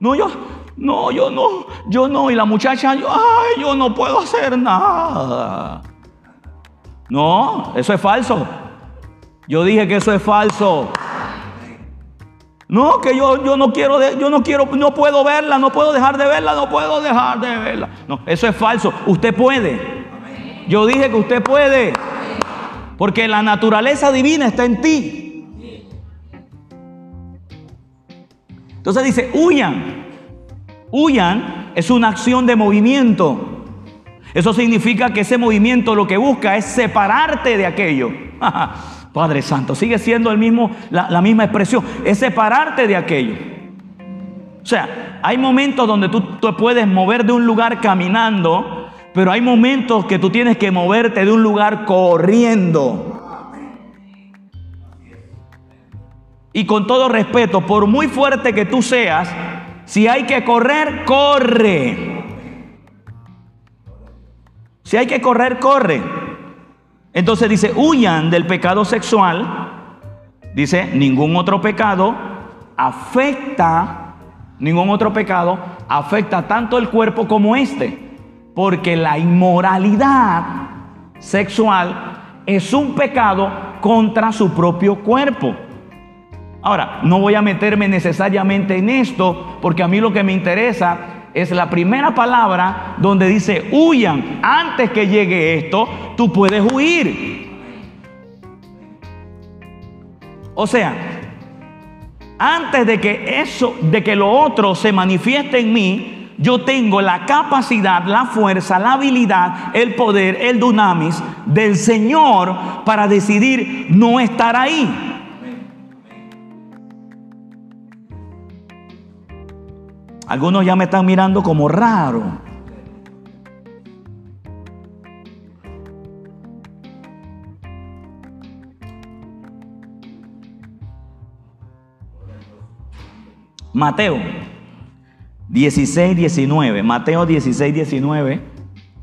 No, 0.00 0.14
yo, 0.14 0.28
no, 0.76 1.10
yo 1.10 1.30
no, 1.30 1.66
yo 1.88 2.08
no. 2.08 2.30
Y 2.30 2.34
la 2.34 2.44
muchacha, 2.44 2.94
yo, 2.94 3.06
ay, 3.08 3.60
yo 3.60 3.74
no 3.74 3.94
puedo 3.94 4.20
hacer 4.20 4.58
nada. 4.58 5.82
No, 7.08 7.72
eso 7.76 7.92
es 7.92 8.00
falso. 8.00 8.46
Yo 9.46 9.64
dije 9.64 9.86
que 9.86 9.96
eso 9.96 10.12
es 10.12 10.22
falso. 10.22 10.88
No, 12.70 13.00
que 13.00 13.16
yo, 13.16 13.44
yo 13.44 13.56
no 13.56 13.72
quiero, 13.72 13.98
yo 14.16 14.30
no 14.30 14.44
quiero, 14.44 14.64
no 14.64 14.94
puedo 14.94 15.24
verla, 15.24 15.58
no 15.58 15.72
puedo 15.72 15.92
dejar 15.92 16.16
de 16.16 16.24
verla, 16.24 16.54
no 16.54 16.68
puedo 16.70 17.00
dejar 17.00 17.40
de 17.40 17.56
verla. 17.58 17.88
No, 18.06 18.20
eso 18.26 18.46
es 18.46 18.54
falso. 18.54 18.94
Usted 19.06 19.34
puede. 19.34 20.06
Yo 20.68 20.86
dije 20.86 21.10
que 21.10 21.16
usted 21.16 21.42
puede. 21.42 21.92
Porque 22.96 23.26
la 23.26 23.42
naturaleza 23.42 24.12
divina 24.12 24.46
está 24.46 24.64
en 24.66 24.80
ti. 24.80 25.44
Entonces 28.76 29.02
dice, 29.02 29.32
huyan. 29.34 30.06
Huyan 30.92 31.72
es 31.74 31.90
una 31.90 32.08
acción 32.08 32.46
de 32.46 32.54
movimiento. 32.54 33.64
Eso 34.32 34.54
significa 34.54 35.12
que 35.12 35.22
ese 35.22 35.38
movimiento 35.38 35.96
lo 35.96 36.06
que 36.06 36.16
busca 36.16 36.56
es 36.56 36.66
separarte 36.66 37.56
de 37.56 37.66
aquello. 37.66 38.12
Padre 39.12 39.42
Santo, 39.42 39.74
sigue 39.74 39.98
siendo 39.98 40.30
el 40.30 40.38
mismo, 40.38 40.70
la, 40.90 41.10
la 41.10 41.20
misma 41.20 41.44
expresión, 41.44 41.84
es 42.04 42.18
separarte 42.18 42.86
de 42.86 42.96
aquello. 42.96 43.34
O 44.62 44.66
sea, 44.66 45.20
hay 45.22 45.38
momentos 45.38 45.86
donde 45.86 46.08
tú 46.08 46.20
te 46.38 46.52
puedes 46.52 46.86
mover 46.86 47.24
de 47.24 47.32
un 47.32 47.46
lugar 47.46 47.80
caminando, 47.80 48.88
pero 49.12 49.32
hay 49.32 49.40
momentos 49.40 50.06
que 50.06 50.18
tú 50.18 50.30
tienes 50.30 50.56
que 50.58 50.70
moverte 50.70 51.24
de 51.24 51.32
un 51.32 51.42
lugar 51.42 51.84
corriendo. 51.84 53.10
Y 56.52 56.66
con 56.66 56.86
todo 56.86 57.08
respeto, 57.08 57.60
por 57.60 57.86
muy 57.86 58.08
fuerte 58.08 58.52
que 58.52 58.64
tú 58.64 58.82
seas, 58.82 59.32
si 59.84 60.08
hay 60.08 60.24
que 60.24 60.44
correr, 60.44 61.04
corre. 61.04 62.24
Si 64.82 64.96
hay 64.96 65.06
que 65.06 65.20
correr, 65.20 65.58
corre. 65.58 66.02
Entonces 67.12 67.48
dice, 67.48 67.72
huyan 67.74 68.30
del 68.30 68.46
pecado 68.46 68.84
sexual. 68.84 69.72
Dice, 70.54 70.90
ningún 70.94 71.36
otro 71.36 71.60
pecado 71.60 72.14
afecta, 72.76 74.14
ningún 74.58 74.90
otro 74.90 75.12
pecado 75.12 75.58
afecta 75.88 76.46
tanto 76.46 76.78
el 76.78 76.88
cuerpo 76.88 77.26
como 77.26 77.56
este. 77.56 78.10
Porque 78.54 78.96
la 78.96 79.18
inmoralidad 79.18 80.44
sexual 81.18 82.42
es 82.46 82.72
un 82.72 82.94
pecado 82.94 83.50
contra 83.80 84.32
su 84.32 84.52
propio 84.52 84.96
cuerpo. 85.02 85.54
Ahora, 86.62 87.00
no 87.04 87.20
voy 87.20 87.34
a 87.34 87.42
meterme 87.42 87.88
necesariamente 87.88 88.76
en 88.76 88.90
esto, 88.90 89.58
porque 89.62 89.82
a 89.82 89.88
mí 89.88 89.98
lo 90.00 90.12
que 90.12 90.22
me 90.22 90.32
interesa 90.32 90.98
es 91.34 91.50
la 91.50 91.70
primera 91.70 92.14
palabra 92.14 92.96
donde 92.98 93.28
dice 93.28 93.68
huyan. 93.72 94.40
Antes 94.42 94.90
que 94.90 95.06
llegue 95.06 95.54
esto, 95.54 95.88
tú 96.16 96.32
puedes 96.32 96.60
huir. 96.72 97.48
O 100.54 100.66
sea, 100.66 100.94
antes 102.38 102.86
de 102.86 103.00
que 103.00 103.40
eso, 103.40 103.76
de 103.82 104.02
que 104.02 104.16
lo 104.16 104.30
otro 104.30 104.74
se 104.74 104.92
manifieste 104.92 105.60
en 105.60 105.72
mí, 105.72 106.20
yo 106.38 106.62
tengo 106.64 107.02
la 107.02 107.26
capacidad, 107.26 108.04
la 108.06 108.24
fuerza, 108.24 108.78
la 108.78 108.94
habilidad, 108.94 109.74
el 109.74 109.94
poder, 109.94 110.38
el 110.40 110.58
dunamis 110.58 111.22
del 111.44 111.76
Señor 111.76 112.84
para 112.84 113.06
decidir 113.08 113.88
no 113.90 114.18
estar 114.20 114.56
ahí. 114.56 115.19
Algunos 120.30 120.64
ya 120.64 120.76
me 120.76 120.84
están 120.84 121.04
mirando 121.04 121.42
como 121.42 121.66
raro. 121.66 122.22
Mateo 133.72 134.20
16, 135.48 136.16
19. 136.16 136.84
Mateo 136.84 137.26
16, 137.26 137.74
19. 137.74 138.40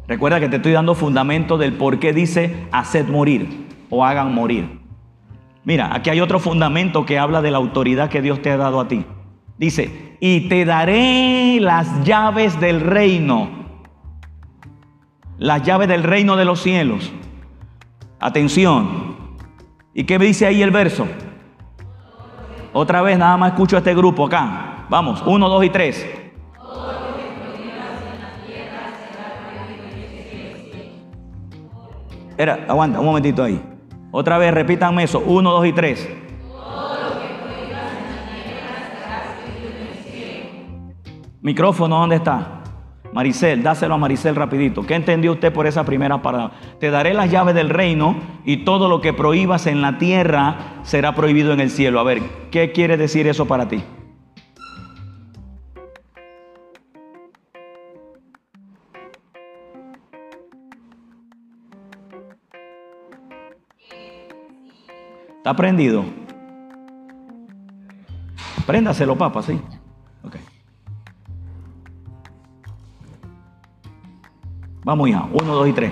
Recuerda 0.08 0.40
que 0.40 0.48
te 0.48 0.56
estoy 0.56 0.72
dando 0.72 0.96
fundamento 0.96 1.58
del 1.58 1.74
por 1.74 2.00
qué 2.00 2.14
dice 2.14 2.68
haced 2.72 3.10
morir 3.10 3.68
o 3.90 4.06
hagan 4.06 4.34
morir. 4.34 4.80
Mira, 5.66 5.94
aquí 5.94 6.10
hay 6.10 6.22
otro 6.22 6.40
fundamento 6.40 7.06
que 7.06 7.20
habla 7.20 7.42
de 7.42 7.52
la 7.52 7.58
autoridad 7.58 8.10
que 8.10 8.22
Dios 8.22 8.42
te 8.42 8.50
ha 8.50 8.56
dado 8.56 8.80
a 8.80 8.88
ti. 8.88 9.06
Dice, 9.58 10.18
y 10.20 10.50
te 10.50 10.66
daré 10.66 11.60
las 11.60 12.04
llaves 12.04 12.60
del 12.60 12.82
reino. 12.82 13.50
Las 15.38 15.64
llaves 15.64 15.88
del 15.88 16.04
reino 16.04 16.36
de 16.36 16.46
los 16.46 16.62
cielos. 16.62 17.12
Atención. 18.20 19.36
¿Y 19.94 20.04
qué 20.04 20.20
dice 20.20 20.46
ahí 20.46 20.62
el 20.62 20.72
verso? 20.72 21.08
Otra 22.74 23.02
vez 23.02 23.18
nada 23.18 23.38
más 23.38 23.54
escucho 23.54 23.76
a 23.76 23.80
este 23.80 23.96
grupo 23.96 24.26
acá. 24.26 24.86
Vamos, 24.90 25.24
uno, 25.26 25.50
dos 25.50 25.64
y 25.64 25.70
tres. 25.70 26.06
Espera, 32.30 32.66
aguanta, 32.68 33.00
un 33.00 33.06
momentito 33.08 33.44
ahí. 33.44 33.60
Otra 34.12 34.38
vez 34.38 34.54
repítanme 34.54 35.04
eso. 35.04 35.24
Uno, 35.26 35.52
dos 35.52 35.66
y 35.66 35.74
tres. 35.74 36.08
Micrófono, 41.48 42.00
¿dónde 42.00 42.18
está? 42.18 42.62
Maricel, 43.14 43.64
dáselo 43.64 43.94
a 43.94 43.98
Maricel 43.98 44.36
rapidito. 44.36 44.86
¿Qué 44.86 44.96
entendió 44.96 45.32
usted 45.32 45.54
por 45.54 45.66
esa 45.66 45.86
primera 45.86 46.22
palabra? 46.22 46.52
Te 46.78 46.92
daré 46.92 47.14
las 47.14 47.32
llaves 47.32 47.56
del 47.56 47.70
reino 47.70 48.18
y 48.44 48.66
todo 48.66 48.90
lo 48.90 49.00
que 49.00 49.14
prohíbas 49.14 49.66
en 49.66 49.82
la 49.82 49.98
tierra 49.98 50.82
será 50.84 51.16
prohibido 51.16 51.54
en 51.54 51.62
el 51.62 51.70
cielo. 51.70 52.02
A 52.02 52.04
ver, 52.04 52.22
¿qué 52.52 52.74
quiere 52.74 52.98
decir 52.98 53.28
eso 53.30 53.46
para 53.46 53.70
ti? 53.70 53.82
¿Está 65.38 65.56
prendido? 65.56 66.04
Préndaselo, 68.66 69.18
papá, 69.18 69.42
sí. 69.44 69.58
Ok. 70.26 70.36
Vamos, 74.88 75.10
hija. 75.10 75.28
Uno, 75.34 75.54
dos 75.54 75.68
y 75.68 75.74
tres. 75.74 75.92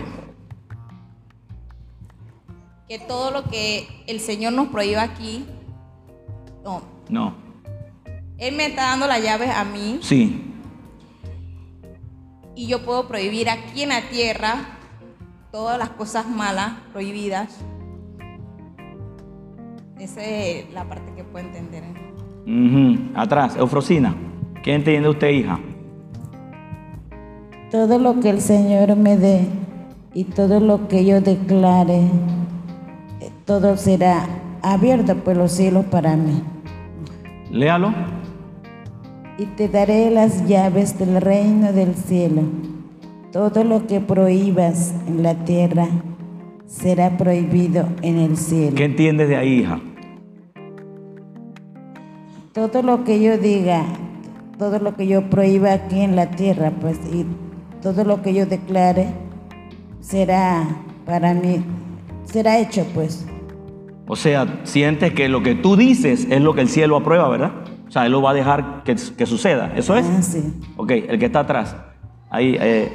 que 2.87 2.97
todo 2.99 3.29
lo 3.31 3.43
que 3.43 3.87
el 4.07 4.19
Señor 4.21 4.53
nos 4.53 4.67
prohíba 4.67 5.01
aquí, 5.01 5.43
no, 6.63 6.81
No. 7.09 7.33
Él 8.37 8.55
me 8.55 8.67
está 8.67 8.83
dando 8.83 9.07
las 9.07 9.21
llaves 9.23 9.49
a 9.49 9.63
mí 9.65 9.97
Sí. 10.01 10.53
y 12.55 12.67
yo 12.67 12.85
puedo 12.85 13.07
prohibir 13.07 13.49
aquí 13.49 13.81
en 13.81 13.89
la 13.89 14.01
tierra 14.09 14.77
todas 15.51 15.77
las 15.79 15.89
cosas 15.89 16.27
malas, 16.29 16.73
prohibidas. 16.93 17.57
Esa 19.99 20.23
es 20.23 20.71
la 20.71 20.87
parte 20.87 21.11
que 21.15 21.23
puedo 21.23 21.43
entender. 21.45 21.83
Ujú. 22.45 23.11
Atrás, 23.19 23.55
Eufrosina. 23.57 24.15
¿Qué 24.63 24.73
entiende 24.75 25.09
usted, 25.09 25.29
hija? 25.29 25.59
Todo 27.71 27.99
lo 27.99 28.19
que 28.19 28.29
el 28.29 28.41
Señor 28.41 28.95
me 28.95 29.17
dé 29.17 29.47
y 30.13 30.23
todo 30.23 30.59
lo 30.59 30.87
que 30.87 31.03
yo 31.03 31.19
declare, 31.19 32.03
todo 33.45 33.75
será 33.75 34.27
abierto 34.61 35.15
por 35.15 35.35
los 35.35 35.51
cielos 35.51 35.85
para 35.85 36.15
mí. 36.15 36.41
Léalo. 37.51 37.93
Y 39.37 39.45
te 39.45 39.67
daré 39.67 40.09
las 40.11 40.47
llaves 40.47 40.97
del 40.97 41.19
reino 41.19 41.73
del 41.73 41.95
cielo. 41.95 42.43
Todo 43.31 43.63
lo 43.63 43.85
que 43.85 43.99
prohíbas 43.99 44.93
en 45.07 45.23
la 45.23 45.33
tierra 45.43 45.87
será 46.67 47.17
prohibido 47.17 47.85
en 48.01 48.17
el 48.17 48.37
cielo. 48.37 48.75
¿Qué 48.75 48.85
entiendes 48.85 49.27
de 49.27 49.35
ahí, 49.35 49.59
hija? 49.59 49.81
Todo 52.53 52.81
lo 52.81 53.03
que 53.03 53.21
yo 53.21 53.37
diga, 53.37 53.83
todo 54.57 54.79
lo 54.79 54.95
que 54.95 55.07
yo 55.07 55.29
prohíba 55.29 55.73
aquí 55.73 55.99
en 55.99 56.15
la 56.15 56.31
tierra, 56.31 56.71
pues, 56.79 56.97
y 57.11 57.25
todo 57.85 58.03
lo 58.03 58.23
que 58.23 58.33
yo 58.33 58.47
declare 58.47 59.09
será 59.99 60.67
para 61.05 61.35
mí, 61.35 61.63
será 62.23 62.57
hecho, 62.57 62.83
pues. 62.95 63.27
O 64.07 64.15
sea, 64.15 64.61
sientes 64.63 65.13
que 65.13 65.29
lo 65.29 65.43
que 65.43 65.53
tú 65.53 65.75
dices 65.75 66.25
es 66.31 66.41
lo 66.41 66.55
que 66.55 66.61
el 66.61 66.67
cielo 66.67 66.97
aprueba, 66.97 67.29
¿verdad? 67.29 67.51
O 67.87 67.91
sea, 67.91 68.07
Él 68.07 68.11
lo 68.11 68.23
va 68.23 68.31
a 68.31 68.33
dejar 68.33 68.81
que, 68.83 68.95
que 69.15 69.27
suceda. 69.27 69.71
¿Eso 69.75 69.95
es? 69.95 70.07
Ah, 70.07 70.23
sí. 70.23 70.51
Ok, 70.77 70.93
el 71.07 71.19
que 71.19 71.27
está 71.27 71.41
atrás. 71.41 71.75
Ahí. 72.31 72.57
Eh. 72.59 72.91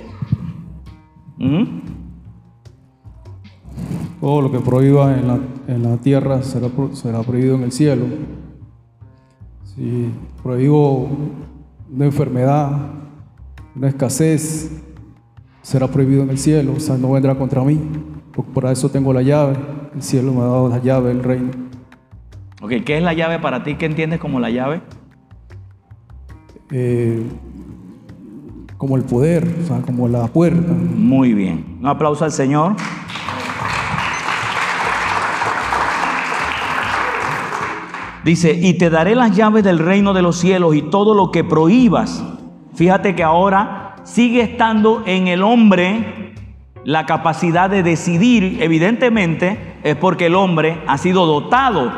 ujú. 1.39 1.69
Todo 4.21 4.43
lo 4.43 4.51
que 4.51 4.59
prohíba 4.59 5.17
en 5.17 5.29
la, 5.29 5.39
en 5.69 5.83
la 5.85 5.99
tierra 5.99 6.43
será, 6.43 6.67
será 6.95 7.23
prohibido 7.23 7.55
en 7.55 7.63
el 7.63 7.71
cielo. 7.71 8.07
Si 9.63 10.11
prohíbo 10.43 11.09
una 11.95 12.07
enfermedad, 12.07 13.01
una 13.75 13.89
escasez, 13.89 14.71
será 15.63 15.89
prohibido 15.89 16.23
en 16.23 16.31
el 16.31 16.39
cielo, 16.39 16.75
o 16.77 16.81
sea, 16.81 16.97
no 16.97 17.13
vendrá 17.13 17.35
contra 17.35 17.63
mí. 17.63 17.79
Porque 18.33 18.51
para 18.53 18.73
eso 18.73 18.89
tengo 18.89 19.13
la 19.13 19.23
llave. 19.23 19.57
El 19.95 20.03
cielo 20.03 20.33
me 20.33 20.41
ha 20.41 20.45
dado 20.45 20.69
la 20.69 20.79
llave 20.79 21.09
del 21.09 21.23
reino. 21.23 21.51
Ok, 22.63 22.73
¿qué 22.85 22.99
es 22.99 23.03
la 23.03 23.13
llave 23.13 23.39
para 23.39 23.65
ti? 23.65 23.75
¿Qué 23.75 23.87
entiendes 23.87 24.21
como 24.21 24.39
la 24.39 24.51
llave? 24.51 24.83
Eh, 26.71 27.23
como 28.77 28.97
el 28.97 29.03
poder, 29.03 29.47
o 29.63 29.67
sea, 29.67 29.83
como 29.83 30.09
la 30.09 30.27
puerta. 30.29 30.73
Muy 30.73 31.35
bien. 31.35 31.79
Un 31.81 31.87
aplauso 31.87 32.25
al 32.25 32.33
Señor. 32.33 32.77
Dice, 38.25 38.53
y 38.53 38.75
te 38.75 38.91
daré 38.91 39.15
las 39.15 39.35
llaves 39.35 39.65
del 39.65 39.79
reino 39.79 40.13
de 40.13 40.23
los 40.23 40.37
cielos 40.37 40.75
y 40.75 40.83
todo 40.83 41.15
lo 41.15 41.31
que 41.31 41.43
prohíbas. 41.43 42.23
Fíjate 42.81 43.15
que 43.15 43.23
ahora 43.23 43.97
sigue 44.05 44.41
estando 44.41 45.03
en 45.05 45.29
el 45.29 45.43
hombre 45.43 46.33
la 46.83 47.05
capacidad 47.05 47.69
de 47.69 47.83
decidir. 47.83 48.57
Evidentemente 48.63 49.77
es 49.83 49.97
porque 49.97 50.25
el 50.25 50.35
hombre 50.35 50.83
ha 50.87 50.97
sido 50.97 51.27
dotado, 51.27 51.93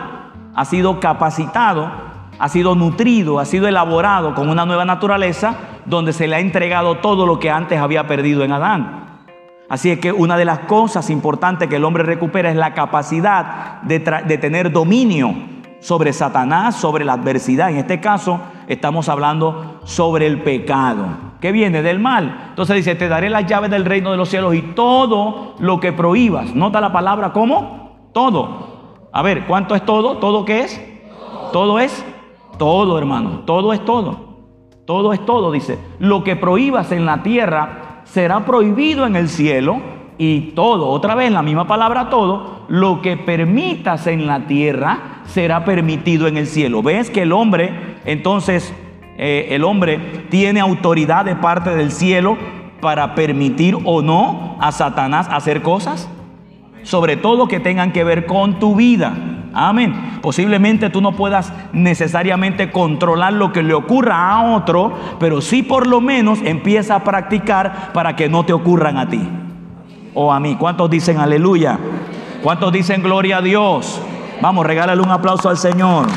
ha 0.57 0.65
sido 0.65 0.99
capacitado, 0.99 1.89
ha 2.37 2.49
sido 2.49 2.75
nutrido, 2.75 3.39
ha 3.39 3.45
sido 3.45 3.69
elaborado 3.69 4.35
con 4.35 4.49
una 4.49 4.67
nueva 4.67 4.85
naturaleza 4.85 5.55
donde 5.87 6.13
se 6.13 6.27
le 6.27 6.35
ha 6.35 6.41
entregado 6.41 6.97
todo 6.97 7.27
lo 7.27 7.39
que 7.39 7.49
antes 7.49 7.79
había 7.79 8.09
perdido 8.09 8.43
en 8.43 8.51
Adán. 8.51 9.21
Así 9.69 9.89
es 9.89 10.01
que 10.01 10.11
una 10.11 10.37
de 10.37 10.47
las 10.47 10.59
cosas 10.59 11.11
importantes 11.11 11.69
que 11.69 11.77
el 11.77 11.85
hombre 11.85 12.03
recupera 12.03 12.51
es 12.51 12.57
la 12.57 12.75
capacidad 12.75 13.83
de, 13.83 14.01
de 14.01 14.39
tener 14.39 14.73
dominio 14.73 15.33
sobre 15.79 16.13
Satanás, 16.13 16.75
sobre 16.75 17.05
la 17.05 17.13
adversidad. 17.13 17.71
En 17.71 17.77
este 17.77 18.01
caso 18.01 18.41
estamos 18.69 19.09
hablando 19.09 19.81
sobre 19.85 20.27
el 20.27 20.43
pecado, 20.43 21.07
que 21.41 21.53
viene 21.53 21.83
del 21.83 21.99
mal. 21.99 22.47
Entonces 22.51 22.77
dice, 22.77 22.95
te 22.95 23.09
daré 23.09 23.31
las 23.31 23.47
llaves 23.47 23.71
del 23.71 23.85
reino 23.85 24.11
de 24.11 24.17
los 24.17 24.29
cielos 24.29 24.55
y 24.55 24.63
todo 24.63 25.55
lo 25.59 25.81
que 25.81 25.93
prohíbas. 25.93 26.55
Nota 26.55 26.81
la 26.81 26.93
palabra 26.93 27.33
¿cómo? 27.33 28.11
Todo. 28.13 29.09
A 29.13 29.23
ver, 29.23 29.47
¿cuánto 29.47 29.75
es 29.75 29.85
todo? 29.85 30.19
¿Todo 30.19 30.45
qué 30.45 30.61
es? 30.61 30.81
Todo 31.53 31.79
es 31.79 32.05
todo, 32.59 32.99
hermano. 32.99 33.43
Todo 33.45 33.73
es 33.73 33.85
todo. 33.85 34.33
Todo 34.87 35.13
es 35.13 35.25
todo, 35.25 35.53
dice. 35.53 35.79
Lo 35.99 36.25
que 36.25 36.37
prohíbas 36.37 36.93
en 36.93 37.07
la 37.07 37.23
tierra 37.23 38.03
será 38.05 38.45
prohibido 38.45 39.07
en 39.07 39.17
el 39.17 39.29
cielo 39.29 39.81
y 40.19 40.53
todo, 40.53 40.89
otra 40.89 41.15
vez 41.15 41.33
la 41.33 41.43
misma 41.43 41.67
palabra 41.67 42.11
todo, 42.11 42.65
lo 42.69 43.01
que 43.01 43.17
permitas 43.17 44.07
en 44.07 44.27
la 44.27 44.47
tierra 44.47 44.99
será 45.27 45.65
permitido 45.65 46.27
en 46.27 46.37
el 46.37 46.47
cielo. 46.47 46.83
¿Ves 46.83 47.11
que 47.11 47.23
el 47.23 47.33
hombre, 47.33 47.73
entonces, 48.05 48.75
eh, 49.19 49.49
el 49.51 49.65
hombre 49.65 49.99
tiene 50.31 50.61
autoridad 50.61 51.25
de 51.25 51.37
parte 51.37 51.71
del 51.71 51.93
cielo 51.93 52.37
para 52.81 53.15
permitir 53.15 53.77
o 53.85 54.03
no 54.03 54.57
a 54.61 54.73
Satanás 54.73 55.29
hacer 55.31 55.63
cosas? 55.63 56.09
sobre 56.83 57.17
todo 57.17 57.49
que 57.49 57.61
tengan 57.61 57.93
que 57.93 58.05
ver 58.05 58.27
con 58.27 58.59
tu 58.59 58.77
vida. 58.77 59.15
Amén. 59.55 60.19
Posiblemente 60.23 60.91
tú 60.91 61.01
no 61.01 61.13
puedas 61.13 61.53
necesariamente 61.73 62.71
controlar 62.71 63.35
lo 63.35 63.53
que 63.53 63.63
le 63.63 63.75
ocurra 63.75 64.31
a 64.31 64.55
otro, 64.55 64.93
pero 65.21 65.41
sí 65.41 65.63
por 65.63 65.87
lo 65.87 66.01
menos 66.01 66.41
empieza 66.43 66.97
a 66.97 67.05
practicar 67.05 67.93
para 67.93 68.17
que 68.17 68.29
no 68.29 68.45
te 68.45 68.53
ocurran 68.53 68.97
a 68.97 69.09
ti 69.09 69.29
o 70.15 70.33
a 70.33 70.41
mí. 70.41 70.57
¿Cuántos 70.57 70.91
dicen 70.91 71.19
aleluya? 71.19 71.79
¿Cuántos 72.43 72.73
dicen 72.73 73.03
gloria 73.03 73.39
a 73.39 73.43
Dios? 73.43 74.01
Vamos, 74.43 74.67
regálale 74.67 75.01
un 75.01 75.09
aplauso 75.09 75.49
al 75.49 75.57
Señor. 75.57 76.09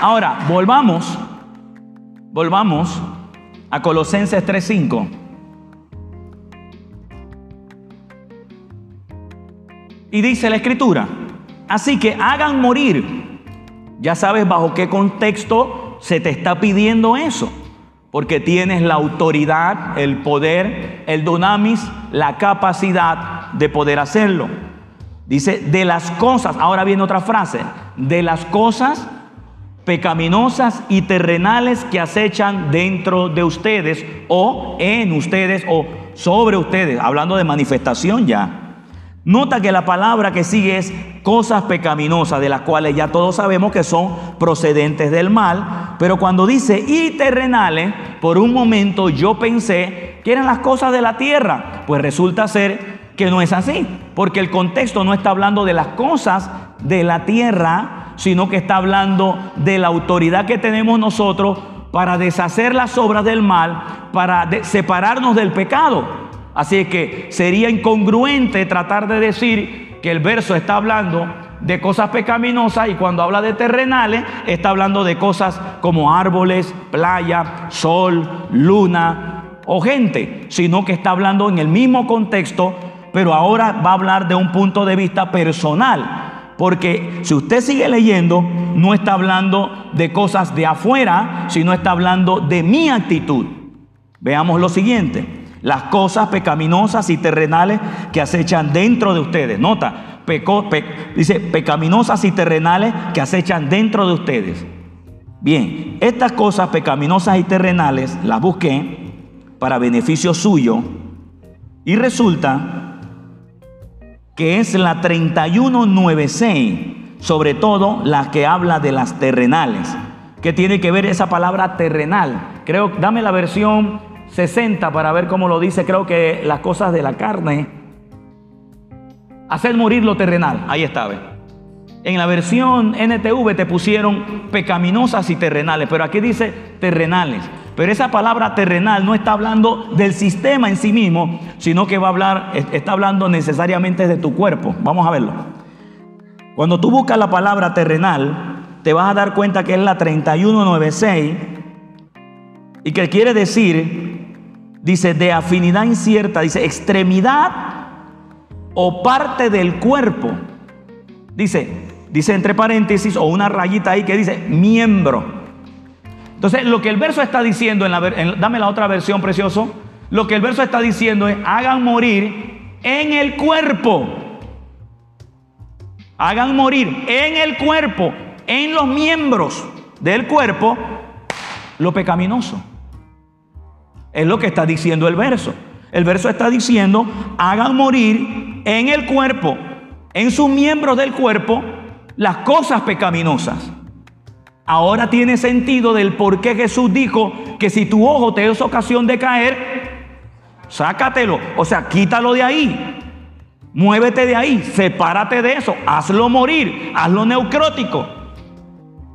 Ahora, 0.00 0.40
volvamos, 0.48 1.16
volvamos 2.32 3.00
a 3.70 3.80
Colosenses 3.80 4.44
3:5. 4.44 5.08
Y 10.10 10.22
dice 10.22 10.50
la 10.50 10.56
escritura, 10.56 11.06
así 11.68 12.00
que 12.00 12.16
hagan 12.20 12.60
morir. 12.60 13.38
Ya 14.00 14.16
sabes 14.16 14.48
bajo 14.48 14.74
qué 14.74 14.88
contexto 14.88 15.98
se 16.00 16.18
te 16.18 16.30
está 16.30 16.58
pidiendo 16.58 17.16
eso. 17.16 17.48
Porque 18.10 18.40
tienes 18.40 18.82
la 18.82 18.94
autoridad, 18.94 19.98
el 19.98 20.18
poder, 20.22 21.04
el 21.06 21.24
dunamis, 21.24 21.86
la 22.10 22.38
capacidad 22.38 23.52
de 23.52 23.68
poder 23.68 23.98
hacerlo. 23.98 24.48
Dice, 25.26 25.58
de 25.58 25.84
las 25.84 26.10
cosas, 26.12 26.56
ahora 26.58 26.84
viene 26.84 27.02
otra 27.02 27.20
frase, 27.20 27.60
de 27.96 28.22
las 28.22 28.46
cosas 28.46 29.06
pecaminosas 29.84 30.82
y 30.88 31.02
terrenales 31.02 31.84
que 31.90 31.98
acechan 31.98 32.70
dentro 32.70 33.28
de 33.30 33.42
ustedes 33.42 34.04
o 34.28 34.76
en 34.78 35.12
ustedes 35.12 35.64
o 35.68 35.86
sobre 36.12 36.56
ustedes, 36.56 37.00
hablando 37.00 37.36
de 37.36 37.44
manifestación 37.44 38.26
ya. 38.26 38.68
Nota 39.24 39.60
que 39.60 39.72
la 39.72 39.84
palabra 39.84 40.32
que 40.32 40.44
sigue 40.44 40.78
es 40.78 40.92
cosas 41.22 41.64
pecaminosas, 41.64 42.40
de 42.40 42.48
las 42.48 42.62
cuales 42.62 42.96
ya 42.96 43.08
todos 43.08 43.36
sabemos 43.36 43.72
que 43.72 43.84
son 43.84 44.14
procedentes 44.38 45.10
del 45.10 45.30
mal, 45.30 45.87
pero 45.98 46.16
cuando 46.16 46.46
dice 46.46 46.82
y 46.86 47.10
terrenales, 47.12 47.92
por 48.20 48.38
un 48.38 48.52
momento 48.52 49.08
yo 49.08 49.38
pensé 49.38 50.20
que 50.24 50.32
eran 50.32 50.46
las 50.46 50.60
cosas 50.60 50.92
de 50.92 51.00
la 51.00 51.16
tierra, 51.16 51.82
pues 51.86 52.00
resulta 52.00 52.48
ser 52.48 52.98
que 53.16 53.30
no 53.30 53.42
es 53.42 53.52
así, 53.52 53.86
porque 54.14 54.40
el 54.40 54.50
contexto 54.50 55.02
no 55.02 55.12
está 55.12 55.30
hablando 55.30 55.64
de 55.64 55.74
las 55.74 55.88
cosas 55.88 56.50
de 56.80 57.02
la 57.02 57.24
tierra, 57.24 58.12
sino 58.16 58.48
que 58.48 58.56
está 58.56 58.76
hablando 58.76 59.52
de 59.56 59.78
la 59.78 59.88
autoridad 59.88 60.46
que 60.46 60.58
tenemos 60.58 60.98
nosotros 60.98 61.58
para 61.90 62.18
deshacer 62.18 62.74
las 62.74 62.96
obras 62.96 63.24
del 63.24 63.42
mal, 63.42 63.82
para 64.12 64.48
separarnos 64.62 65.34
del 65.34 65.52
pecado. 65.52 66.06
Así 66.54 66.76
es 66.76 66.88
que 66.88 67.28
sería 67.30 67.70
incongruente 67.70 68.66
tratar 68.66 69.08
de 69.08 69.20
decir 69.20 69.98
que 70.02 70.10
el 70.10 70.20
verso 70.20 70.54
está 70.54 70.76
hablando 70.76 71.26
de 71.60 71.80
cosas 71.80 72.10
pecaminosas 72.10 72.88
y 72.88 72.94
cuando 72.94 73.22
habla 73.22 73.42
de 73.42 73.52
terrenales 73.52 74.24
está 74.46 74.70
hablando 74.70 75.04
de 75.04 75.18
cosas 75.18 75.60
como 75.80 76.14
árboles, 76.14 76.74
playa, 76.90 77.66
sol, 77.68 78.48
luna 78.52 79.44
o 79.66 79.80
gente, 79.80 80.46
sino 80.48 80.84
que 80.84 80.92
está 80.92 81.10
hablando 81.10 81.48
en 81.48 81.58
el 81.58 81.68
mismo 81.68 82.06
contexto, 82.06 82.74
pero 83.12 83.34
ahora 83.34 83.72
va 83.84 83.90
a 83.90 83.94
hablar 83.94 84.28
de 84.28 84.34
un 84.34 84.50
punto 84.50 84.84
de 84.84 84.96
vista 84.96 85.30
personal. 85.30 86.54
Porque 86.56 87.20
si 87.22 87.34
usted 87.34 87.60
sigue 87.60 87.88
leyendo, 87.88 88.42
no 88.74 88.94
está 88.94 89.12
hablando 89.12 89.90
de 89.92 90.12
cosas 90.12 90.54
de 90.54 90.66
afuera, 90.66 91.44
sino 91.48 91.72
está 91.72 91.92
hablando 91.92 92.40
de 92.40 92.62
mi 92.62 92.88
actitud. 92.88 93.46
Veamos 94.20 94.60
lo 94.60 94.68
siguiente. 94.68 95.47
Las 95.62 95.84
cosas 95.84 96.28
pecaminosas 96.28 97.10
y 97.10 97.16
terrenales 97.16 97.80
que 98.12 98.20
acechan 98.20 98.72
dentro 98.72 99.14
de 99.14 99.20
ustedes. 99.20 99.58
Nota, 99.58 100.20
peco- 100.26 100.68
pe- 100.68 100.84
dice 101.16 101.40
pecaminosas 101.40 102.24
y 102.24 102.32
terrenales 102.32 102.94
que 103.14 103.20
acechan 103.20 103.68
dentro 103.68 104.06
de 104.06 104.12
ustedes. 104.14 104.64
Bien, 105.40 105.98
estas 106.00 106.32
cosas 106.32 106.68
pecaminosas 106.68 107.38
y 107.38 107.44
terrenales 107.44 108.16
las 108.24 108.40
busqué 108.40 109.12
para 109.58 109.78
beneficio 109.78 110.34
suyo 110.34 110.82
y 111.84 111.96
resulta 111.96 113.00
que 114.36 114.60
es 114.60 114.74
la 114.74 115.00
3196, 115.00 116.78
sobre 117.18 117.54
todo 117.54 118.00
la 118.04 118.30
que 118.30 118.46
habla 118.46 118.78
de 118.80 118.92
las 118.92 119.18
terrenales. 119.18 119.96
¿Qué 120.42 120.52
tiene 120.52 120.80
que 120.80 120.92
ver 120.92 121.06
esa 121.06 121.28
palabra 121.28 121.76
terrenal? 121.76 122.60
Creo, 122.64 122.92
dame 123.00 123.22
la 123.22 123.32
versión 123.32 124.00
60 124.30 124.90
para 124.90 125.12
ver 125.12 125.26
cómo 125.26 125.48
lo 125.48 125.60
dice. 125.60 125.84
Creo 125.84 126.06
que 126.06 126.42
las 126.44 126.60
cosas 126.60 126.92
de 126.92 127.02
la 127.02 127.14
carne. 127.14 127.66
Hacer 129.48 129.76
morir 129.76 130.04
lo 130.04 130.16
terrenal. 130.16 130.64
Ahí 130.68 130.84
está. 130.84 131.08
En 132.04 132.16
la 132.16 132.26
versión 132.26 132.94
NTV 132.94 133.56
te 133.56 133.66
pusieron 133.66 134.48
pecaminosas 134.50 135.28
y 135.30 135.36
terrenales, 135.36 135.88
pero 135.90 136.04
aquí 136.04 136.20
dice 136.20 136.52
terrenales. 136.80 137.42
Pero 137.74 137.92
esa 137.92 138.10
palabra 138.10 138.54
terrenal 138.54 139.04
no 139.04 139.14
está 139.14 139.32
hablando 139.32 139.88
del 139.96 140.12
sistema 140.12 140.68
en 140.68 140.76
sí 140.76 140.92
mismo, 140.92 141.40
sino 141.58 141.86
que 141.86 141.98
va 141.98 142.08
a 142.08 142.10
hablar, 142.10 142.52
está 142.72 142.92
hablando 142.92 143.28
necesariamente 143.28 144.08
de 144.08 144.16
tu 144.16 144.34
cuerpo. 144.34 144.74
Vamos 144.80 145.06
a 145.06 145.10
verlo. 145.10 145.32
Cuando 146.56 146.80
tú 146.80 146.90
buscas 146.90 147.18
la 147.18 147.30
palabra 147.30 147.74
terrenal, 147.74 148.80
te 148.82 148.92
vas 148.92 149.10
a 149.10 149.14
dar 149.14 149.34
cuenta 149.34 149.62
que 149.64 149.74
es 149.74 149.80
la 149.80 149.96
3196 149.96 151.36
y 152.82 152.92
que 152.92 153.08
quiere 153.08 153.34
decir, 153.34 154.17
dice, 154.82 155.14
de 155.14 155.32
afinidad 155.32 155.84
incierta, 155.84 156.40
dice, 156.40 156.64
extremidad 156.64 157.50
o 158.74 159.02
parte 159.02 159.50
del 159.50 159.76
cuerpo. 159.76 160.30
Dice, 161.34 161.68
dice 162.10 162.34
entre 162.34 162.54
paréntesis 162.54 163.16
o 163.16 163.24
una 163.24 163.48
rayita 163.48 163.92
ahí 163.92 164.04
que 164.04 164.16
dice 164.16 164.38
miembro. 164.48 165.38
Entonces, 166.34 166.64
lo 166.64 166.80
que 166.80 166.88
el 166.88 166.96
verso 166.96 167.20
está 167.20 167.42
diciendo, 167.42 167.84
en 167.84 167.92
la, 167.92 168.00
dame 168.38 168.58
la 168.58 168.68
otra 168.68 168.86
versión, 168.86 169.20
precioso. 169.20 169.74
Lo 170.10 170.26
que 170.26 170.36
el 170.36 170.40
verso 170.40 170.62
está 170.62 170.80
diciendo 170.80 171.28
es, 171.28 171.36
hagan 171.44 171.82
morir 171.82 172.76
en 172.82 173.12
el 173.12 173.36
cuerpo. 173.36 174.08
Hagan 176.16 176.56
morir 176.56 177.04
en 177.08 177.36
el 177.36 177.56
cuerpo, 177.58 178.12
en 178.46 178.74
los 178.74 178.86
miembros 178.86 179.64
del 180.00 180.26
cuerpo, 180.26 180.76
lo 181.78 181.92
pecaminoso. 181.92 182.62
Es 184.18 184.26
lo 184.26 184.40
que 184.40 184.48
está 184.48 184.66
diciendo 184.66 185.06
el 185.06 185.14
verso. 185.14 185.54
El 185.92 186.02
verso 186.02 186.28
está 186.28 186.50
diciendo, 186.50 187.06
hagan 187.38 187.76
morir 187.76 188.62
en 188.64 188.88
el 188.88 189.06
cuerpo, 189.06 189.56
en 190.12 190.32
sus 190.32 190.48
miembros 190.48 190.96
del 190.96 191.12
cuerpo, 191.12 191.62
las 192.16 192.38
cosas 192.38 192.80
pecaminosas. 192.80 193.70
Ahora 194.66 195.08
tiene 195.08 195.36
sentido 195.36 195.92
del 195.92 196.14
por 196.14 196.40
qué 196.40 196.56
Jesús 196.56 196.92
dijo 196.92 197.32
que 197.60 197.70
si 197.70 197.86
tu 197.86 198.08
ojo 198.08 198.34
te 198.34 198.50
es 198.50 198.60
ocasión 198.60 199.06
de 199.06 199.20
caer, 199.20 200.16
sácatelo. 200.66 201.38
O 201.56 201.64
sea, 201.64 201.88
quítalo 201.88 202.32
de 202.32 202.42
ahí. 202.42 202.98
Muévete 203.72 204.26
de 204.26 204.34
ahí, 204.34 204.64
sepárate 204.64 205.42
de 205.42 205.52
eso, 205.52 205.76
hazlo 205.86 206.28
morir, 206.28 206.90
hazlo 206.96 207.24
neocrótico. 207.24 208.17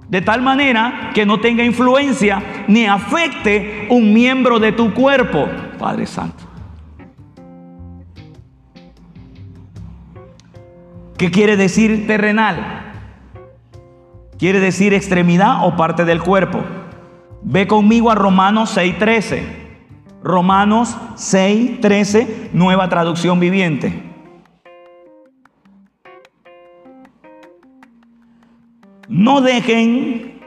De 0.09 0.21
tal 0.21 0.41
manera 0.41 1.11
que 1.13 1.25
no 1.25 1.39
tenga 1.39 1.63
influencia 1.63 2.65
ni 2.67 2.85
afecte 2.85 3.87
un 3.89 4.13
miembro 4.13 4.59
de 4.59 4.71
tu 4.71 4.93
cuerpo, 4.93 5.47
Padre 5.79 6.05
Santo. 6.05 6.43
¿Qué 11.17 11.31
quiere 11.31 11.55
decir 11.55 12.05
terrenal? 12.05 12.83
quiere 14.43 14.59
decir 14.59 14.93
extremidad 14.93 15.65
o 15.65 15.77
parte 15.77 16.03
del 16.03 16.21
cuerpo. 16.21 16.59
Ve 17.43 17.65
conmigo 17.65 18.11
a 18.11 18.15
Romanos 18.15 18.75
6:13. 18.75 19.41
Romanos 20.21 20.97
6:13, 21.15 22.49
nueva 22.51 22.89
traducción 22.89 23.39
viviente. 23.39 24.12
No 29.07 29.41
dejen 29.41 30.39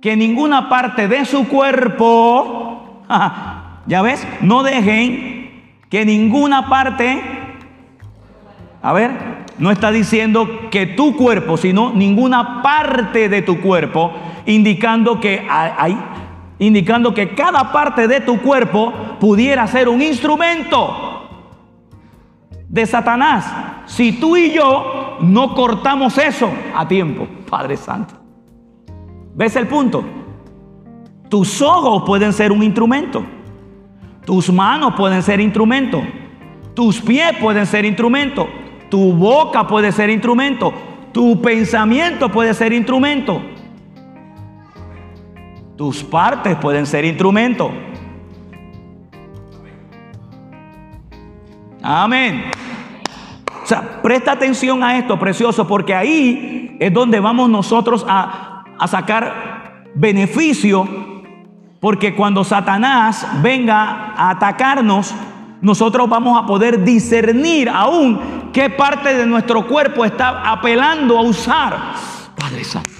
que 0.00 0.16
ninguna 0.16 0.68
parte 0.68 1.08
de 1.08 1.24
su 1.24 1.48
cuerpo, 1.48 3.02
ya 3.86 4.02
ves, 4.02 4.26
no 4.40 4.62
dejen 4.62 5.74
que 5.90 6.04
ninguna 6.04 6.68
parte, 6.68 7.22
a 8.82 8.92
ver, 8.92 9.10
no 9.58 9.70
está 9.70 9.90
diciendo 9.90 10.70
que 10.70 10.86
tu 10.86 11.16
cuerpo, 11.16 11.56
sino 11.56 11.92
ninguna 11.92 12.62
parte 12.62 13.28
de 13.28 13.42
tu 13.42 13.60
cuerpo, 13.60 14.12
indicando 14.46 15.20
que 15.20 15.46
hay, 15.50 15.98
indicando 16.58 17.12
que 17.12 17.34
cada 17.34 17.72
parte 17.72 18.06
de 18.08 18.20
tu 18.20 18.40
cuerpo 18.40 18.92
pudiera 19.18 19.66
ser 19.66 19.88
un 19.88 20.00
instrumento 20.00 21.08
de 22.68 22.86
Satanás. 22.86 23.52
Si 23.86 24.12
tú 24.12 24.36
y 24.36 24.52
yo 24.52 24.97
no 25.20 25.54
cortamos 25.54 26.16
eso 26.18 26.50
a 26.74 26.86
tiempo, 26.86 27.26
Padre 27.48 27.76
Santo. 27.76 28.14
¿Ves 29.34 29.56
el 29.56 29.66
punto? 29.66 30.04
Tus 31.28 31.60
ojos 31.62 32.02
pueden 32.06 32.32
ser 32.32 32.52
un 32.52 32.62
instrumento. 32.62 33.24
Tus 34.24 34.52
manos 34.52 34.94
pueden 34.96 35.22
ser 35.22 35.40
instrumento. 35.40 36.02
Tus 36.74 37.00
pies 37.00 37.36
pueden 37.40 37.66
ser 37.66 37.84
instrumento. 37.84 38.48
Tu 38.90 39.12
boca 39.12 39.66
puede 39.66 39.92
ser 39.92 40.10
instrumento. 40.10 40.72
Tu 41.12 41.40
pensamiento 41.40 42.28
puede 42.30 42.54
ser 42.54 42.72
instrumento. 42.72 43.40
Tus 45.76 46.02
partes 46.02 46.56
pueden 46.56 46.86
ser 46.86 47.04
instrumento. 47.04 47.70
Amén. 51.82 52.50
O 53.68 53.70
sea, 53.70 54.00
presta 54.00 54.32
atención 54.32 54.82
a 54.82 54.96
esto, 54.96 55.18
precioso, 55.18 55.68
porque 55.68 55.94
ahí 55.94 56.74
es 56.80 56.90
donde 56.90 57.20
vamos 57.20 57.50
nosotros 57.50 58.02
a, 58.08 58.64
a 58.78 58.88
sacar 58.88 59.84
beneficio, 59.94 60.88
porque 61.78 62.14
cuando 62.16 62.44
Satanás 62.44 63.26
venga 63.42 64.14
a 64.16 64.30
atacarnos, 64.30 65.14
nosotros 65.60 66.08
vamos 66.08 66.42
a 66.42 66.46
poder 66.46 66.82
discernir 66.82 67.68
aún 67.68 68.48
qué 68.54 68.70
parte 68.70 69.14
de 69.14 69.26
nuestro 69.26 69.66
cuerpo 69.66 70.02
está 70.02 70.50
apelando 70.50 71.18
a 71.18 71.20
usar. 71.20 71.76
Padre 72.38 72.64
Santo. 72.64 72.90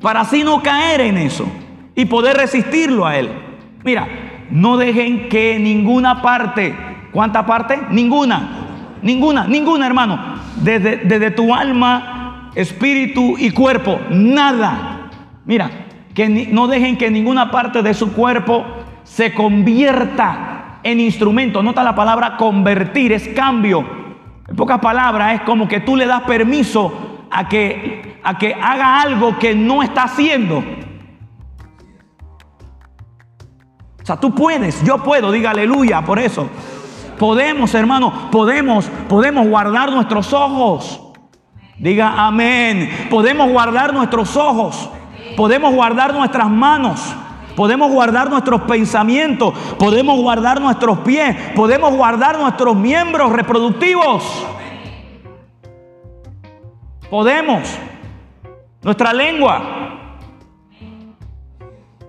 Para 0.00 0.22
así 0.22 0.42
no 0.42 0.60
caer 0.64 1.00
en 1.00 1.18
eso 1.18 1.46
y 1.94 2.06
poder 2.06 2.38
resistirlo 2.38 3.06
a 3.06 3.16
Él. 3.16 3.30
Mira, 3.84 4.08
no 4.50 4.78
dejen 4.78 5.28
que 5.28 5.60
ninguna 5.60 6.20
parte, 6.22 6.74
¿cuánta 7.14 7.46
parte? 7.46 7.80
Ninguna, 7.90 8.42
ninguna, 9.00 9.46
ninguna 9.46 9.86
hermano, 9.86 10.18
desde, 10.56 10.96
desde 10.96 11.30
tu 11.30 11.54
alma, 11.54 12.50
espíritu 12.54 13.36
y 13.38 13.50
cuerpo, 13.52 14.00
nada. 14.10 15.08
Mira, 15.46 15.70
que 16.12 16.28
no 16.28 16.66
dejen 16.66 16.98
que 16.98 17.10
ninguna 17.10 17.50
parte 17.50 17.82
de 17.82 17.94
su 17.94 18.12
cuerpo 18.12 18.64
se 19.04 19.32
convierta 19.32 20.80
en 20.82 21.00
instrumento. 21.00 21.62
Nota 21.62 21.82
la 21.82 21.94
palabra 21.94 22.36
convertir, 22.36 23.12
es 23.12 23.28
cambio. 23.28 23.84
En 24.48 24.56
pocas 24.56 24.80
palabras, 24.80 25.34
es 25.34 25.40
como 25.42 25.68
que 25.68 25.80
tú 25.80 25.96
le 25.96 26.06
das 26.06 26.22
permiso 26.22 27.26
a 27.30 27.48
que, 27.48 28.18
a 28.22 28.36
que 28.36 28.54
haga 28.54 29.00
algo 29.00 29.38
que 29.38 29.54
no 29.54 29.82
está 29.82 30.04
haciendo. 30.04 30.58
O 34.04 34.06
sea, 34.06 34.20
tú 34.20 34.34
puedes, 34.34 34.84
yo 34.84 35.02
puedo, 35.02 35.32
diga 35.32 35.50
aleluya 35.50 36.02
por 36.02 36.18
eso. 36.18 36.50
Podemos, 37.24 37.74
hermano, 37.74 38.28
podemos, 38.30 38.84
podemos 39.08 39.48
guardar 39.48 39.90
nuestros 39.90 40.30
ojos. 40.34 41.00
Diga 41.78 42.26
amén. 42.26 43.08
Podemos 43.08 43.48
guardar 43.48 43.94
nuestros 43.94 44.36
ojos. 44.36 44.90
Podemos 45.34 45.72
guardar 45.74 46.12
nuestras 46.12 46.50
manos. 46.50 47.00
Podemos 47.56 47.90
guardar 47.90 48.28
nuestros 48.28 48.60
pensamientos, 48.62 49.54
podemos 49.78 50.20
guardar 50.20 50.60
nuestros 50.60 50.98
pies, 50.98 51.34
podemos 51.56 51.94
guardar 51.94 52.38
nuestros 52.38 52.76
miembros 52.76 53.32
reproductivos. 53.32 54.22
Podemos. 57.08 57.62
Nuestra 58.82 59.14
lengua. 59.14 59.62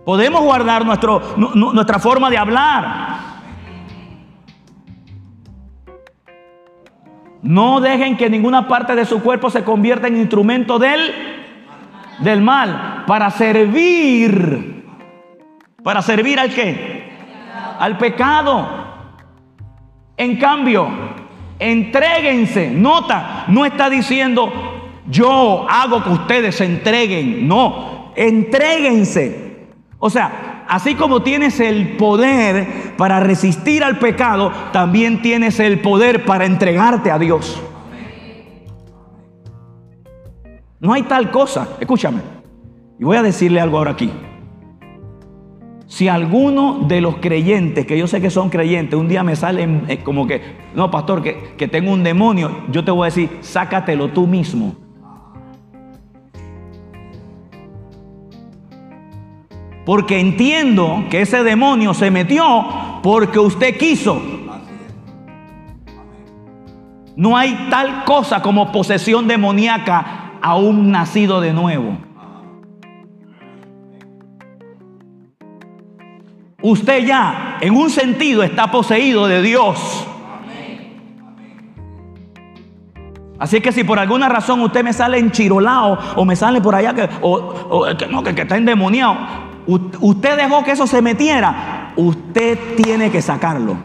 Podemos 0.03 0.41
guardar 0.41 0.85
nuestro, 0.85 1.21
nuestra 1.37 1.99
forma 1.99 2.29
de 2.29 2.37
hablar. 2.37 3.34
No 7.45 7.79
dejen 7.79 8.17
que 8.17 8.29
ninguna 8.29 8.67
parte 8.67 8.95
de 8.95 9.05
su 9.05 9.21
cuerpo 9.21 9.49
se 9.49 9.63
convierta 9.63 10.07
en 10.07 10.17
instrumento 10.17 10.79
del, 10.79 11.13
del 12.19 12.41
mal 12.41 13.03
para 13.07 13.29
servir 13.31 14.75
¿Para 15.85 16.01
servir 16.01 16.39
al 16.39 16.49
qué? 16.49 17.11
Al 17.77 17.95
pecado. 17.99 18.67
En 20.17 20.35
cambio, 20.37 20.87
entréguense. 21.59 22.71
Nota, 22.71 23.45
no 23.49 23.65
está 23.65 23.87
diciendo 23.87 24.51
yo 25.07 25.67
hago 25.69 26.03
que 26.03 26.09
ustedes 26.09 26.55
se 26.55 26.65
entreguen. 26.65 27.47
No, 27.47 28.11
entréguense. 28.15 29.67
O 29.99 30.09
sea, 30.09 30.44
así 30.67 30.95
como 30.95 31.21
tienes 31.21 31.59
el 31.59 31.97
poder 31.97 32.93
para 32.97 33.19
resistir 33.19 33.83
al 33.83 33.99
pecado, 33.99 34.51
también 34.71 35.21
tienes 35.21 35.59
el 35.59 35.81
poder 35.81 36.25
para 36.25 36.45
entregarte 36.45 37.11
a 37.11 37.19
Dios. 37.19 37.61
No 40.79 40.93
hay 40.93 41.03
tal 41.03 41.31
cosa. 41.31 41.69
Escúchame. 41.79 42.21
Y 42.99 43.03
voy 43.03 43.17
a 43.17 43.23
decirle 43.23 43.59
algo 43.59 43.77
ahora 43.77 43.91
aquí. 43.91 44.11
Si 45.87 46.07
alguno 46.07 46.85
de 46.87 47.01
los 47.01 47.17
creyentes, 47.17 47.85
que 47.85 47.97
yo 47.97 48.07
sé 48.07 48.21
que 48.21 48.29
son 48.29 48.49
creyentes, 48.49 48.99
un 48.99 49.07
día 49.07 49.23
me 49.23 49.35
salen 49.35 49.85
eh, 49.87 49.99
como 50.03 50.27
que, 50.27 50.41
no, 50.73 50.91
pastor, 50.91 51.21
que, 51.21 51.53
que 51.57 51.67
tengo 51.67 51.91
un 51.91 52.03
demonio, 52.03 52.65
yo 52.69 52.83
te 52.83 52.91
voy 52.91 53.03
a 53.03 53.05
decir, 53.05 53.29
sácatelo 53.41 54.09
tú 54.09 54.27
mismo. 54.27 54.84
Porque 59.85 60.19
entiendo 60.19 61.05
que 61.09 61.21
ese 61.21 61.43
demonio 61.43 61.93
se 61.93 62.09
metió 62.09 62.65
porque 63.03 63.37
usted 63.37 63.77
quiso. 63.77 64.21
No 67.15 67.37
hay 67.37 67.67
tal 67.69 68.03
cosa 68.03 68.41
como 68.41 68.71
posesión 68.71 69.27
demoníaca 69.27 70.31
a 70.41 70.55
un 70.55 70.91
nacido 70.91 71.39
de 71.39 71.53
nuevo. 71.53 71.97
Usted 76.61 77.05
ya, 77.05 77.59
en 77.61 77.77
un 77.77 77.91
sentido, 77.91 78.41
está 78.41 78.71
poseído 78.71 79.27
de 79.27 79.43
Dios. 79.43 80.07
Así 83.37 83.61
que 83.61 83.71
si 83.71 83.83
por 83.83 83.99
alguna 83.99 84.29
razón 84.29 84.61
usted 84.61 84.83
me 84.83 84.93
sale 84.93 85.19
enchirolado 85.19 85.99
o 86.15 86.25
me 86.25 86.35
sale 86.35 86.61
por 86.61 86.73
allá 86.73 86.93
que, 86.93 87.07
o, 87.21 87.33
o 87.69 87.97
que 87.97 88.07
no, 88.07 88.23
que, 88.23 88.33
que 88.33 88.43
está 88.43 88.57
endemoniado, 88.57 89.44
usted 89.67 90.37
dejó 90.37 90.63
que 90.63 90.71
eso 90.71 90.87
se 90.87 91.01
metiera, 91.01 91.93
usted 91.95 92.57
tiene 92.75 93.11
que 93.11 93.21
sacarlo. 93.21 93.77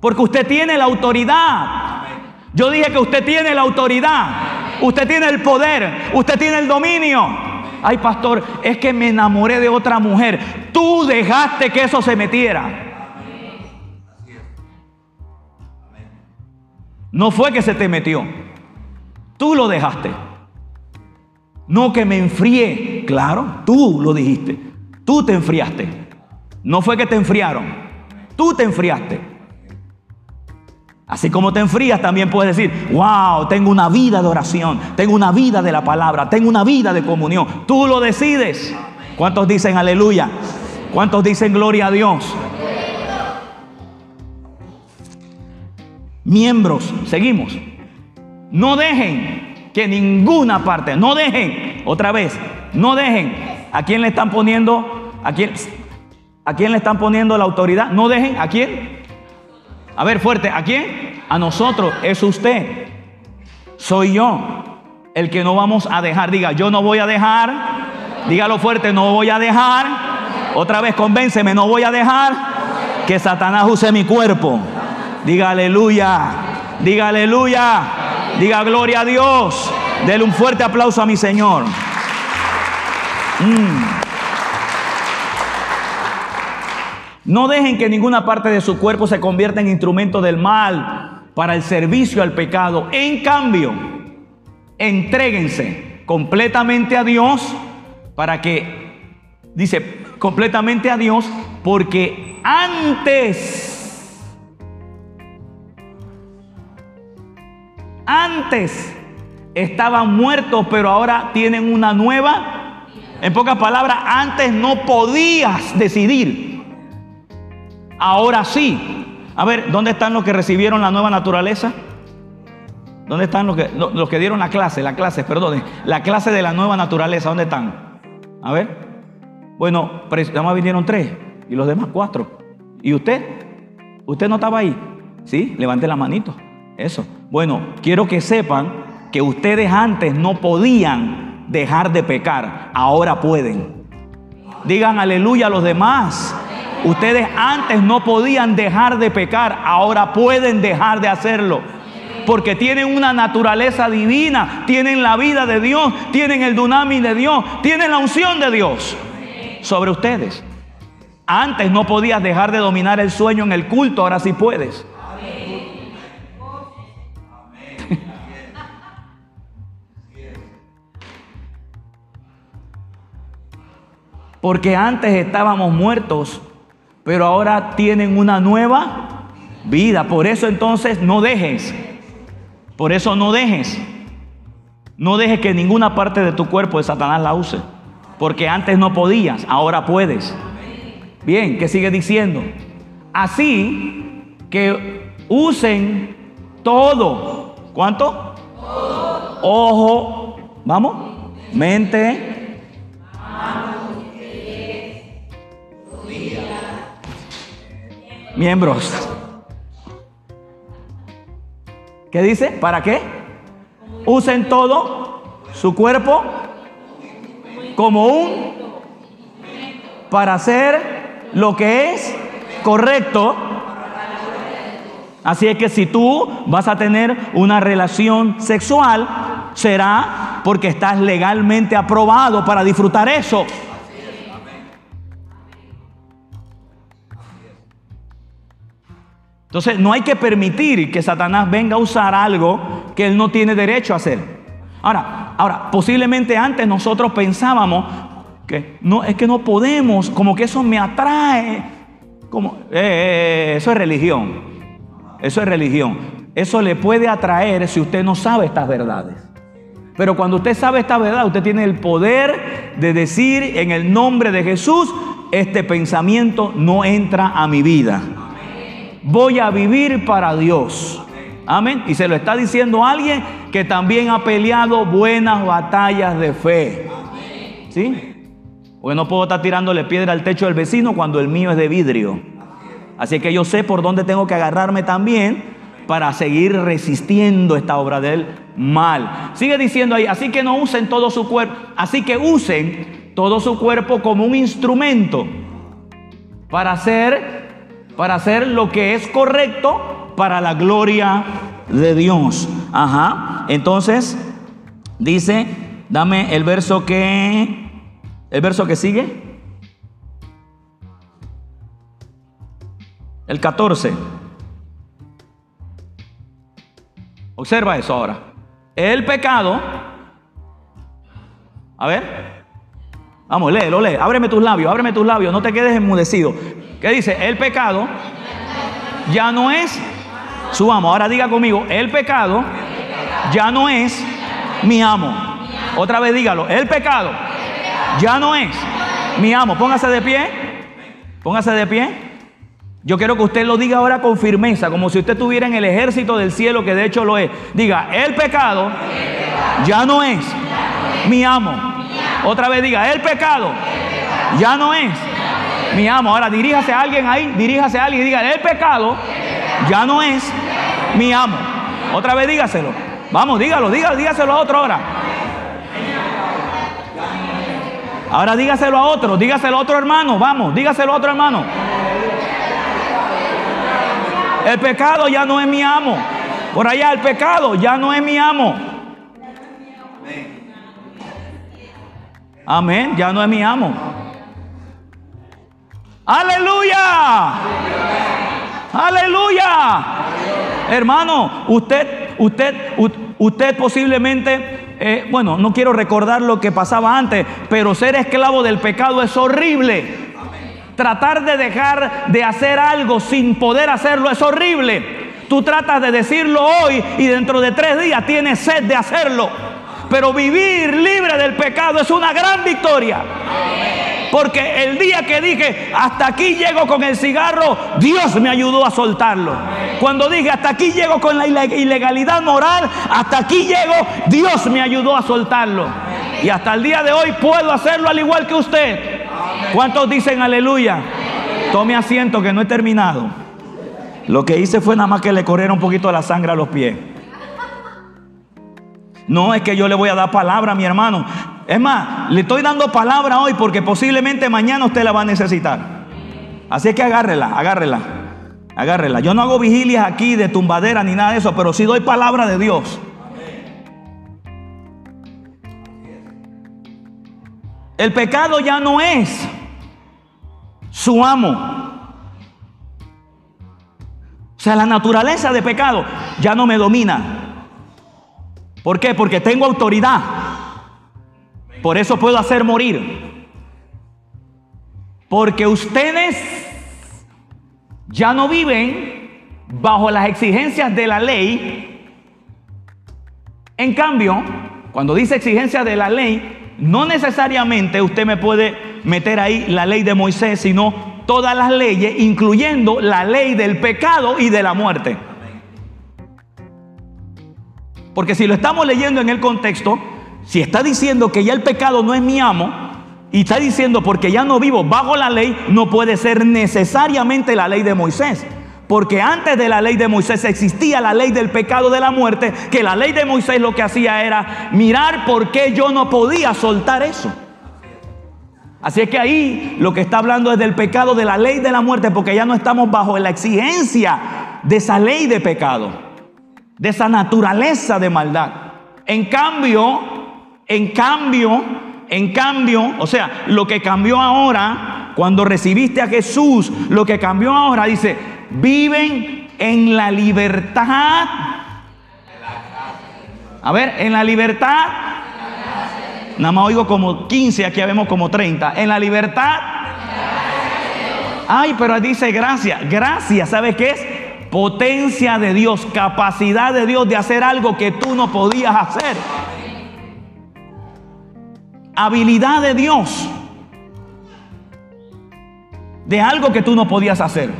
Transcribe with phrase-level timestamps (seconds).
[0.00, 2.02] Porque usted tiene la autoridad.
[2.52, 4.80] Yo dije que usted tiene la autoridad.
[4.80, 6.10] Usted tiene el poder.
[6.14, 7.26] Usted tiene el dominio.
[7.82, 10.70] Ay, pastor, es que me enamoré de otra mujer.
[10.72, 12.82] Tú dejaste que eso se metiera.
[17.12, 18.26] No fue que se te metió.
[19.36, 20.10] Tú lo dejaste.
[21.68, 23.04] No que me enfrié.
[23.06, 24.65] Claro, tú lo dijiste.
[25.06, 25.88] Tú te enfriaste.
[26.64, 27.64] No fue que te enfriaron.
[28.34, 29.20] Tú te enfriaste.
[31.06, 35.30] Así como te enfrías, también puedes decir, wow, tengo una vida de oración, tengo una
[35.30, 37.64] vida de la palabra, tengo una vida de comunión.
[37.68, 38.74] Tú lo decides.
[39.16, 40.28] ¿Cuántos dicen aleluya?
[40.92, 42.34] ¿Cuántos dicen gloria a Dios?
[46.24, 47.56] Miembros, seguimos.
[48.50, 52.36] No dejen que ninguna parte, no dejen, otra vez,
[52.72, 53.55] no dejen.
[53.76, 55.12] ¿A quién le están poniendo?
[55.22, 55.52] ¿A quién,
[56.46, 57.90] ¿A quién le están poniendo la autoridad?
[57.90, 59.02] No dejen, ¿a quién?
[59.94, 61.22] A ver, fuerte, ¿a quién?
[61.28, 62.88] A nosotros, es usted.
[63.76, 64.64] Soy yo
[65.14, 66.30] el que no vamos a dejar.
[66.30, 67.52] Diga, yo no voy a dejar.
[68.30, 69.86] Dígalo fuerte, no voy a dejar.
[70.54, 72.32] Otra vez, convénceme, no voy a dejar
[73.06, 74.58] que Satanás use mi cuerpo.
[75.26, 76.30] Diga aleluya.
[76.80, 77.82] Diga aleluya.
[78.40, 79.70] Diga gloria a Dios.
[80.06, 81.64] Dele un fuerte aplauso a mi Señor.
[83.40, 84.06] Mm.
[87.26, 91.54] No dejen que ninguna parte de su cuerpo se convierta en instrumento del mal para
[91.54, 92.88] el servicio al pecado.
[92.92, 93.74] En cambio,
[94.78, 97.54] entréguense completamente a Dios
[98.14, 99.20] para que,
[99.54, 101.28] dice, completamente a Dios,
[101.62, 104.24] porque antes,
[108.06, 108.96] antes
[109.54, 112.55] estaban muertos, pero ahora tienen una nueva.
[113.22, 116.62] En pocas palabras, antes no podías decidir.
[117.98, 119.04] Ahora sí.
[119.34, 121.72] A ver, ¿dónde están los que recibieron la nueva naturaleza?
[123.08, 124.82] ¿Dónde están los que, lo- los que dieron la clase?
[124.82, 125.62] La clase, perdón.
[125.84, 128.00] La clase de la nueva naturaleza, ¿dónde están?
[128.42, 128.86] A ver.
[129.58, 131.10] Bueno, nada más vinieron tres
[131.48, 132.38] y los demás cuatro.
[132.82, 133.24] ¿Y usted?
[134.04, 134.76] ¿Usted no estaba ahí?
[135.24, 135.54] ¿Sí?
[135.58, 136.34] Levante la manito.
[136.76, 137.06] Eso.
[137.30, 142.70] Bueno, quiero que sepan que ustedes antes no podían dejar de pecar.
[142.74, 143.84] Ahora pueden.
[144.64, 146.34] Digan aleluya a los demás.
[146.84, 151.60] Ustedes antes no podían dejar de pecar, ahora pueden dejar de hacerlo.
[152.26, 157.44] Porque tienen una naturaleza divina, tienen la vida de Dios, tienen el dunami de Dios,
[157.62, 158.96] tienen la unción de Dios
[159.62, 160.44] sobre ustedes.
[161.26, 164.86] Antes no podías dejar de dominar el sueño en el culto, ahora sí puedes.
[174.46, 176.40] Porque antes estábamos muertos,
[177.02, 179.32] pero ahora tienen una nueva
[179.64, 180.06] vida.
[180.06, 181.74] Por eso entonces no dejes.
[182.76, 183.76] Por eso no dejes.
[184.96, 187.58] No dejes que ninguna parte de tu cuerpo de Satanás la use.
[188.20, 190.32] Porque antes no podías, ahora puedes.
[191.24, 192.44] Bien, ¿qué sigue diciendo?
[193.12, 196.16] Así que usen
[196.62, 197.56] todo.
[197.72, 198.32] ¿Cuánto?
[199.42, 200.94] Ojo, vamos,
[201.52, 202.35] mente,
[208.36, 209.08] miembros.
[212.10, 212.48] ¿Qué dice?
[212.50, 213.00] ¿Para qué?
[214.04, 216.22] Usen todo su cuerpo
[217.74, 218.54] como un
[220.10, 222.14] para hacer lo que es
[222.62, 223.34] correcto.
[225.24, 229.08] Así es que si tú vas a tener una relación sexual,
[229.54, 233.44] será porque estás legalmente aprobado para disfrutar eso.
[239.56, 243.54] Entonces no hay que permitir que Satanás venga a usar algo que él no tiene
[243.54, 244.18] derecho a hacer.
[244.82, 247.86] Ahora, ahora, posiblemente antes nosotros pensábamos
[248.46, 251.62] que no es que no podemos, como que eso me atrae,
[252.28, 254.42] como eh, eh, eh, eso es religión.
[255.22, 255.96] Eso es religión.
[256.34, 259.14] Eso le puede atraer si usted no sabe estas verdades.
[259.96, 264.32] Pero cuando usted sabe esta verdad, usted tiene el poder de decir en el nombre
[264.32, 264.94] de Jesús,
[265.32, 268.02] este pensamiento no entra a mi vida.
[269.08, 271.00] Voy a vivir para Dios.
[271.46, 271.84] Amén.
[271.86, 276.90] Y se lo está diciendo alguien que también ha peleado buenas batallas de fe.
[277.68, 278.14] ¿Sí?
[278.82, 281.68] Porque no puedo estar tirándole piedra al techo del vecino cuando el mío es de
[281.68, 282.20] vidrio.
[282.98, 285.54] Así que yo sé por dónde tengo que agarrarme también
[285.86, 288.26] para seguir resistiendo esta obra del
[288.56, 289.30] mal.
[289.34, 293.56] Sigue diciendo ahí, así que no usen todo su cuerpo, así que usen todo su
[293.56, 295.28] cuerpo como un instrumento
[296.50, 297.45] para hacer
[297.96, 301.24] para hacer lo que es correcto para la gloria
[301.68, 302.48] de Dios.
[302.72, 303.46] Ajá.
[303.48, 304.16] Entonces
[304.98, 305.46] dice,
[305.88, 307.66] dame el verso que
[308.30, 309.24] el verso que sigue.
[313.26, 313.92] El 14.
[317.34, 318.18] Observa eso ahora.
[318.74, 319.60] El pecado.
[321.78, 322.44] A ver.
[323.28, 323.96] Vamos, léelo, lee.
[323.96, 325.32] Ábreme tus labios, ábreme tus labios.
[325.32, 326.34] No te quedes enmudecido.
[326.86, 327.16] ¿Qué dice?
[327.20, 327.88] El pecado
[329.12, 329.76] ya no es
[330.52, 330.88] su amo.
[330.88, 332.44] Ahora diga conmigo, el pecado
[333.32, 334.00] ya no es
[334.62, 335.12] mi amo.
[335.74, 337.10] Otra vez dígalo, el pecado
[337.98, 338.50] ya no es
[339.20, 339.58] mi amo.
[339.58, 340.28] Póngase de pie.
[341.24, 341.90] Póngase de pie.
[342.84, 345.64] Yo quiero que usted lo diga ahora con firmeza, como si usted estuviera en el
[345.64, 347.28] ejército del cielo, que de hecho lo es.
[347.52, 348.70] Diga, el pecado
[349.64, 350.24] ya no es
[351.08, 351.52] mi amo.
[352.24, 353.50] Otra vez diga, el pecado
[354.38, 354.92] ya no es
[355.76, 356.10] mi amo.
[356.10, 358.96] Ahora diríjase a alguien ahí, diríjase a alguien y diga, el pecado
[359.68, 360.32] ya no es
[360.96, 361.36] mi amo.
[361.94, 362.70] Otra vez dígaselo.
[363.10, 364.80] Vamos, dígalo, dígalo, dígaselo a otro ahora.
[368.10, 371.44] Ahora dígaselo a otro, dígaselo a otro hermano, vamos, dígaselo a otro hermano.
[374.46, 375.96] El pecado ya no es mi amo.
[376.54, 378.54] Por allá el pecado ya no es mi amo.
[382.46, 384.05] Amén, ya no es mi amo.
[386.06, 387.32] Aleluya.
[388.72, 389.84] Aleluya.
[390.70, 392.54] Hermano, usted, usted,
[393.18, 398.58] usted posiblemente, eh, bueno, no quiero recordar lo que pasaba antes, pero ser esclavo del
[398.58, 400.06] pecado es horrible.
[400.76, 405.06] Tratar de dejar de hacer algo sin poder hacerlo es horrible.
[405.28, 409.28] Tú tratas de decirlo hoy y dentro de tres días tienes sed de hacerlo.
[409.90, 412.98] Pero vivir libre del pecado es una gran victoria.
[414.10, 418.70] Porque el día que dije, hasta aquí llego con el cigarro, Dios me ayudó a
[418.70, 419.34] soltarlo.
[419.80, 423.74] Cuando dije, hasta aquí llego con la ilegalidad moral, hasta aquí llego,
[424.06, 425.66] Dios me ayudó a soltarlo.
[426.22, 429.06] Y hasta el día de hoy puedo hacerlo al igual que usted.
[429.52, 430.80] ¿Cuántos dicen aleluya?
[431.52, 433.08] Tome asiento que no he terminado.
[434.08, 436.48] Lo que hice fue nada más que le corriera un poquito la sangre a los
[436.48, 436.76] pies.
[439.08, 441.04] No es que yo le voy a dar palabra a mi hermano.
[441.46, 445.86] Es más, le estoy dando palabra hoy porque posiblemente mañana usted la va a necesitar.
[446.50, 447.80] Así que agárrela, agárrela,
[448.56, 449.00] agárrela.
[449.00, 452.26] Yo no hago vigilias aquí de tumbadera ni nada de eso, pero sí doy palabra
[452.26, 452.80] de Dios.
[457.78, 459.28] El pecado ya no es
[460.70, 461.30] su amo.
[464.36, 465.84] O sea, la naturaleza de pecado
[466.20, 467.44] ya no me domina.
[468.62, 468.94] ¿Por qué?
[468.94, 470.00] Porque tengo autoridad.
[471.62, 473.26] Por eso puedo hacer morir.
[475.08, 476.16] Porque ustedes
[477.88, 478.96] ya no viven
[479.48, 481.90] bajo las exigencias de la ley.
[483.56, 484.22] En cambio,
[484.72, 489.82] cuando dice exigencias de la ley, no necesariamente usted me puede meter ahí la ley
[489.82, 494.96] de Moisés, sino todas las leyes, incluyendo la ley del pecado y de la muerte.
[497.94, 499.78] Porque si lo estamos leyendo en el contexto,
[500.26, 502.52] si está diciendo que ya el pecado no es mi amo,
[503.12, 507.48] y está diciendo porque ya no vivo bajo la ley, no puede ser necesariamente la
[507.48, 508.26] ley de Moisés.
[508.68, 512.34] Porque antes de la ley de Moisés existía la ley del pecado de la muerte,
[512.50, 516.34] que la ley de Moisés lo que hacía era mirar por qué yo no podía
[516.34, 517.12] soltar eso.
[518.60, 521.52] Así es que ahí lo que está hablando es del pecado de la ley de
[521.52, 525.86] la muerte, porque ya no estamos bajo la exigencia de esa ley de pecado
[526.58, 528.30] de esa naturaleza de maldad.
[528.86, 529.80] En cambio,
[530.46, 531.42] en cambio,
[531.88, 537.32] en cambio, o sea, lo que cambió ahora, cuando recibiste a Jesús, lo que cambió
[537.32, 537.96] ahora, dice,
[538.30, 541.08] viven en la libertad.
[543.42, 544.66] A ver, en la libertad.
[546.18, 548.54] Nada más oigo como 15, aquí vemos como 30.
[548.56, 549.40] En la libertad.
[551.28, 552.60] Ay, pero dice gracia.
[552.68, 553.86] Gracia, ¿sabes qué es?
[554.30, 558.96] potencia de Dios, capacidad de Dios de hacer algo que tú no podías hacer.
[561.76, 563.08] Habilidad de Dios,
[565.84, 567.30] de algo que tú no podías hacer.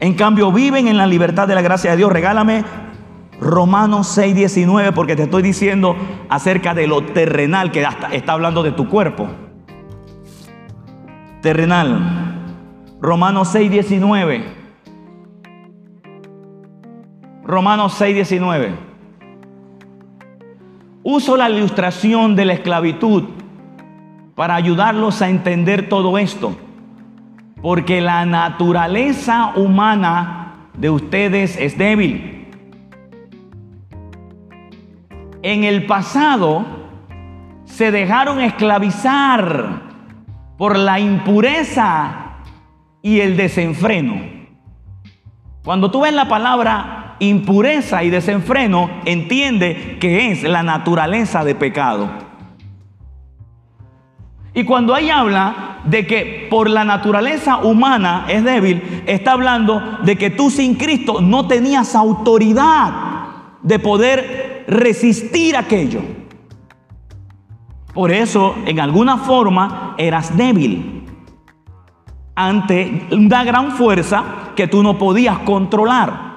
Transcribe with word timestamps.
En 0.00 0.14
cambio, 0.14 0.50
viven 0.50 0.88
en 0.88 0.98
la 0.98 1.06
libertad 1.06 1.46
de 1.46 1.54
la 1.54 1.62
gracia 1.62 1.92
de 1.92 1.96
Dios. 1.96 2.12
Regálame 2.12 2.64
Romanos 3.40 4.08
6:19 4.18 4.92
porque 4.92 5.16
te 5.16 5.22
estoy 5.22 5.42
diciendo 5.42 5.96
acerca 6.28 6.74
de 6.74 6.86
lo 6.86 7.04
terrenal 7.04 7.70
que 7.70 7.86
está 8.12 8.32
hablando 8.32 8.62
de 8.62 8.72
tu 8.72 8.88
cuerpo. 8.88 9.28
Terrenal. 11.40 12.34
Romanos 13.00 13.48
6:19. 13.54 14.44
Romanos 17.44 17.92
6:19. 18.00 18.91
Uso 21.04 21.36
la 21.36 21.50
ilustración 21.50 22.36
de 22.36 22.44
la 22.44 22.52
esclavitud 22.52 23.24
para 24.34 24.54
ayudarlos 24.54 25.20
a 25.20 25.28
entender 25.28 25.88
todo 25.88 26.16
esto. 26.18 26.56
Porque 27.60 28.00
la 28.00 28.24
naturaleza 28.24 29.52
humana 29.56 30.68
de 30.74 30.90
ustedes 30.90 31.56
es 31.56 31.76
débil. 31.76 32.48
En 35.42 35.64
el 35.64 35.86
pasado 35.86 36.64
se 37.64 37.90
dejaron 37.90 38.40
esclavizar 38.40 39.82
por 40.56 40.78
la 40.78 41.00
impureza 41.00 42.36
y 43.02 43.20
el 43.20 43.36
desenfreno. 43.36 44.20
Cuando 45.64 45.90
tú 45.90 46.02
ves 46.02 46.12
la 46.12 46.28
palabra 46.28 47.01
impureza 47.22 48.02
y 48.04 48.10
desenfreno, 48.10 48.90
entiende 49.04 49.96
que 50.00 50.30
es 50.30 50.42
la 50.42 50.62
naturaleza 50.62 51.44
de 51.44 51.54
pecado. 51.54 52.10
Y 54.54 54.64
cuando 54.64 54.94
ahí 54.94 55.08
habla 55.08 55.78
de 55.84 56.06
que 56.06 56.46
por 56.50 56.68
la 56.68 56.84
naturaleza 56.84 57.58
humana 57.58 58.26
es 58.28 58.44
débil, 58.44 59.02
está 59.06 59.32
hablando 59.32 59.80
de 60.02 60.16
que 60.16 60.30
tú 60.30 60.50
sin 60.50 60.74
Cristo 60.74 61.20
no 61.20 61.46
tenías 61.46 61.94
autoridad 61.94 62.92
de 63.62 63.78
poder 63.78 64.64
resistir 64.68 65.56
aquello. 65.56 66.00
Por 67.94 68.10
eso, 68.10 68.56
en 68.66 68.80
alguna 68.80 69.18
forma, 69.18 69.94
eras 69.96 70.36
débil 70.36 71.04
ante 72.34 73.06
una 73.10 73.44
gran 73.44 73.72
fuerza 73.72 74.24
que 74.56 74.66
tú 74.66 74.82
no 74.82 74.98
podías 74.98 75.38
controlar. 75.40 76.31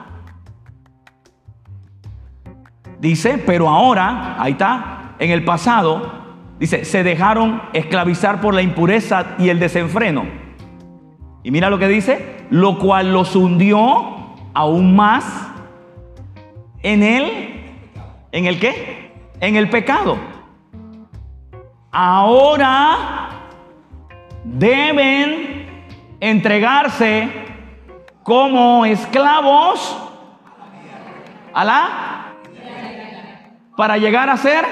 Dice, 3.05 3.37
pero 3.37 3.69
ahora, 3.69 4.35
ahí 4.39 4.53
está, 4.53 5.13
en 5.19 5.29
el 5.29 5.45
pasado, 5.45 6.11
dice, 6.57 6.85
se 6.85 7.03
dejaron 7.03 7.61
esclavizar 7.71 8.41
por 8.41 8.55
la 8.55 8.63
impureza 8.63 9.35
y 9.37 9.49
el 9.49 9.59
desenfreno. 9.59 10.25
Y 11.43 11.51
mira 11.51 11.69
lo 11.69 11.77
que 11.77 11.87
dice, 11.87 12.47
lo 12.49 12.79
cual 12.79 13.13
los 13.13 13.35
hundió 13.35 14.33
aún 14.55 14.95
más 14.95 15.51
en 16.81 17.03
el, 17.03 17.75
¿en 18.31 18.45
el 18.45 18.59
qué? 18.59 19.13
En 19.39 19.55
el 19.55 19.69
pecado. 19.69 20.17
Ahora 21.91 23.29
deben 24.43 25.67
entregarse 26.19 27.29
como 28.23 28.83
esclavos 28.83 29.95
a 31.53 31.63
la 31.63 32.14
para 33.75 33.97
llegar 33.97 34.29
a 34.29 34.37
ser 34.37 34.65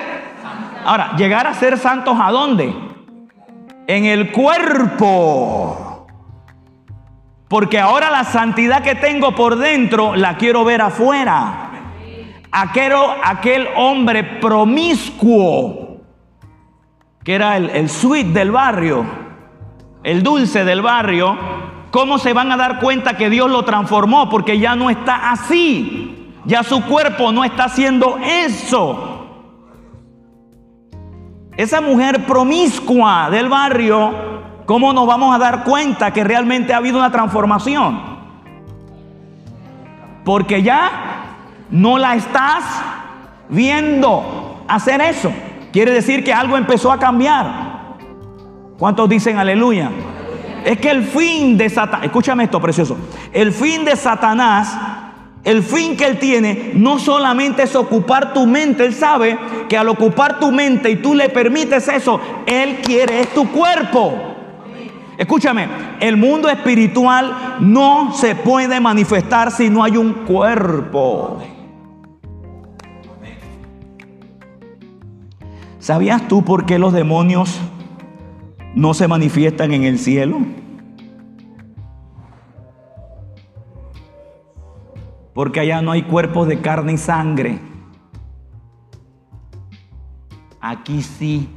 ahora 0.86 1.16
llegar 1.18 1.48
a 1.48 1.54
ser 1.54 1.78
santos 1.78 2.18
a 2.20 2.32
dónde 2.32 2.74
en 3.88 4.06
el 4.06 4.32
cuerpo 4.32 6.08
porque 7.48 7.80
ahora 7.80 8.10
la 8.10 8.24
santidad 8.24 8.82
que 8.82 8.96
tengo 8.96 9.36
por 9.36 9.58
dentro 9.58 10.16
la 10.16 10.38
quiero 10.38 10.64
ver 10.64 10.82
afuera 10.82 11.70
aquel, 12.52 12.94
aquel 13.24 13.68
hombre 13.76 14.24
promiscuo 14.24 16.02
que 17.24 17.36
era 17.36 17.58
el, 17.58 17.70
el 17.70 17.90
sweet 17.90 18.28
del 18.28 18.52
barrio 18.52 19.24
el 20.04 20.22
dulce 20.22 20.66
del 20.66 20.82
barrio, 20.82 21.38
¿cómo 21.92 22.20
se 22.20 22.34
van 22.34 22.52
a 22.52 22.58
dar 22.58 22.80
cuenta 22.80 23.16
que 23.16 23.30
Dios 23.30 23.50
lo 23.50 23.64
transformó? 23.64 24.30
Porque 24.30 24.60
ya 24.60 24.76
no 24.76 24.90
está 24.90 25.32
así. 25.32 26.23
Ya 26.46 26.64
su 26.64 26.84
cuerpo 26.84 27.32
no 27.32 27.44
está 27.44 27.66
haciendo 27.66 28.18
eso. 28.18 29.14
Esa 31.56 31.82
mujer 31.82 32.26
promiscua 32.26 33.30
del 33.30 33.48
barrio, 33.48 34.12
¿cómo 34.66 34.92
nos 34.92 35.06
vamos 35.06 35.36
a 35.36 35.40
dar 35.40 35.64
cuenta 35.64 36.12
que 36.12 36.24
realmente 36.24 36.74
ha 36.74 36.78
habido 36.78 36.98
una 36.98 37.12
transformación? 37.12 38.02
Porque 40.26 40.64
ya 40.64 41.36
no 41.70 41.98
la 41.98 42.16
estás 42.16 42.64
viendo 43.50 44.64
hacer 44.68 45.02
eso. 45.02 45.32
Quiere 45.72 45.92
decir 45.92 46.24
que 46.24 46.34
algo 46.34 46.58
empezó 46.58 46.92
a 46.92 47.00
cambiar. 47.00 47.74
¿Cuántos 48.78 49.08
dicen 49.08 49.38
aleluya? 49.38 49.92
Es 50.66 50.80
que 50.80 50.90
el 50.90 51.04
fin 51.04 51.58
de 51.58 51.70
Satanás, 51.70 52.06
escúchame 52.06 52.46
esto, 52.46 52.62
precioso. 52.62 52.98
El 53.32 53.52
fin 53.52 53.86
de 53.86 53.96
Satanás, 53.96 54.78
el 55.44 55.62
fin 55.62 55.98
que 55.98 56.06
él 56.06 56.20
tiene, 56.20 56.72
no 56.74 57.00
solamente 57.00 57.64
es 57.64 57.76
ocupar 57.76 58.34
tu 58.34 58.48
mente. 58.48 58.86
Él 58.86 58.94
sabe 58.94 59.38
que 59.68 59.78
al 59.78 59.90
ocupar 59.90 60.40
tu 60.40 60.52
mente 60.52 60.90
y 60.90 60.96
tú 60.98 61.14
le 61.14 61.30
permites 61.30 61.88
eso, 61.88 62.20
él 62.46 62.78
quiere 62.82 63.22
es 63.22 63.34
tu 63.34 63.50
cuerpo. 63.52 64.14
Escúchame, 65.18 65.68
el 66.00 66.18
mundo 66.18 66.50
espiritual 66.50 67.58
no 67.60 68.14
se 68.14 68.36
puede 68.36 68.80
manifestar 68.80 69.52
si 69.52 69.70
no 69.70 69.84
hay 69.84 69.98
un 69.98 70.14
cuerpo. 70.26 71.40
¿Sabías 75.80 76.28
tú 76.30 76.44
por 76.46 76.66
qué 76.66 76.80
los 76.80 76.94
demonios 76.94 77.60
no 78.74 78.94
se 78.94 79.10
manifiestan 79.10 79.74
en 79.74 79.84
el 79.84 80.00
cielo? 80.00 80.40
Porque 85.34 85.60
allá 85.60 85.82
no 85.82 85.92
hay 85.92 86.04
cuerpos 86.04 86.48
de 86.48 86.62
carne 86.62 86.94
y 86.94 86.98
sangre. 86.98 87.60
Aquí 90.62 91.02
sí. 91.02 91.50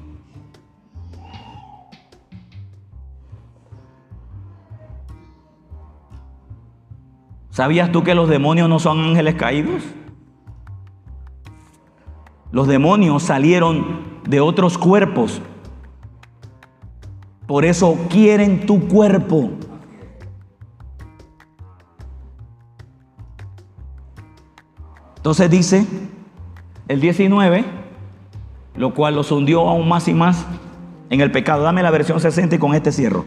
¿Sabías 7.51 7.91
tú 7.93 8.03
que 8.03 8.15
los 8.15 8.29
demonios 8.29 8.69
no 8.69 8.79
son 8.79 9.01
ángeles 9.01 9.35
caídos? 9.35 9.83
Los 12.53 12.67
demonios 12.67 13.23
salieron 13.23 14.21
de 14.25 14.41
otros 14.41 14.77
cuerpos 14.77 15.41
por 17.47 17.65
eso 17.65 17.97
quieren 18.11 18.67
tu 18.67 18.89
cuerpo. 18.89 19.51
Entonces 25.27 25.51
dice 25.51 25.85
el 26.87 27.01
19, 27.01 27.65
lo 28.77 28.95
cual 28.95 29.17
los 29.17 29.33
hundió 29.33 29.69
aún 29.69 29.89
más 29.89 30.07
y 30.07 30.15
más 30.15 30.47
en 31.11 31.21
el 31.21 31.33
pecado. 31.33 31.65
Dame 31.65 31.83
la 31.83 31.91
versión 31.91 32.21
60 32.21 32.55
y 32.55 32.59
con 32.61 32.77
este 32.77 32.93
cierro. 32.93 33.25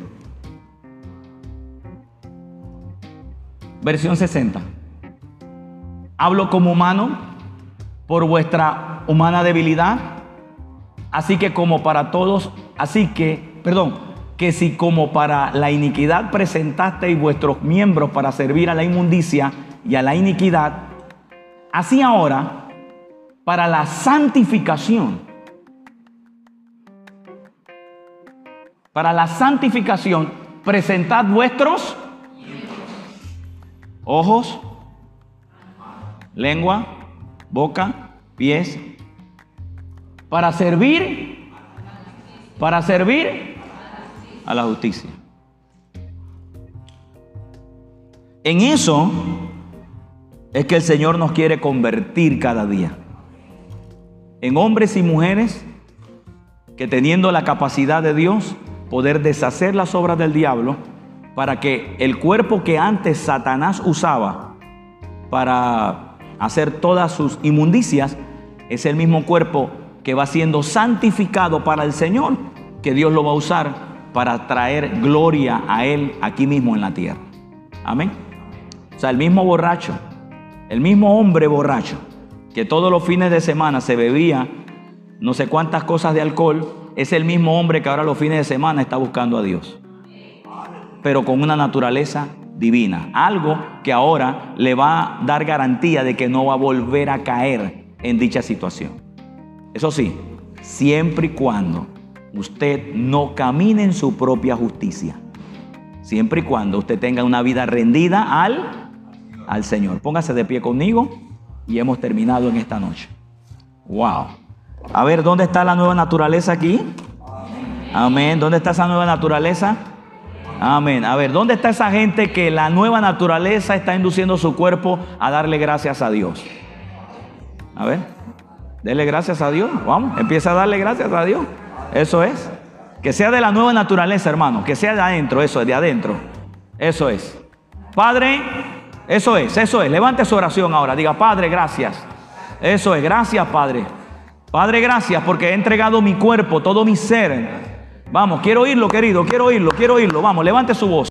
Versión 3.82 4.16
60. 4.16 4.62
Hablo 6.18 6.50
como 6.50 6.72
humano 6.72 7.18
por 8.08 8.24
vuestra 8.24 9.04
humana 9.08 9.44
debilidad. 9.44 10.00
Así 11.12 11.36
que 11.36 11.54
como 11.54 11.84
para 11.84 12.12
todos, 12.12 12.50
así 12.78 13.08
que, 13.08 13.60
perdón, 13.62 13.96
que 14.38 14.54
si 14.54 14.78
como 14.78 15.12
para 15.12 15.52
la 15.52 15.70
iniquidad 15.70 16.32
presentasteis 16.32 17.20
vuestros 17.20 17.62
miembros 17.62 18.12
para 18.12 18.32
servir 18.32 18.70
a 18.70 18.74
la 18.74 18.86
inmundicia 18.86 19.52
y 19.84 19.96
a 19.96 20.02
la 20.02 20.16
iniquidad, 20.16 20.89
así 21.72 22.02
ahora 22.02 22.68
para 23.44 23.68
la 23.68 23.86
santificación. 23.86 25.22
Para 28.94 29.14
la 29.14 29.28
santificación, 29.28 30.32
presentad 30.64 31.26
vuestros 31.26 31.96
ojos, 34.04 34.60
lengua, 36.36 36.86
boca, 37.50 38.12
pies, 38.36 38.80
para 40.30 40.52
servir, 40.52 41.52
para 42.60 42.82
servir 42.82 43.58
a 44.46 44.54
la 44.54 44.64
justicia. 44.64 45.10
En 48.44 48.62
eso 48.62 49.12
es 50.54 50.66
que 50.66 50.76
el 50.76 50.82
Señor 50.82 51.18
nos 51.20 51.32
quiere 51.32 51.60
convertir 51.60 52.40
cada 52.40 52.66
día. 52.66 52.98
En 54.42 54.58
hombres 54.58 54.98
y 54.98 55.04
mujeres 55.04 55.66
que 56.78 56.88
teniendo 56.88 57.32
la 57.32 57.44
capacidad 57.44 58.02
de 58.02 58.14
Dios, 58.14 58.56
poder 58.90 59.22
deshacer 59.22 59.76
las 59.76 59.96
obras 59.96 60.18
del 60.18 60.34
diablo 60.34 60.78
para 61.36 61.60
que 61.60 61.96
el 62.00 62.20
cuerpo 62.20 62.64
que 62.64 62.78
antes 62.78 63.18
Satanás 63.18 63.82
usaba 63.86 64.56
para 65.30 66.18
hacer 66.40 66.72
todas 66.80 67.12
sus 67.12 67.38
inmundicias, 67.44 68.18
es 68.70 68.86
el 68.86 68.96
mismo 68.96 69.26
cuerpo 69.26 69.70
que 70.04 70.14
va 70.14 70.26
siendo 70.26 70.64
santificado 70.64 71.64
para 71.64 71.84
el 71.84 71.94
Señor, 71.94 72.38
que 72.82 72.94
Dios 72.94 73.12
lo 73.12 73.24
va 73.24 73.32
a 73.32 73.36
usar 73.36 73.74
para 74.14 74.48
traer 74.48 75.02
gloria 75.02 75.64
a 75.68 75.86
Él 75.86 76.14
aquí 76.22 76.48
mismo 76.48 76.76
en 76.76 76.82
la 76.82 76.94
tierra. 76.94 77.20
Amén. 77.84 78.12
O 78.96 79.00
sea, 79.00 79.10
el 79.10 79.18
mismo 79.18 79.44
borracho, 79.44 79.94
el 80.70 80.82
mismo 80.82 81.20
hombre 81.20 81.48
borracho, 81.48 81.98
que 82.54 82.66
todos 82.66 82.92
los 82.92 83.04
fines 83.04 83.32
de 83.32 83.42
semana 83.42 83.82
se 83.82 83.96
bebía 83.96 84.48
no 85.20 85.34
sé 85.34 85.48
cuántas 85.48 85.84
cosas 85.84 86.14
de 86.14 86.22
alcohol, 86.22 86.92
es 86.96 87.12
el 87.12 87.26
mismo 87.26 87.60
hombre 87.60 87.82
que 87.82 87.90
ahora 87.90 88.04
los 88.04 88.18
fines 88.18 88.38
de 88.38 88.44
semana 88.46 88.82
está 88.82 88.96
buscando 88.96 89.38
a 89.38 89.42
Dios. 89.42 89.80
Pero 91.04 91.26
con 91.26 91.42
una 91.42 91.56
naturaleza 91.56 92.30
divina. 92.60 93.10
Algo 93.14 93.58
que 93.84 93.94
ahora 93.94 94.54
le 94.58 94.76
va 94.76 95.22
a 95.22 95.26
dar 95.26 95.46
garantía 95.46 96.04
de 96.04 96.16
que 96.16 96.30
no 96.30 96.46
va 96.46 96.54
a 96.54 96.58
volver 96.58 97.10
a 97.10 97.24
caer 97.24 97.86
en 98.02 98.20
dicha 98.20 98.42
situación. 98.42 99.02
Eso 99.74 99.92
sí, 99.92 100.14
siempre 100.62 101.28
y 101.28 101.30
cuando 101.32 101.88
usted 102.34 102.94
no 102.94 103.34
camine 103.34 103.84
en 103.84 103.94
su 103.94 104.18
propia 104.18 104.56
justicia. 104.56 105.20
Siempre 106.02 106.42
y 106.42 106.44
cuando 106.44 106.80
usted 106.80 107.00
tenga 107.00 107.24
una 107.24 107.42
vida 107.42 107.66
rendida 107.66 108.44
al, 108.44 108.89
al 109.50 109.64
Señor. 109.64 110.00
Póngase 110.00 110.34
de 110.34 110.46
pie 110.46 110.62
conmigo 110.62 111.10
y 111.68 111.80
hemos 111.80 112.00
terminado 112.00 112.48
en 112.50 112.58
esta 112.58 112.80
noche. 112.80 113.10
Wow. 113.88 114.28
A 114.94 115.04
ver, 115.04 115.24
¿dónde 115.24 115.46
está 115.46 115.64
la 115.64 115.76
nueva 115.76 115.96
naturaleza 115.96 116.52
aquí? 116.52 116.80
Amén. 117.92 118.40
¿Dónde 118.40 118.58
está 118.58 118.72
esa 118.72 118.88
nueva 118.88 119.08
naturaleza? 119.08 119.76
Amén. 120.62 121.04
A 121.04 121.16
ver, 121.16 121.32
¿dónde 121.32 121.56
está 121.56 121.70
esa 121.70 121.90
gente 121.90 122.32
que 122.32 122.52
la 122.52 122.70
nueva 122.70 123.02
naturaleza 123.02 123.76
está 123.76 123.96
induciendo 123.96 124.38
su 124.38 124.56
cuerpo 124.56 125.00
a 125.20 125.32
darle 125.32 125.58
gracias 125.58 126.04
a 126.04 126.12
Dios? 126.12 126.46
A 127.76 127.86
ver, 127.86 128.00
dele 128.84 129.04
gracias 129.06 129.42
a 129.42 129.50
Dios. 129.50 129.72
Vamos, 129.84 130.20
empieza 130.20 130.52
a 130.52 130.54
darle 130.54 130.78
gracias 130.78 131.12
a 131.12 131.26
Dios. 131.26 131.44
Eso 131.94 132.24
es. 132.24 132.52
Que 133.02 133.14
sea 133.14 133.32
de 133.32 133.42
la 133.42 133.52
nueva 133.52 133.74
naturaleza, 133.74 134.30
hermano. 134.30 134.64
Que 134.64 134.76
sea 134.76 134.94
de 134.94 135.02
adentro, 135.02 135.42
eso 135.42 135.60
es, 135.62 135.66
de 135.66 135.74
adentro. 135.74 136.16
Eso 136.78 137.10
es. 137.10 137.40
Padre, 137.96 138.42
eso 139.10 139.36
es, 139.38 139.58
eso 139.58 139.82
es. 139.82 139.90
Levante 139.90 140.24
su 140.24 140.36
oración 140.36 140.72
ahora. 140.72 140.96
Diga, 140.96 141.18
Padre, 141.18 141.50
gracias. 141.50 142.06
Eso 142.62 142.94
es, 142.94 143.02
gracias, 143.02 143.48
Padre. 143.48 143.84
Padre, 144.52 144.82
gracias 144.82 145.24
porque 145.26 145.50
he 145.50 145.54
entregado 145.54 146.00
mi 146.00 146.14
cuerpo, 146.14 146.62
todo 146.62 146.86
mi 146.86 146.96
ser. 146.96 147.50
Vamos, 148.12 148.42
quiero 148.42 148.62
oírlo, 148.62 148.88
querido, 148.88 149.26
quiero 149.26 149.46
oírlo, 149.46 149.72
quiero 149.72 149.96
oírlo. 149.96 150.22
Vamos, 150.22 150.46
levante 150.46 150.76
su 150.76 150.88
voz. 150.88 151.10